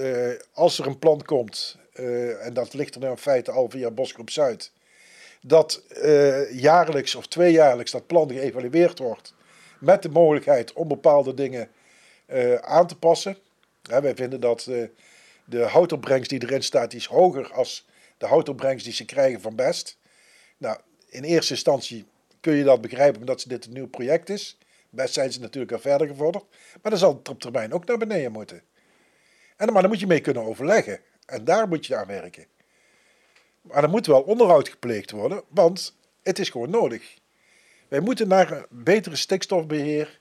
als 0.54 0.80
er 0.80 0.88
een 0.88 1.00
plan 1.00 1.22
komt, 1.26 1.78
en 2.42 2.54
dat 2.54 2.74
ligt 2.74 2.94
er 2.94 3.00
nou 3.00 3.12
in 3.12 3.18
feite 3.18 3.52
al 3.52 3.70
via 3.70 3.92
Bosgroep 3.92 4.30
Zuid, 4.30 4.72
dat 5.42 5.84
jaarlijks 6.52 7.16
of 7.16 7.28
tweejaarlijks 7.28 7.92
dat 7.92 8.08
plan 8.08 8.32
geëvalueerd 8.32 9.00
wordt. 9.00 9.34
Met 9.80 10.02
de 10.02 10.10
mogelijkheid 10.10 10.74
om 10.74 10.88
bepaalde 10.88 11.34
dingen 11.34 11.70
aan 12.62 12.88
te 12.88 12.98
passen. 12.98 13.38
Wij 13.82 14.16
vinden 14.16 14.40
dat 14.40 14.70
de 15.46 15.62
houtopbrengst 15.62 16.30
die 16.30 16.44
erin 16.44 16.64
staat, 16.64 16.92
die 16.92 17.00
is 17.00 17.06
hoger 17.06 17.54
als 17.54 17.88
de 18.18 18.26
houtopbrengst 18.26 18.86
die 18.86 18.94
ze 18.94 19.06
krijgen 19.06 19.42
van 19.42 19.56
Best. 19.56 19.98
Nou, 20.58 20.80
in 21.10 21.24
eerste 21.24 21.54
instantie 21.54 22.06
kun 22.40 22.54
je 22.54 22.64
dat 22.64 22.82
begrijpen 22.82 23.20
omdat 23.20 23.46
dit 23.48 23.66
een 23.66 23.74
nieuw 23.74 23.88
project 23.88 24.30
is. 24.30 24.58
Best 24.90 25.14
zijn 25.14 25.32
ze 25.32 25.40
natuurlijk 25.40 25.74
al 25.74 25.80
verder 25.80 26.08
gevorderd. 26.08 26.46
Maar 26.82 26.92
dan 26.92 27.00
zal 27.00 27.14
het 27.14 27.30
op 27.30 27.40
termijn 27.40 27.74
ook 27.74 27.86
naar 27.86 27.98
beneden 27.98 28.32
moeten. 28.32 28.62
En, 29.58 29.74
maar 29.74 29.82
dan 29.82 29.92
moet 29.92 30.00
je 30.00 30.08
mee 30.08 30.22
kunnen 30.22 30.44
overleggen. 30.44 31.00
En 31.26 31.46
daar 31.46 31.68
moet 31.68 31.86
je 31.86 31.96
aan 31.96 32.08
werken. 32.08 32.46
Maar 33.62 33.84
er 33.84 33.90
moet 33.90 34.06
wel 34.06 34.22
onderhoud 34.22 34.70
gepleegd 34.70 35.12
worden, 35.12 35.44
want 35.48 35.96
het 36.24 36.40
is 36.40 36.50
gewoon 36.50 36.70
nodig. 36.70 37.16
Wij 37.88 38.00
moeten 38.00 38.28
naar 38.28 38.52
een 38.52 38.66
betere 38.70 39.16
stikstofbeheer. 39.16 40.20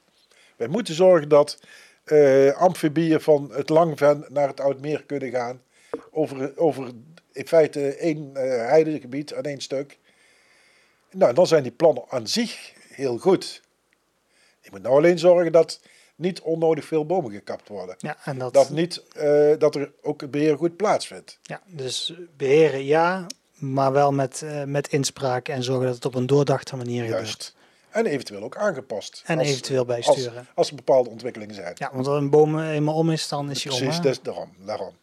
Wij 0.57 0.69
moeten 0.69 0.95
zorgen 0.95 1.29
dat 1.29 1.61
uh, 2.05 2.53
amfibieën 2.53 3.21
van 3.21 3.51
het 3.53 3.69
Langven 3.69 4.25
naar 4.29 4.49
het 4.49 4.61
Oudmeer 4.61 5.05
kunnen 5.05 5.31
gaan. 5.31 5.63
Over, 6.11 6.59
over 6.59 6.91
in 7.37 7.47
feite 7.47 7.95
één 7.95 8.31
uh, 8.35 8.41
heidegebied 8.43 9.35
aan 9.35 9.43
één 9.43 9.61
stuk. 9.61 9.99
Nou, 11.11 11.35
dan 11.35 11.47
zijn 11.47 11.63
die 11.63 11.73
plannen 11.73 12.05
aan 12.09 12.29
zich 12.29 12.73
heel 12.89 13.19
goed. 13.19 13.63
Je 14.61 14.69
moet 14.71 14.83
nou 14.83 14.97
alleen 14.97 15.19
zorgen 15.19 15.53
dat 15.53 15.81
niet 16.15 16.41
onnodig 16.41 16.85
veel 16.85 17.07
bomen 17.07 17.31
gekapt 17.31 17.69
worden. 17.69 17.95
Ja, 17.99 18.17
en 18.25 18.39
dat... 18.39 18.55
Dat, 18.55 18.71
niet, 18.71 19.03
uh, 19.17 19.59
dat 19.59 19.75
er 19.75 19.93
ook 20.03 20.21
het 20.21 20.31
beheer 20.31 20.57
goed 20.57 20.77
plaatsvindt. 20.77 21.39
Ja, 21.43 21.61
dus 21.67 22.15
beheren 22.37 22.85
ja, 22.85 23.27
maar 23.55 23.93
wel 23.93 24.13
met, 24.13 24.41
uh, 24.45 24.63
met 24.63 24.89
inspraak 24.89 25.49
en 25.49 25.63
zorgen 25.63 25.87
dat 25.87 25.95
het 25.95 26.05
op 26.05 26.15
een 26.15 26.27
doordachte 26.27 26.77
manier 26.77 27.05
Juist. 27.05 27.31
gebeurt. 27.31 27.55
En 27.91 28.07
eventueel 28.07 28.43
ook 28.43 28.57
aangepast. 28.57 29.23
En 29.27 29.39
als, 29.39 29.49
eventueel 29.49 29.85
bijsturen. 29.85 30.39
Als, 30.39 30.47
als, 30.55 30.69
er 30.69 30.75
bepaalde 30.75 31.11
ontwikkelingen 31.11 31.55
zijn. 31.55 31.75
Ja, 31.75 31.91
want 31.93 32.07
als 32.07 32.19
een 32.19 32.31
boom 32.31 32.61
eenmaal 32.61 32.95
om 32.95 33.11
is, 33.11 33.29
dan 33.29 33.51
is 33.51 33.65
hij 33.65 33.73
om. 33.73 33.79
Precies, 33.79 34.01
dus 34.01 34.23
daarom, 34.23 34.51
daarom. 34.65 34.95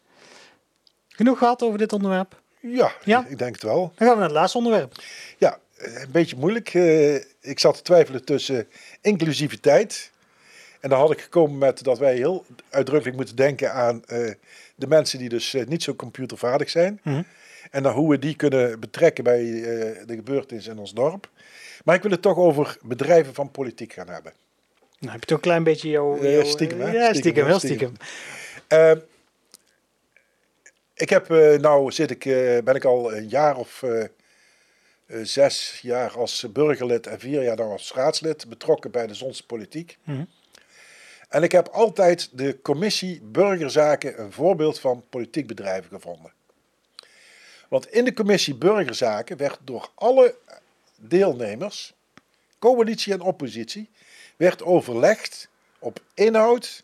Genoeg 1.24 1.38
gehad 1.38 1.62
over 1.62 1.78
dit 1.78 1.94
onderwerp? 1.94 2.42
Ja, 2.60 2.92
ja, 3.04 3.26
ik 3.30 3.38
denk 3.38 3.54
het 3.54 3.64
wel. 3.64 3.94
Dan 3.96 4.08
gaan 4.08 4.10
we 4.10 4.16
naar 4.16 4.24
het 4.24 4.32
laatste 4.32 4.58
onderwerp. 4.58 5.04
Ja, 5.38 5.60
een 5.78 6.12
beetje 6.12 6.36
moeilijk. 6.36 6.74
Uh, 6.74 7.16
ik 7.42 7.60
zat 7.60 7.76
te 7.76 7.82
twijfelen 7.82 8.26
tussen 8.26 8.68
inclusiviteit. 9.02 10.12
En 10.80 10.90
dan 10.90 11.00
had 11.00 11.12
ik 11.12 11.22
gekomen 11.22 11.58
met 11.58 11.84
dat 11.84 12.00
wij 12.00 12.16
heel 12.16 12.46
uitdrukkelijk 12.70 13.18
moeten 13.18 13.36
denken 13.36 13.74
aan 13.74 14.04
uh, 14.08 14.32
de 14.76 14.88
mensen 14.88 15.20
die 15.20 15.30
dus 15.30 15.54
uh, 15.54 15.66
niet 15.66 15.84
zo 15.84 15.96
computervaardig 15.96 16.70
zijn. 16.70 17.00
Mm 17.04 17.14
-hmm. 17.14 17.26
En 17.72 17.84
dan 17.84 17.94
hoe 17.94 18.10
we 18.10 18.20
die 18.20 18.36
kunnen 18.36 18.80
betrekken 18.80 19.24
bij 19.24 19.42
de 20.06 20.16
gebeurtenissen 20.16 20.74
in 20.74 20.80
ons 20.80 20.94
dorp. 20.94 21.30
Maar 21.84 21.96
ik 21.96 22.02
wil 22.02 22.12
het 22.12 22.22
toch 22.22 22.38
over 22.38 22.78
bedrijven 22.82 23.34
van 23.34 23.52
politiek 23.52 23.94
gaan 23.94 24.10
hebben. 24.10 24.34
Nou, 25.00 25.12
heb 25.12 25.20
je 25.20 25.28
toch 25.28 25.38
een 25.38 25.44
klein 25.44 25.64
beetje 25.64 25.90
jouw... 25.90 26.44
Stiekem, 26.44 26.82
hè? 26.82 26.92
Ja, 26.92 27.14
stiekem, 27.14 27.46
heel 27.46 27.60
stiekem. 27.60 27.94
Uh, 28.74 28.92
ik 30.94 31.10
heb, 31.10 31.30
uh, 31.30 31.60
nou 31.60 31.92
zit 31.92 32.12
ik, 32.12 32.24
ben 32.64 32.76
ik 32.76 32.86
al 32.86 33.14
een 33.14 33.30
jaar 33.30 33.58
of 33.58 33.84
zes 35.22 35.80
jaar 35.82 36.18
als 36.18 36.46
burgerlid 36.52 37.08
en 37.08 37.20
vier 37.20 37.44
jaar 37.44 37.56
dan 37.56 37.72
als 37.72 37.94
raadslid 37.94 38.50
betrokken 38.50 38.92
bij 38.92 39.08
de 39.08 39.14
Zonse 39.14 39.46
politiek. 39.46 39.98
Mm 40.04 40.30
En 41.30 41.44
ik 41.44 41.52
heb 41.52 41.68
altijd 41.68 42.30
de 42.32 42.62
commissie 42.62 43.22
Burgerzaken 43.22 44.20
een 44.20 44.32
voorbeeld 44.32 44.80
van 44.80 45.04
politiek 45.10 45.48
bedrijven 45.48 45.90
gevonden. 45.90 46.32
Want 47.70 47.92
in 47.92 48.06
de 48.06 48.14
commissie 48.14 48.56
Burgerzaken 48.56 49.38
werd 49.38 49.60
door 49.64 49.90
alle 49.96 50.36
deelnemers, 51.00 51.94
coalitie 52.60 53.14
en 53.14 53.22
oppositie, 53.22 53.90
werd 54.36 54.64
overlegd 54.64 55.48
op 55.80 56.00
inhoud 56.14 56.84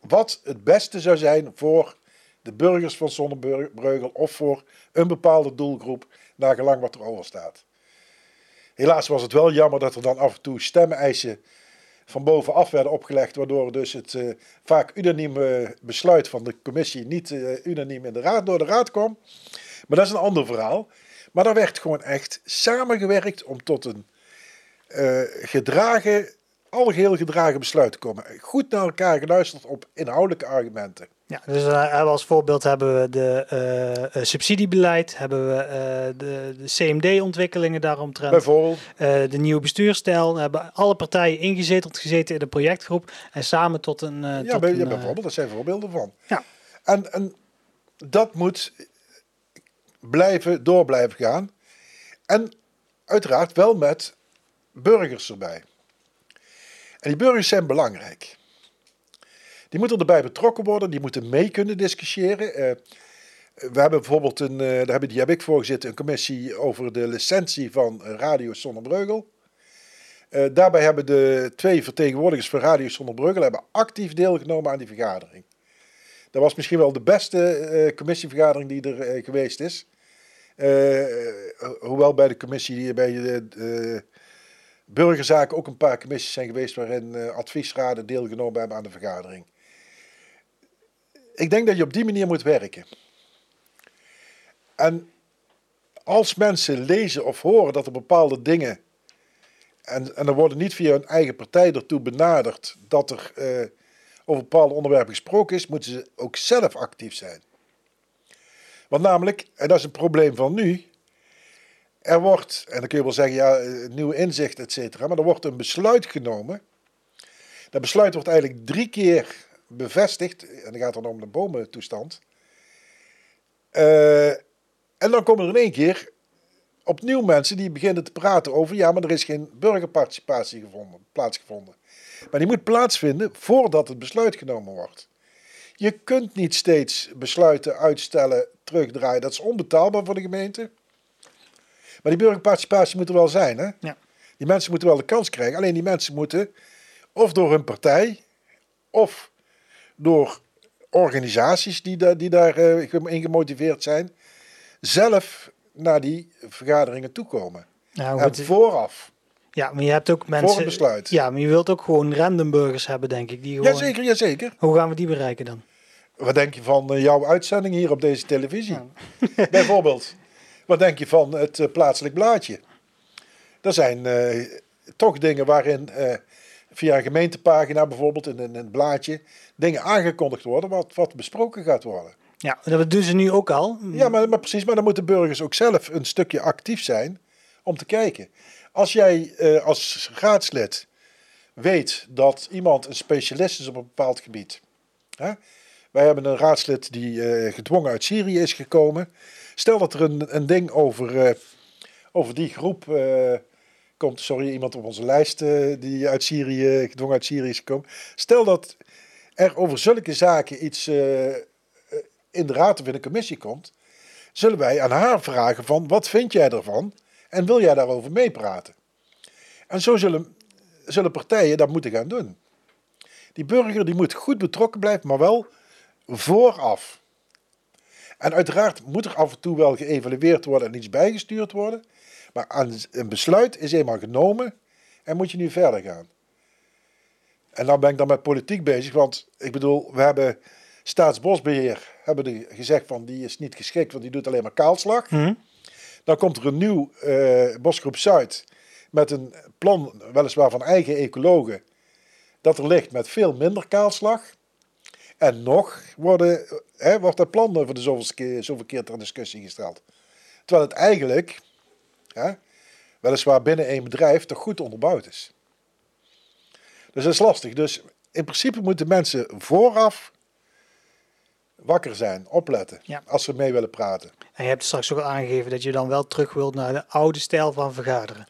wat 0.00 0.40
het 0.44 0.64
beste 0.64 1.00
zou 1.00 1.16
zijn 1.16 1.52
voor 1.54 1.96
de 2.42 2.52
burgers 2.52 2.96
van 2.96 3.08
Zonnebreugel 3.08 4.10
of 4.12 4.30
voor 4.30 4.64
een 4.92 5.08
bepaalde 5.08 5.54
doelgroep, 5.54 6.06
naar 6.36 6.54
gelang 6.54 6.80
wat 6.80 6.94
er 6.94 7.02
over 7.02 7.24
staat. 7.24 7.64
Helaas 8.74 9.08
was 9.08 9.22
het 9.22 9.32
wel 9.32 9.52
jammer 9.52 9.80
dat 9.80 9.94
er 9.94 10.02
dan 10.02 10.18
af 10.18 10.34
en 10.34 10.40
toe 10.40 10.60
stemmeisen 10.60 11.40
van 12.04 12.24
bovenaf 12.24 12.70
werden 12.70 12.92
opgelegd, 12.92 13.36
waardoor 13.36 13.72
dus 13.72 13.92
het 13.92 14.12
uh, 14.12 14.34
vaak 14.64 14.90
unanieme 14.94 15.76
besluit 15.82 16.28
van 16.28 16.44
de 16.44 16.54
commissie 16.62 17.06
niet 17.06 17.30
uh, 17.30 17.66
unaniem 17.66 18.04
in 18.04 18.12
de 18.12 18.20
raad, 18.20 18.46
door 18.46 18.58
de 18.58 18.64
raad 18.64 18.90
kwam. 18.90 19.18
Maar 19.88 19.98
dat 19.98 20.06
is 20.06 20.12
een 20.12 20.18
ander 20.18 20.46
verhaal. 20.46 20.88
Maar 21.32 21.44
daar 21.44 21.54
werd 21.54 21.78
gewoon 21.78 22.02
echt 22.02 22.40
samengewerkt 22.44 23.44
om 23.44 23.62
tot 23.62 23.84
een 23.84 24.06
uh, 24.88 25.20
gedragen, 25.26 26.28
algeheel 26.70 27.16
gedragen 27.16 27.58
besluit 27.58 27.92
te 27.92 27.98
komen. 27.98 28.24
Goed 28.40 28.70
naar 28.70 28.82
elkaar 28.82 29.18
geluisterd 29.18 29.64
op 29.64 29.84
inhoudelijke 29.94 30.46
argumenten. 30.46 31.08
Ja, 31.26 31.42
dus 31.46 31.62
uh, 31.62 32.02
als 32.02 32.24
voorbeeld 32.24 32.62
hebben 32.62 33.00
we 33.00 33.08
de 33.08 34.10
uh, 34.16 34.22
subsidiebeleid, 34.24 35.18
hebben 35.18 35.48
we 35.48 36.14
de, 36.16 36.54
de 36.58 36.64
CMD-ontwikkelingen 36.64 37.80
daaromtrent. 37.80 38.30
Bijvoorbeeld. 38.30 38.78
de 39.30 39.38
nieuwe 39.38 39.60
bestuurstijl, 39.60 40.36
hebben 40.36 40.72
alle 40.72 40.94
partijen 40.94 41.38
ingezeteld 41.38 41.98
gezeten 41.98 42.34
in 42.34 42.40
de 42.40 42.46
projectgroep 42.46 43.12
en 43.32 43.44
samen 43.44 43.80
tot 43.80 44.02
een... 44.02 44.22
ja, 44.22 44.42
tot 44.42 44.60
bij, 44.60 44.74
ja, 44.74 44.86
bijvoorbeeld, 44.86 45.22
dat 45.22 45.32
zijn 45.32 45.48
voorbeelden 45.48 45.90
van. 45.90 46.12
Ja. 46.26 46.42
En, 46.84 47.12
en 47.12 47.34
dat 47.96 48.34
moet 48.34 48.72
blijven, 50.00 50.64
door 50.64 50.84
blijven 50.84 51.16
gaan. 51.16 51.50
En 52.26 52.52
uiteraard 53.04 53.52
wel 53.52 53.74
met 53.74 54.16
burgers 54.72 55.30
erbij. 55.30 55.62
En 57.00 57.08
die 57.08 57.16
burgers 57.16 57.48
zijn 57.48 57.66
belangrijk. 57.66 58.36
Die 59.68 59.78
moeten 59.78 59.98
erbij 59.98 60.22
betrokken 60.22 60.64
worden, 60.64 60.90
die 60.90 61.00
moeten 61.00 61.28
mee 61.28 61.50
kunnen 61.50 61.76
discussiëren. 61.76 62.60
Uh, 62.60 62.70
We 63.58 63.80
hebben 63.80 64.00
bijvoorbeeld 64.00 64.40
een, 64.40 64.52
uh, 64.52 64.58
daar 64.58 64.86
hebben, 64.86 65.08
die 65.08 65.18
heb 65.18 65.30
ik 65.30 65.42
voorgezitten, 65.42 65.88
een 65.88 65.96
commissie 65.96 66.56
over 66.56 66.92
de 66.92 67.06
licentie 67.06 67.70
van 67.70 68.02
Radio 68.02 68.52
Zonnebreugel. 68.52 69.30
Uh, 70.30 70.46
daarbij 70.52 70.82
hebben 70.82 71.06
de 71.06 71.52
twee 71.56 71.82
vertegenwoordigers 71.82 72.48
van 72.48 72.60
Radio 72.60 72.88
Zonnebreugel 72.88 73.42
hebben 73.42 73.64
actief 73.72 74.12
deelgenomen 74.12 74.72
aan 74.72 74.78
die 74.78 74.86
vergadering. 74.86 75.44
Dat 76.30 76.42
was 76.42 76.54
misschien 76.54 76.78
wel 76.78 76.92
de 76.92 77.00
beste 77.00 77.92
commissievergadering 77.96 78.68
die 78.68 78.94
er 78.94 79.24
geweest 79.24 79.60
is. 79.60 79.86
hoewel 81.80 82.14
bij 82.14 82.28
de 82.28 82.36
commissie, 82.36 82.94
bij 82.94 83.12
de 83.12 84.04
burgerzaken 84.90 85.56
ook 85.56 85.66
een 85.66 85.76
paar 85.76 85.98
commissies 85.98 86.32
zijn 86.32 86.46
geweest 86.46 86.74
waarin 86.74 87.30
adviesraden 87.30 88.06
deelgenomen 88.06 88.58
hebben 88.58 88.76
aan 88.76 88.82
de 88.82 88.90
vergadering. 88.90 89.44
Ik 91.34 91.50
denk 91.50 91.66
dat 91.66 91.76
je 91.76 91.82
op 91.82 91.92
die 91.92 92.04
manier 92.04 92.26
moet 92.26 92.42
werken. 92.42 92.86
En 94.74 95.10
als 96.04 96.34
mensen 96.34 96.84
lezen 96.84 97.24
of 97.24 97.42
horen 97.42 97.72
dat 97.72 97.86
er 97.86 97.92
bepaalde 97.92 98.42
dingen. 98.42 98.80
En, 99.82 100.16
en 100.16 100.26
er 100.26 100.34
worden 100.34 100.58
niet 100.58 100.74
via 100.74 100.90
hun 100.90 101.06
eigen 101.06 101.36
partij 101.36 101.72
ertoe 101.72 102.00
benaderd 102.00 102.76
dat 102.88 103.10
er 103.10 103.32
uh, 103.36 103.66
over 104.24 104.42
bepaalde 104.42 104.74
onderwerpen 104.74 105.14
gesproken 105.14 105.56
is, 105.56 105.66
moeten 105.66 105.92
ze 105.92 106.06
ook 106.16 106.36
zelf 106.36 106.76
actief 106.76 107.14
zijn. 107.14 107.42
Want 108.88 109.02
namelijk, 109.02 109.46
en 109.54 109.68
dat 109.68 109.78
is 109.78 109.84
een 109.84 109.90
probleem 109.90 110.34
van 110.34 110.54
nu, 110.54 110.86
er 112.00 112.20
wordt, 112.20 112.64
en 112.68 112.78
dan 112.78 112.88
kun 112.88 112.98
je 112.98 113.04
wel 113.04 113.12
zeggen, 113.12 113.34
ja, 113.34 113.56
eh, 113.56 113.88
nieuwe 113.88 114.16
inzicht, 114.16 114.58
et 114.58 114.72
cetera, 114.72 115.06
maar 115.06 115.18
er 115.18 115.24
wordt 115.24 115.44
een 115.44 115.56
besluit 115.56 116.06
genomen. 116.06 116.62
Dat 117.70 117.80
besluit 117.80 118.14
wordt 118.14 118.28
eigenlijk 118.28 118.66
drie 118.66 118.88
keer 118.88 119.46
bevestigd, 119.66 120.48
en 120.48 120.72
dan 120.72 120.80
gaat 120.80 120.94
het 120.94 121.02
dan 121.02 121.12
om 121.12 121.20
de 121.20 121.26
bomentoestand. 121.26 122.20
Uh, 123.72 124.28
en 124.98 125.10
dan 125.10 125.22
komen 125.24 125.44
er 125.44 125.50
in 125.50 125.62
één 125.62 125.72
keer 125.72 126.08
opnieuw 126.84 127.20
mensen 127.20 127.56
die 127.56 127.70
beginnen 127.70 128.04
te 128.04 128.12
praten 128.12 128.54
over, 128.54 128.76
ja, 128.76 128.92
maar 128.92 129.02
er 129.02 129.10
is 129.10 129.24
geen 129.24 129.50
burgerparticipatie 129.52 130.60
gevonden, 130.60 131.04
plaatsgevonden. 131.12 131.74
Maar 132.30 132.40
die 132.40 132.48
moet 132.48 132.64
plaatsvinden 132.64 133.30
voordat 133.32 133.88
het 133.88 133.98
besluit 133.98 134.36
genomen 134.36 134.72
wordt. 134.72 135.08
Je 135.74 135.90
kunt 135.90 136.34
niet 136.34 136.54
steeds 136.54 137.10
besluiten 137.16 137.78
uitstellen, 137.78 138.46
terugdraaien. 138.64 139.20
Dat 139.20 139.32
is 139.32 139.40
onbetaalbaar 139.40 140.04
voor 140.04 140.14
de 140.14 140.20
gemeente. 140.20 140.70
Maar 142.02 142.12
die 142.12 142.22
burgerparticipatie 142.22 142.96
moet 142.96 143.08
er 143.08 143.14
wel 143.14 143.28
zijn. 143.28 143.58
Hè? 143.58 143.68
Ja. 143.80 143.96
Die 144.36 144.46
mensen 144.46 144.70
moeten 144.70 144.88
wel 144.88 144.96
de 144.96 145.04
kans 145.04 145.30
krijgen. 145.30 145.56
Alleen 145.56 145.74
die 145.74 145.82
mensen 145.82 146.14
moeten 146.14 146.50
of 147.12 147.32
door 147.32 147.50
hun 147.50 147.64
partij 147.64 148.20
of 148.90 149.30
door 149.96 150.40
organisaties 150.90 151.82
die, 151.82 151.96
da 151.96 152.14
die 152.14 152.30
daarin 152.30 152.88
uh, 152.92 153.22
gemotiveerd 153.22 153.82
zijn, 153.82 154.10
zelf 154.80 155.50
naar 155.72 156.00
die 156.00 156.28
vergaderingen 156.48 157.12
toekomen. 157.12 157.66
Nou, 157.92 158.20
en 158.20 158.34
vooraf. 158.34 159.10
Ja, 159.50 159.70
maar 159.72 159.82
je 159.82 159.90
hebt 159.90 160.10
ook 160.10 160.28
mensen. 160.28 160.48
Voor 160.48 160.58
een 160.58 160.64
besluit. 160.64 161.10
Ja, 161.10 161.30
maar 161.30 161.40
je 161.40 161.46
wilt 161.46 161.70
ook 161.70 161.82
gewoon 161.82 162.14
random 162.14 162.50
burgers 162.50 162.86
hebben, 162.86 163.08
denk 163.08 163.30
ik. 163.30 163.42
Die 163.42 163.56
gewoon... 163.56 163.72
Jazeker, 163.72 164.04
jazeker. 164.04 164.52
Hoe 164.58 164.74
gaan 164.74 164.88
we 164.88 164.94
die 164.94 165.06
bereiken 165.06 165.44
dan? 165.44 165.62
Wat 166.16 166.34
denk 166.34 166.54
je 166.54 166.62
van 166.62 166.94
uh, 166.94 167.02
jouw 167.02 167.26
uitzending 167.26 167.74
hier 167.74 167.90
op 167.90 168.00
deze 168.00 168.26
televisie? 168.26 168.78
Bijvoorbeeld. 169.50 170.14
Wat 170.68 170.78
denk 170.78 170.98
je 170.98 171.06
van 171.06 171.34
het 171.34 171.58
uh, 171.58 171.66
plaatselijk 171.72 172.14
blaadje? 172.14 172.60
Er 173.60 173.72
zijn 173.72 174.04
uh, 174.04 174.46
toch 174.96 175.18
dingen 175.18 175.46
waarin 175.46 175.88
via 176.72 176.96
een 176.96 177.02
gemeentepagina 177.02 177.86
bijvoorbeeld 177.86 178.26
in, 178.26 178.38
in 178.38 178.54
een 178.54 178.70
blaadje 178.70 179.20
dingen 179.54 179.82
aangekondigd 179.82 180.42
worden 180.42 180.70
wat, 180.70 180.94
wat 180.94 181.14
besproken 181.14 181.64
gaat 181.64 181.84
worden. 181.84 182.12
Ja, 182.36 182.58
dat 182.64 182.90
doen 182.90 183.02
ze 183.02 183.14
nu 183.14 183.30
ook 183.30 183.50
al. 183.50 183.78
Ja, 183.92 184.08
maar, 184.08 184.28
maar 184.28 184.38
precies. 184.38 184.64
Maar 184.64 184.74
dan 184.74 184.84
moeten 184.84 185.04
burgers 185.04 185.42
ook 185.42 185.54
zelf 185.54 185.88
een 185.88 186.04
stukje 186.04 186.40
actief 186.40 186.82
zijn 186.82 187.18
om 187.62 187.76
te 187.76 187.84
kijken. 187.84 188.28
Als 188.72 188.92
jij 188.92 189.34
als 189.64 190.10
raadslid 190.14 190.86
weet 191.54 192.06
dat 192.08 192.48
iemand 192.50 192.86
een 192.86 192.94
specialist 192.94 193.60
is 193.60 193.66
op 193.66 193.76
een 193.76 193.90
bepaald 193.94 194.20
gebied. 194.20 194.60
Hè? 195.16 195.32
Wij 195.90 196.06
hebben 196.06 196.24
een 196.24 196.38
raadslid 196.38 196.92
die 196.92 197.22
gedwongen 197.52 197.90
uit 197.90 198.04
Syrië 198.04 198.40
is 198.40 198.52
gekomen. 198.52 199.12
Stel 199.58 199.78
dat 199.78 199.94
er 199.94 200.02
een, 200.02 200.36
een 200.36 200.46
ding 200.46 200.70
over, 200.70 201.14
uh, 201.14 201.30
over 202.12 202.34
die 202.34 202.48
groep 202.48 202.84
komt. 203.96 204.20
Sorry, 204.20 204.50
iemand 204.50 204.74
op 204.74 204.84
onze 204.84 205.04
lijst 205.04 205.38
die 205.80 206.08
uit 206.08 206.22
Syrië, 206.22 206.88
gedwongen 206.88 207.14
uit 207.14 207.24
Syrië 207.24 207.48
is 207.48 207.58
gekomen. 207.58 207.88
Stel 208.14 208.44
dat 208.44 208.76
er 209.34 209.56
over 209.56 209.78
zulke 209.78 210.12
zaken 210.12 210.64
iets 210.64 210.88
in 212.30 212.46
de 212.46 212.52
raad 212.52 212.80
of 212.80 212.86
in 212.86 212.92
de 212.92 213.00
commissie 213.00 213.36
komt, 213.36 213.72
zullen 214.32 214.58
wij 214.58 214.80
aan 214.80 214.90
haar 214.90 215.22
vragen 215.22 215.64
van 215.64 215.88
wat 215.88 216.08
vind 216.08 216.32
jij 216.32 216.48
ervan 216.48 216.92
en 217.28 217.46
wil 217.46 217.60
jij 217.60 217.74
daarover 217.74 218.12
meepraten? 218.12 218.74
En 219.66 219.80
zo 219.80 219.96
zullen, 219.96 220.36
zullen 220.86 221.10
partijen 221.10 221.56
dat 221.56 221.68
moeten 221.68 221.90
gaan 221.90 222.08
doen. 222.08 222.36
Die 223.32 223.44
burger 223.44 223.84
die 223.84 223.94
moet 223.94 224.14
goed 224.14 224.38
betrokken 224.38 224.80
blijven, 224.80 225.08
maar 225.08 225.18
wel 225.18 225.46
vooraf. 226.06 227.00
En 228.18 228.34
uiteraard 228.34 228.86
moet 228.86 229.04
er 229.04 229.14
af 229.14 229.32
en 229.32 229.40
toe 229.40 229.56
wel 229.56 229.76
geëvalueerd 229.76 230.44
worden 230.44 230.68
en 230.68 230.74
iets 230.74 230.90
bijgestuurd 230.90 231.52
worden. 231.52 231.84
Maar 232.32 232.66
een 232.90 233.08
besluit 233.08 233.58
is 233.58 233.72
eenmaal 233.72 233.98
genomen 233.98 234.54
en 235.04 235.16
moet 235.16 235.30
je 235.30 235.36
nu 235.36 235.50
verder 235.50 235.80
gaan. 235.80 236.08
En 237.50 237.66
dan 237.66 237.80
ben 237.80 237.90
ik 237.90 237.98
dan 237.98 238.06
met 238.06 238.22
politiek 238.22 238.64
bezig, 238.64 238.92
want 238.92 239.28
ik 239.38 239.52
bedoel, 239.52 239.90
we 239.94 240.00
hebben 240.00 240.38
Staatsbosbeheer 240.82 241.94
hebben 242.04 242.24
die 242.24 242.46
gezegd 242.48 242.86
van 242.86 243.04
die 243.04 243.24
is 243.24 243.38
niet 243.38 243.54
geschikt, 243.54 243.90
want 243.90 244.02
die 244.02 244.12
doet 244.12 244.26
alleen 244.26 244.42
maar 244.42 244.52
kaalslag. 244.52 245.10
Mhm. 245.10 245.32
Dan 246.04 246.16
komt 246.16 246.36
er 246.36 246.46
een 246.46 246.58
nieuw 246.58 246.90
uh, 247.04 247.56
Bosgroep 247.56 247.96
Zuid 247.96 248.44
met 248.90 249.10
een 249.10 249.34
plan, 249.58 250.02
weliswaar 250.12 250.50
van 250.50 250.62
eigen 250.62 250.96
ecologen, 250.96 251.62
dat 252.40 252.58
er 252.58 252.66
ligt 252.66 252.92
met 252.92 253.08
veel 253.08 253.32
minder 253.32 253.68
kaalslag. 253.68 254.22
En 255.18 255.42
nog 255.42 255.82
worden, 255.96 256.46
hè, 256.76 257.00
wordt 257.00 257.16
dat 257.16 257.30
plan 257.30 257.52
voor 257.54 257.74
de 257.74 257.80
zoveelste 257.80 258.14
keer, 258.14 258.44
zoveel 258.44 258.64
keer 258.64 258.84
ter 258.84 258.98
discussie 258.98 259.42
gesteld. 259.42 259.82
Terwijl 260.44 260.68
het 260.68 260.78
eigenlijk, 260.78 261.40
hè, 262.12 262.32
weliswaar 263.00 263.42
binnen 263.42 263.66
één 263.66 263.84
bedrijf, 263.84 264.24
toch 264.24 264.38
goed 264.38 264.60
onderbouwd 264.60 265.06
is. 265.06 265.32
Dus 266.92 267.04
dat 267.04 267.12
is 267.12 267.18
lastig. 267.18 267.54
Dus 267.54 267.82
in 268.10 268.24
principe 268.24 268.60
moeten 268.60 268.88
mensen 268.88 269.26
vooraf 269.38 270.12
wakker 271.54 271.96
zijn, 271.96 272.26
opletten, 272.28 272.80
als 273.04 273.24
ze 273.24 273.34
mee 273.34 273.52
willen 273.52 273.70
praten. 273.70 274.10
En 274.32 274.44
je 274.44 274.50
hebt 274.50 274.64
straks 274.64 274.92
ook 274.92 274.98
al 274.98 275.04
aangegeven 275.04 275.50
dat 275.50 275.62
je 275.62 275.72
dan 275.72 275.88
wel 275.88 276.06
terug 276.06 276.32
wilt 276.32 276.54
naar 276.54 276.72
de 276.72 276.86
oude 276.88 277.18
stijl 277.18 277.52
van 277.52 277.74
vergaderen. 277.74 278.26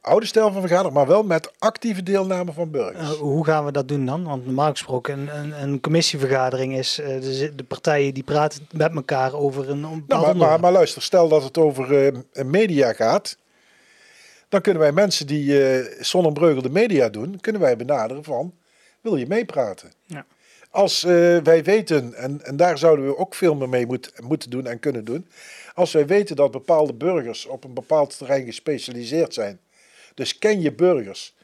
Oude 0.00 0.26
stijl 0.26 0.52
van 0.52 0.60
vergaderen, 0.60 0.92
maar 0.92 1.06
wel 1.06 1.22
met 1.22 1.52
actieve 1.58 2.02
deelname 2.02 2.52
van 2.52 2.70
burgers. 2.70 3.10
Uh, 3.10 3.16
hoe 3.16 3.44
gaan 3.44 3.64
we 3.64 3.72
dat 3.72 3.88
doen 3.88 4.06
dan? 4.06 4.24
Want 4.24 4.44
normaal 4.44 4.70
gesproken, 4.70 5.18
een, 5.18 5.36
een, 5.38 5.62
een 5.62 5.80
commissievergadering 5.80 6.76
is 6.76 6.98
uh, 6.98 7.06
de, 7.06 7.54
de, 7.54 7.64
partijen 7.64 8.14
die 8.14 8.22
praten 8.22 8.68
met 8.72 8.94
elkaar 8.94 9.34
over 9.34 9.70
een. 9.70 9.80
Nou, 9.80 10.02
maar, 10.06 10.36
maar, 10.36 10.60
maar, 10.60 10.72
luister, 10.72 11.02
stel 11.02 11.28
dat 11.28 11.42
het 11.42 11.58
over 11.58 12.12
uh, 12.12 12.44
media 12.44 12.92
gaat. 12.92 13.36
Dan 14.48 14.60
kunnen 14.60 14.82
wij 14.82 14.92
mensen 14.92 15.26
die 15.26 15.78
uh, 15.78 15.86
Zonnebreugel 16.00 16.62
de 16.62 16.70
media 16.70 17.08
doen, 17.08 17.40
kunnen 17.40 17.60
wij 17.60 17.76
benaderen 17.76 18.24
van, 18.24 18.54
wil 19.00 19.16
je 19.16 19.26
meepraten? 19.26 19.92
Ja. 20.06 20.26
Als 20.70 21.04
uh, 21.04 21.10
wij 21.38 21.64
weten, 21.64 22.14
en, 22.14 22.44
en 22.44 22.56
daar 22.56 22.78
zouden 22.78 23.06
we 23.06 23.16
ook 23.16 23.34
veel 23.34 23.54
meer 23.54 23.68
mee 23.68 23.86
moet, 23.86 24.12
moeten 24.22 24.50
doen 24.50 24.66
en 24.66 24.78
kunnen 24.78 25.04
doen. 25.04 25.28
Als 25.74 25.92
wij 25.92 26.06
weten 26.06 26.36
dat 26.36 26.50
bepaalde 26.50 26.94
burgers 26.94 27.46
op 27.46 27.64
een 27.64 27.74
bepaald 27.74 28.18
terrein 28.18 28.44
gespecialiseerd 28.44 29.34
zijn. 29.34 29.60
Dus 30.14 30.38
ken 30.38 30.60
je 30.60 30.72
burgers. 30.72 31.34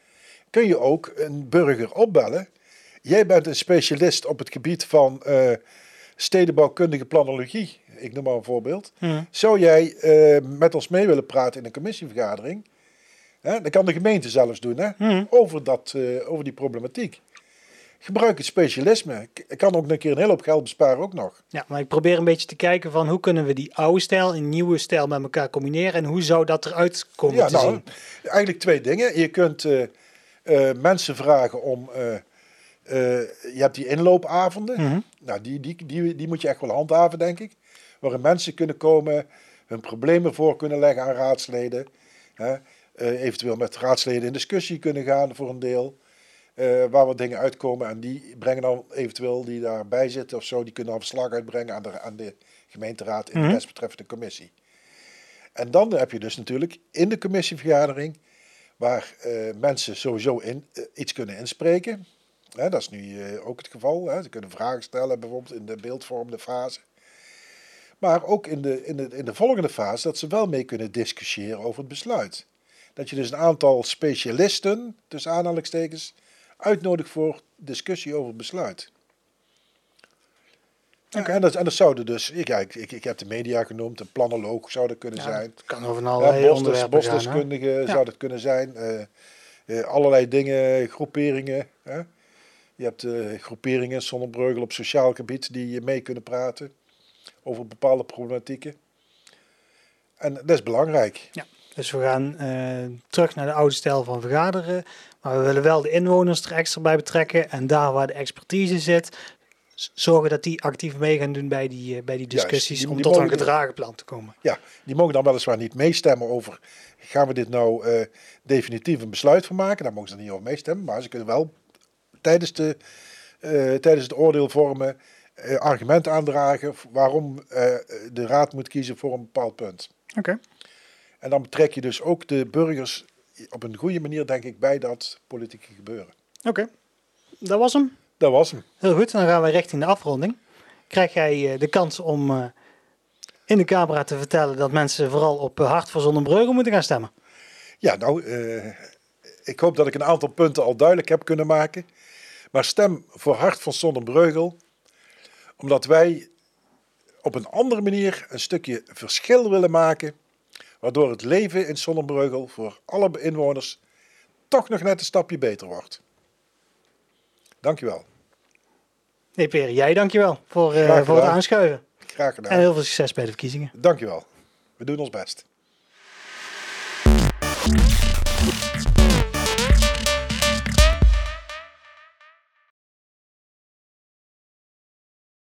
Kun 0.51 0.67
je 0.67 0.79
ook 0.79 1.13
een 1.15 1.49
burger 1.49 1.93
opbellen. 1.93 2.49
Jij 3.03 3.27
bent 3.27 3.47
een 3.47 3.57
specialist 3.57 4.27
op 4.27 4.39
het 4.39 4.53
gebied 4.53 4.85
van 4.85 5.23
uh, 5.27 5.53
stedenbouwkundige 6.17 7.05
planologie. 7.05 7.79
Ik 7.97 8.13
noem 8.13 8.25
maar 8.25 8.35
een 8.35 8.45
voorbeeld. 8.45 8.93
Hmm. 8.99 9.27
Zou 9.31 9.59
jij 9.59 9.95
uh, 10.03 10.49
met 10.59 10.75
ons 10.75 10.89
mee 10.89 11.07
willen 11.07 11.27
praten 11.27 11.61
in 11.61 11.67
een 11.67 11.73
commissievergadering? 11.73 12.65
Hè? 13.41 13.61
Dat 13.61 13.73
kan 13.73 13.87
de 13.87 13.93
gemeente 13.93 14.29
zelfs 14.29 14.61
doen, 14.61 14.79
hè? 14.79 14.89
Hmm. 14.97 15.27
Over, 15.31 15.65
dat, 15.65 15.95
over 16.27 16.45
die 16.45 16.53
problematiek 16.53 17.21
gebruik 17.99 18.37
het 18.39 18.47
specialisme. 18.47 19.29
Ik 19.49 19.59
kan 19.59 19.75
ook 19.75 19.91
een 19.91 19.99
keer 19.99 20.11
een 20.11 20.17
hele 20.17 20.31
hoop 20.31 20.43
geld 20.43 20.63
besparen 20.63 20.99
ook 21.03 21.15
nog. 21.15 21.43
Ja, 21.49 21.65
maar 21.69 21.81
ik 21.81 21.89
probeer 21.89 22.19
een 22.19 22.25
beetje 22.25 22.47
te 22.47 22.57
kijken 22.57 22.91
van 22.91 23.09
hoe 23.09 23.21
kunnen 23.21 23.45
we 23.45 23.53
die 23.53 23.77
oude 23.77 24.01
stijl 24.01 24.35
en 24.35 24.49
nieuwe 24.49 24.79
stijl 24.79 25.07
met 25.07 25.23
elkaar 25.23 25.51
combineren 25.51 25.93
en 25.93 26.05
hoe 26.05 26.23
zou 26.23 26.45
dat 26.45 26.67
eruit 26.67 27.07
komen 27.15 27.37
ja, 27.37 27.47
te 27.47 27.53
nou, 27.53 27.71
zien? 27.71 27.85
Eigenlijk 28.23 28.59
twee 28.59 28.81
dingen. 28.81 29.19
Je 29.19 29.29
kunt 29.29 29.65
uh, 29.65 29.83
uh, 30.45 30.71
mensen 30.81 31.17
vragen 31.17 31.63
om... 31.63 31.91
Uh, 31.97 32.15
je 33.55 33.57
hebt 33.59 33.75
die 33.75 33.87
inloopavonden. 33.87 34.81
Mm 34.81 35.05
Nou, 35.21 35.41
die, 35.41 35.61
die, 35.61 35.87
die, 35.87 36.15
die 36.15 36.29
moet 36.29 36.43
je 36.43 36.49
echt 36.49 36.61
wel 36.61 36.71
handhaven, 36.71 37.19
denk 37.19 37.41
ik. 37.41 37.53
Waarin 38.01 38.21
mensen 38.21 38.55
kunnen 38.55 38.77
komen, 38.77 39.27
hun 39.67 39.81
problemen 39.81 40.35
voor 40.35 40.57
kunnen 40.57 40.79
leggen 40.79 41.03
aan 41.03 41.15
raadsleden. 41.15 41.87
eventueel 42.95 43.57
met 43.57 43.77
raadsleden 43.77 44.23
in 44.23 44.33
discussie 44.33 44.79
kunnen 44.79 45.05
gaan 45.05 45.35
voor 45.35 45.49
een 45.49 45.59
deel. 45.59 45.99
Uh, 46.59 46.85
waar 46.85 47.07
wat 47.07 47.19
dingen 47.19 47.39
uitkomen. 47.39 47.89
En 47.89 48.01
die 48.01 48.37
brengen 48.39 48.63
dan 48.63 48.85
eventueel, 48.91 49.45
die 49.45 49.61
daarbij 49.61 50.09
zitten 50.09 50.37
of 50.37 50.45
zo, 50.45 50.65
die 50.65 50.73
kunnen 50.73 50.93
dan 50.93 51.03
verslag 51.03 51.33
uitbrengen 51.33 51.75
aan 51.75 51.83
de, 51.83 52.01
aan 52.01 52.17
de 52.17 52.35
gemeenteraad 52.67 53.31
in 53.31 53.39
Mhm. 53.39 53.49
de 53.49 53.55
desbetreffende 53.55 54.07
commissie. 54.07 54.53
En 55.53 55.71
dan 55.71 55.95
heb 55.95 56.11
je 56.11 56.19
dus 56.19 56.37
natuurlijk 56.37 56.79
in 56.91 57.09
de 57.09 57.19
commissievergadering, 57.19 58.19
waar 58.77 59.15
eh, 59.21 59.33
mensen 59.61 59.97
sowieso 59.97 60.39
in, 60.39 60.67
eh, 60.73 60.85
iets 60.95 61.13
kunnen 61.13 61.39
inspreken. 61.39 62.07
Hè, 62.55 62.69
dat 62.69 62.81
is 62.81 62.89
nu 62.89 63.23
eh, 63.23 63.47
ook 63.49 63.59
het 63.59 63.69
geval. 63.69 64.07
Hè. 64.07 64.23
Ze 64.23 64.29
kunnen 64.29 64.51
vragen 64.51 64.83
stellen, 64.83 65.21
bijvoorbeeld 65.21 65.55
in 65.59 65.67
de 65.67 65.77
beeldvormende 65.77 66.39
fase. 66.39 66.81
Maar 67.99 68.25
ook 68.25 68.47
in 68.47 68.63
de, 68.63 68.85
in, 68.85 68.97
de, 68.97 69.09
in 69.13 69.25
de 69.25 69.35
volgende 69.35 69.69
fase 69.69 70.03
dat 70.09 70.19
ze 70.19 70.27
wel 70.27 70.47
mee 70.47 70.65
kunnen 70.65 70.93
discussiëren 70.93 71.59
over 71.59 71.79
het 71.79 71.89
besluit. 71.89 72.47
Dat 72.93 73.11
je 73.11 73.17
dus 73.17 73.31
een 73.31 73.39
aantal 73.39 73.83
specialisten, 73.83 74.97
tussen 75.09 75.33
aanhalingstekens, 75.33 76.15
uitnodigt 76.57 77.09
voor 77.09 77.41
discussie 77.57 78.15
over 78.15 78.37
besluit. 78.37 78.93
Ja, 81.09 81.27
en, 81.27 81.41
dat, 81.41 81.55
en 81.55 81.65
dat 81.65 81.73
zouden 81.73 82.07
dus, 82.07 82.31
ik, 82.31 82.49
ja, 82.49 82.59
ik, 82.59 82.75
ik, 82.75 83.05
heb 83.05 83.19
de 83.19 83.27
media 83.27 83.65
genoemd, 83.65 84.01
een 84.01 84.13
planoloog 84.13 84.71
zou 84.71 84.87
dat 84.87 84.99
kunnen 84.99 85.19
Ja, 85.19 85.25
zijn. 85.25 85.51
Het 85.57 85.65
kan 85.65 85.85
over 85.85 85.97
een 85.97 86.09
Ja, 86.09 86.11
allerlei 86.11 86.51
onderwerpen 86.51 87.03
zou 87.89 88.05
dat 88.05 88.17
kunnen 88.17 88.41
zijn. 88.41 88.75
eh, 88.77 89.07
eh, 89.65 89.85
allerlei 89.85 90.29
dingen, 90.29 90.89
groeperingen. 90.89 91.69
Hè? 91.83 92.01
Je 92.75 92.85
hebt 92.85 93.05
eh, 93.05 93.41
groeperingen, 93.41 94.03
Zonnebreugel 94.03 94.63
op 94.63 94.73
sociaal 94.73 95.13
gebied, 95.13 95.53
die 95.53 95.81
mee 95.81 96.01
kunnen 96.01 96.23
praten 96.23 96.73
over 97.43 97.67
bepaalde 97.67 98.05
problematieken. 98.05 98.75
En 100.17 100.35
dat 100.35 100.51
is 100.51 100.63
belangrijk. 100.63 101.31
Dus 101.77 101.91
we 101.91 102.01
gaan 102.01 102.39
eh, 102.39 102.85
terug 103.09 103.35
naar 103.35 103.47
de 103.47 103.53
oude 103.53 103.75
stijl 103.75 104.05
van 104.05 104.21
vergaderen. 104.21 104.83
Maar 105.23 105.39
we 105.39 105.45
willen 105.45 105.63
wel 105.63 105.83
de 105.83 105.91
inwoners 105.91 106.45
er 106.45 106.53
extra 106.53 106.81
bij 106.81 106.97
betrekken. 106.97 107.51
En 107.51 107.67
daar 107.67 107.93
waar 107.93 108.07
de 108.07 108.13
expertise 108.13 108.79
zit, 108.79 109.17
zorgen 109.95 110.31
dat 110.31 110.43
die 110.43 110.63
actief 110.63 110.97
mee 110.99 111.19
gaan 111.19 111.33
doen 111.33 111.49
bij 111.49 111.69
die, 111.69 111.97
eh, 111.97 112.03
bij 112.03 112.17
die 112.17 112.27
Juist, 112.29 112.49
discussies. 112.49 112.79
die- 112.79 112.89
om 112.89 112.95
die 112.95 113.03
tot 113.05 113.15
een 113.17 113.23
mogen- 113.23 113.39
gedragen 113.39 113.75
plan 113.75 113.95
te 113.95 114.05
komen. 114.05 114.35
Ja, 114.41 114.59
die 114.85 114.95
mogen 114.95 115.13
dan 115.13 115.25
weliswaar 115.25 115.57
niet 115.57 115.75
meestemmen 115.75 116.29
over, 116.29 116.59
gaan 116.99 117.27
we 117.29 117.35
dit 117.35 117.49
nou 117.49 117.87
eh, 117.87 118.07
definitief 118.43 119.03
een 119.03 119.11
besluit 119.11 119.47
van 119.47 119.57
maken? 119.57 119.85
Daar 119.85 119.93
mogen 119.93 120.09
ze 120.09 120.17
niet 120.17 120.31
over 120.31 120.43
meestemmen, 120.43 120.85
maar 120.85 121.03
ze 121.03 121.09
kunnen 121.09 121.29
wel 121.29 121.53
tijdens, 122.21 122.53
de, 122.53 122.77
eh, 123.41 123.51
tijdens 123.75 124.03
het 124.03 124.17
oordeel 124.17 124.49
vormen 124.49 124.97
eh, 125.35 125.57
argumenten 125.57 126.13
aandragen 126.13 126.75
waarom 126.91 127.39
eh, 127.49 127.75
de 128.13 128.27
raad 128.27 128.53
moet 128.53 128.69
kiezen 128.69 128.97
voor 128.97 129.13
een 129.13 129.21
bepaald 129.33 129.57
punt. 129.57 129.89
Oké. 130.19 130.39
En 131.27 131.33
dan 131.33 131.43
betrek 131.43 131.73
je 131.73 131.81
dus 131.81 132.03
ook 132.03 132.27
de 132.27 132.47
burgers 132.47 133.05
op 133.51 133.63
een 133.63 133.77
goede 133.77 134.01
manier, 134.01 134.27
denk 134.27 134.45
ik, 134.45 134.59
bij 134.59 134.79
dat 134.79 135.21
politieke 135.27 135.75
gebeuren. 135.75 136.15
Oké. 136.43 136.69
Dat 137.39 137.59
was 137.59 137.73
hem. 137.73 137.97
Dat 138.17 138.31
was 138.33 138.51
hem. 138.51 138.63
Heel 138.77 138.95
goed. 138.95 139.11
Dan 139.11 139.27
gaan 139.27 139.43
we 139.43 139.49
richting 139.49 139.83
de 139.83 139.89
afronding. 139.89 140.37
Krijg 140.89 141.13
jij 141.13 141.53
eh, 141.53 141.59
de 141.59 141.67
kans 141.67 142.01
om 142.01 142.31
eh, 142.31 142.45
in 143.45 143.59
de 143.59 143.65
camera 143.65 144.05
te 144.05 144.19
vertellen 144.19 144.57
dat 144.57 144.73
mensen 144.73 145.11
vooral 145.11 145.37
op 145.37 145.61
eh, 145.61 145.71
Hart 145.71 145.91
voor 145.91 146.01
Zonnebreugel 146.01 146.53
moeten 146.53 146.73
gaan 146.73 146.83
stemmen. 146.83 147.11
Ja, 147.79 147.97
nou, 147.97 148.25
ik 149.45 149.61
hoop 149.61 149.77
dat 149.77 149.87
ik 149.87 149.95
een 149.95 150.05
aantal 150.05 150.29
punten 150.29 150.65
al 150.65 150.77
duidelijk 150.77 151.09
heb 151.09 151.25
kunnen 151.25 151.47
maken. 151.47 151.87
Maar 152.51 152.65
stem 152.65 153.05
voor 153.09 153.35
Hart 153.35 153.61
van 153.61 153.73
Sonnenbreugel, 153.73 154.57
omdat 155.57 155.85
wij 155.85 156.29
op 157.23 157.35
een 157.35 157.47
andere 157.47 157.83
manier 157.83 158.27
een 158.29 158.41
stukje 158.41 158.83
verschil 158.85 159.51
willen 159.51 159.71
maken, 159.71 160.15
waardoor 160.87 161.11
het 161.11 161.23
leven 161.23 161.69
in 161.69 161.77
Sonnenbreugel 161.77 162.47
voor 162.47 162.81
alle 162.85 163.21
inwoners 163.21 163.81
toch 164.49 164.69
nog 164.69 164.83
net 164.83 164.99
een 164.99 165.05
stapje 165.07 165.39
beter 165.39 165.67
wordt. 165.67 166.01
Dankjewel. 167.61 168.05
Nee, 169.35 169.49
Per, 169.49 169.71
jij 169.71 169.95
dankjewel 169.95 170.41
voor, 170.47 170.73
Graag 170.73 171.05
voor 171.05 171.17
het 171.17 171.25
aanschuiven. 171.25 171.85
Graag 171.99 172.29
En 172.29 172.35
gedaan. 172.35 172.59
heel 172.59 172.73
veel 172.75 172.83
succes 172.83 173.13
bij 173.13 173.25
de 173.25 173.31
verkiezingen. 173.31 173.71
Dankjewel. 173.75 174.25
We 174.77 174.85
doen 174.85 174.99
ons 174.99 175.11
best. 175.11 175.45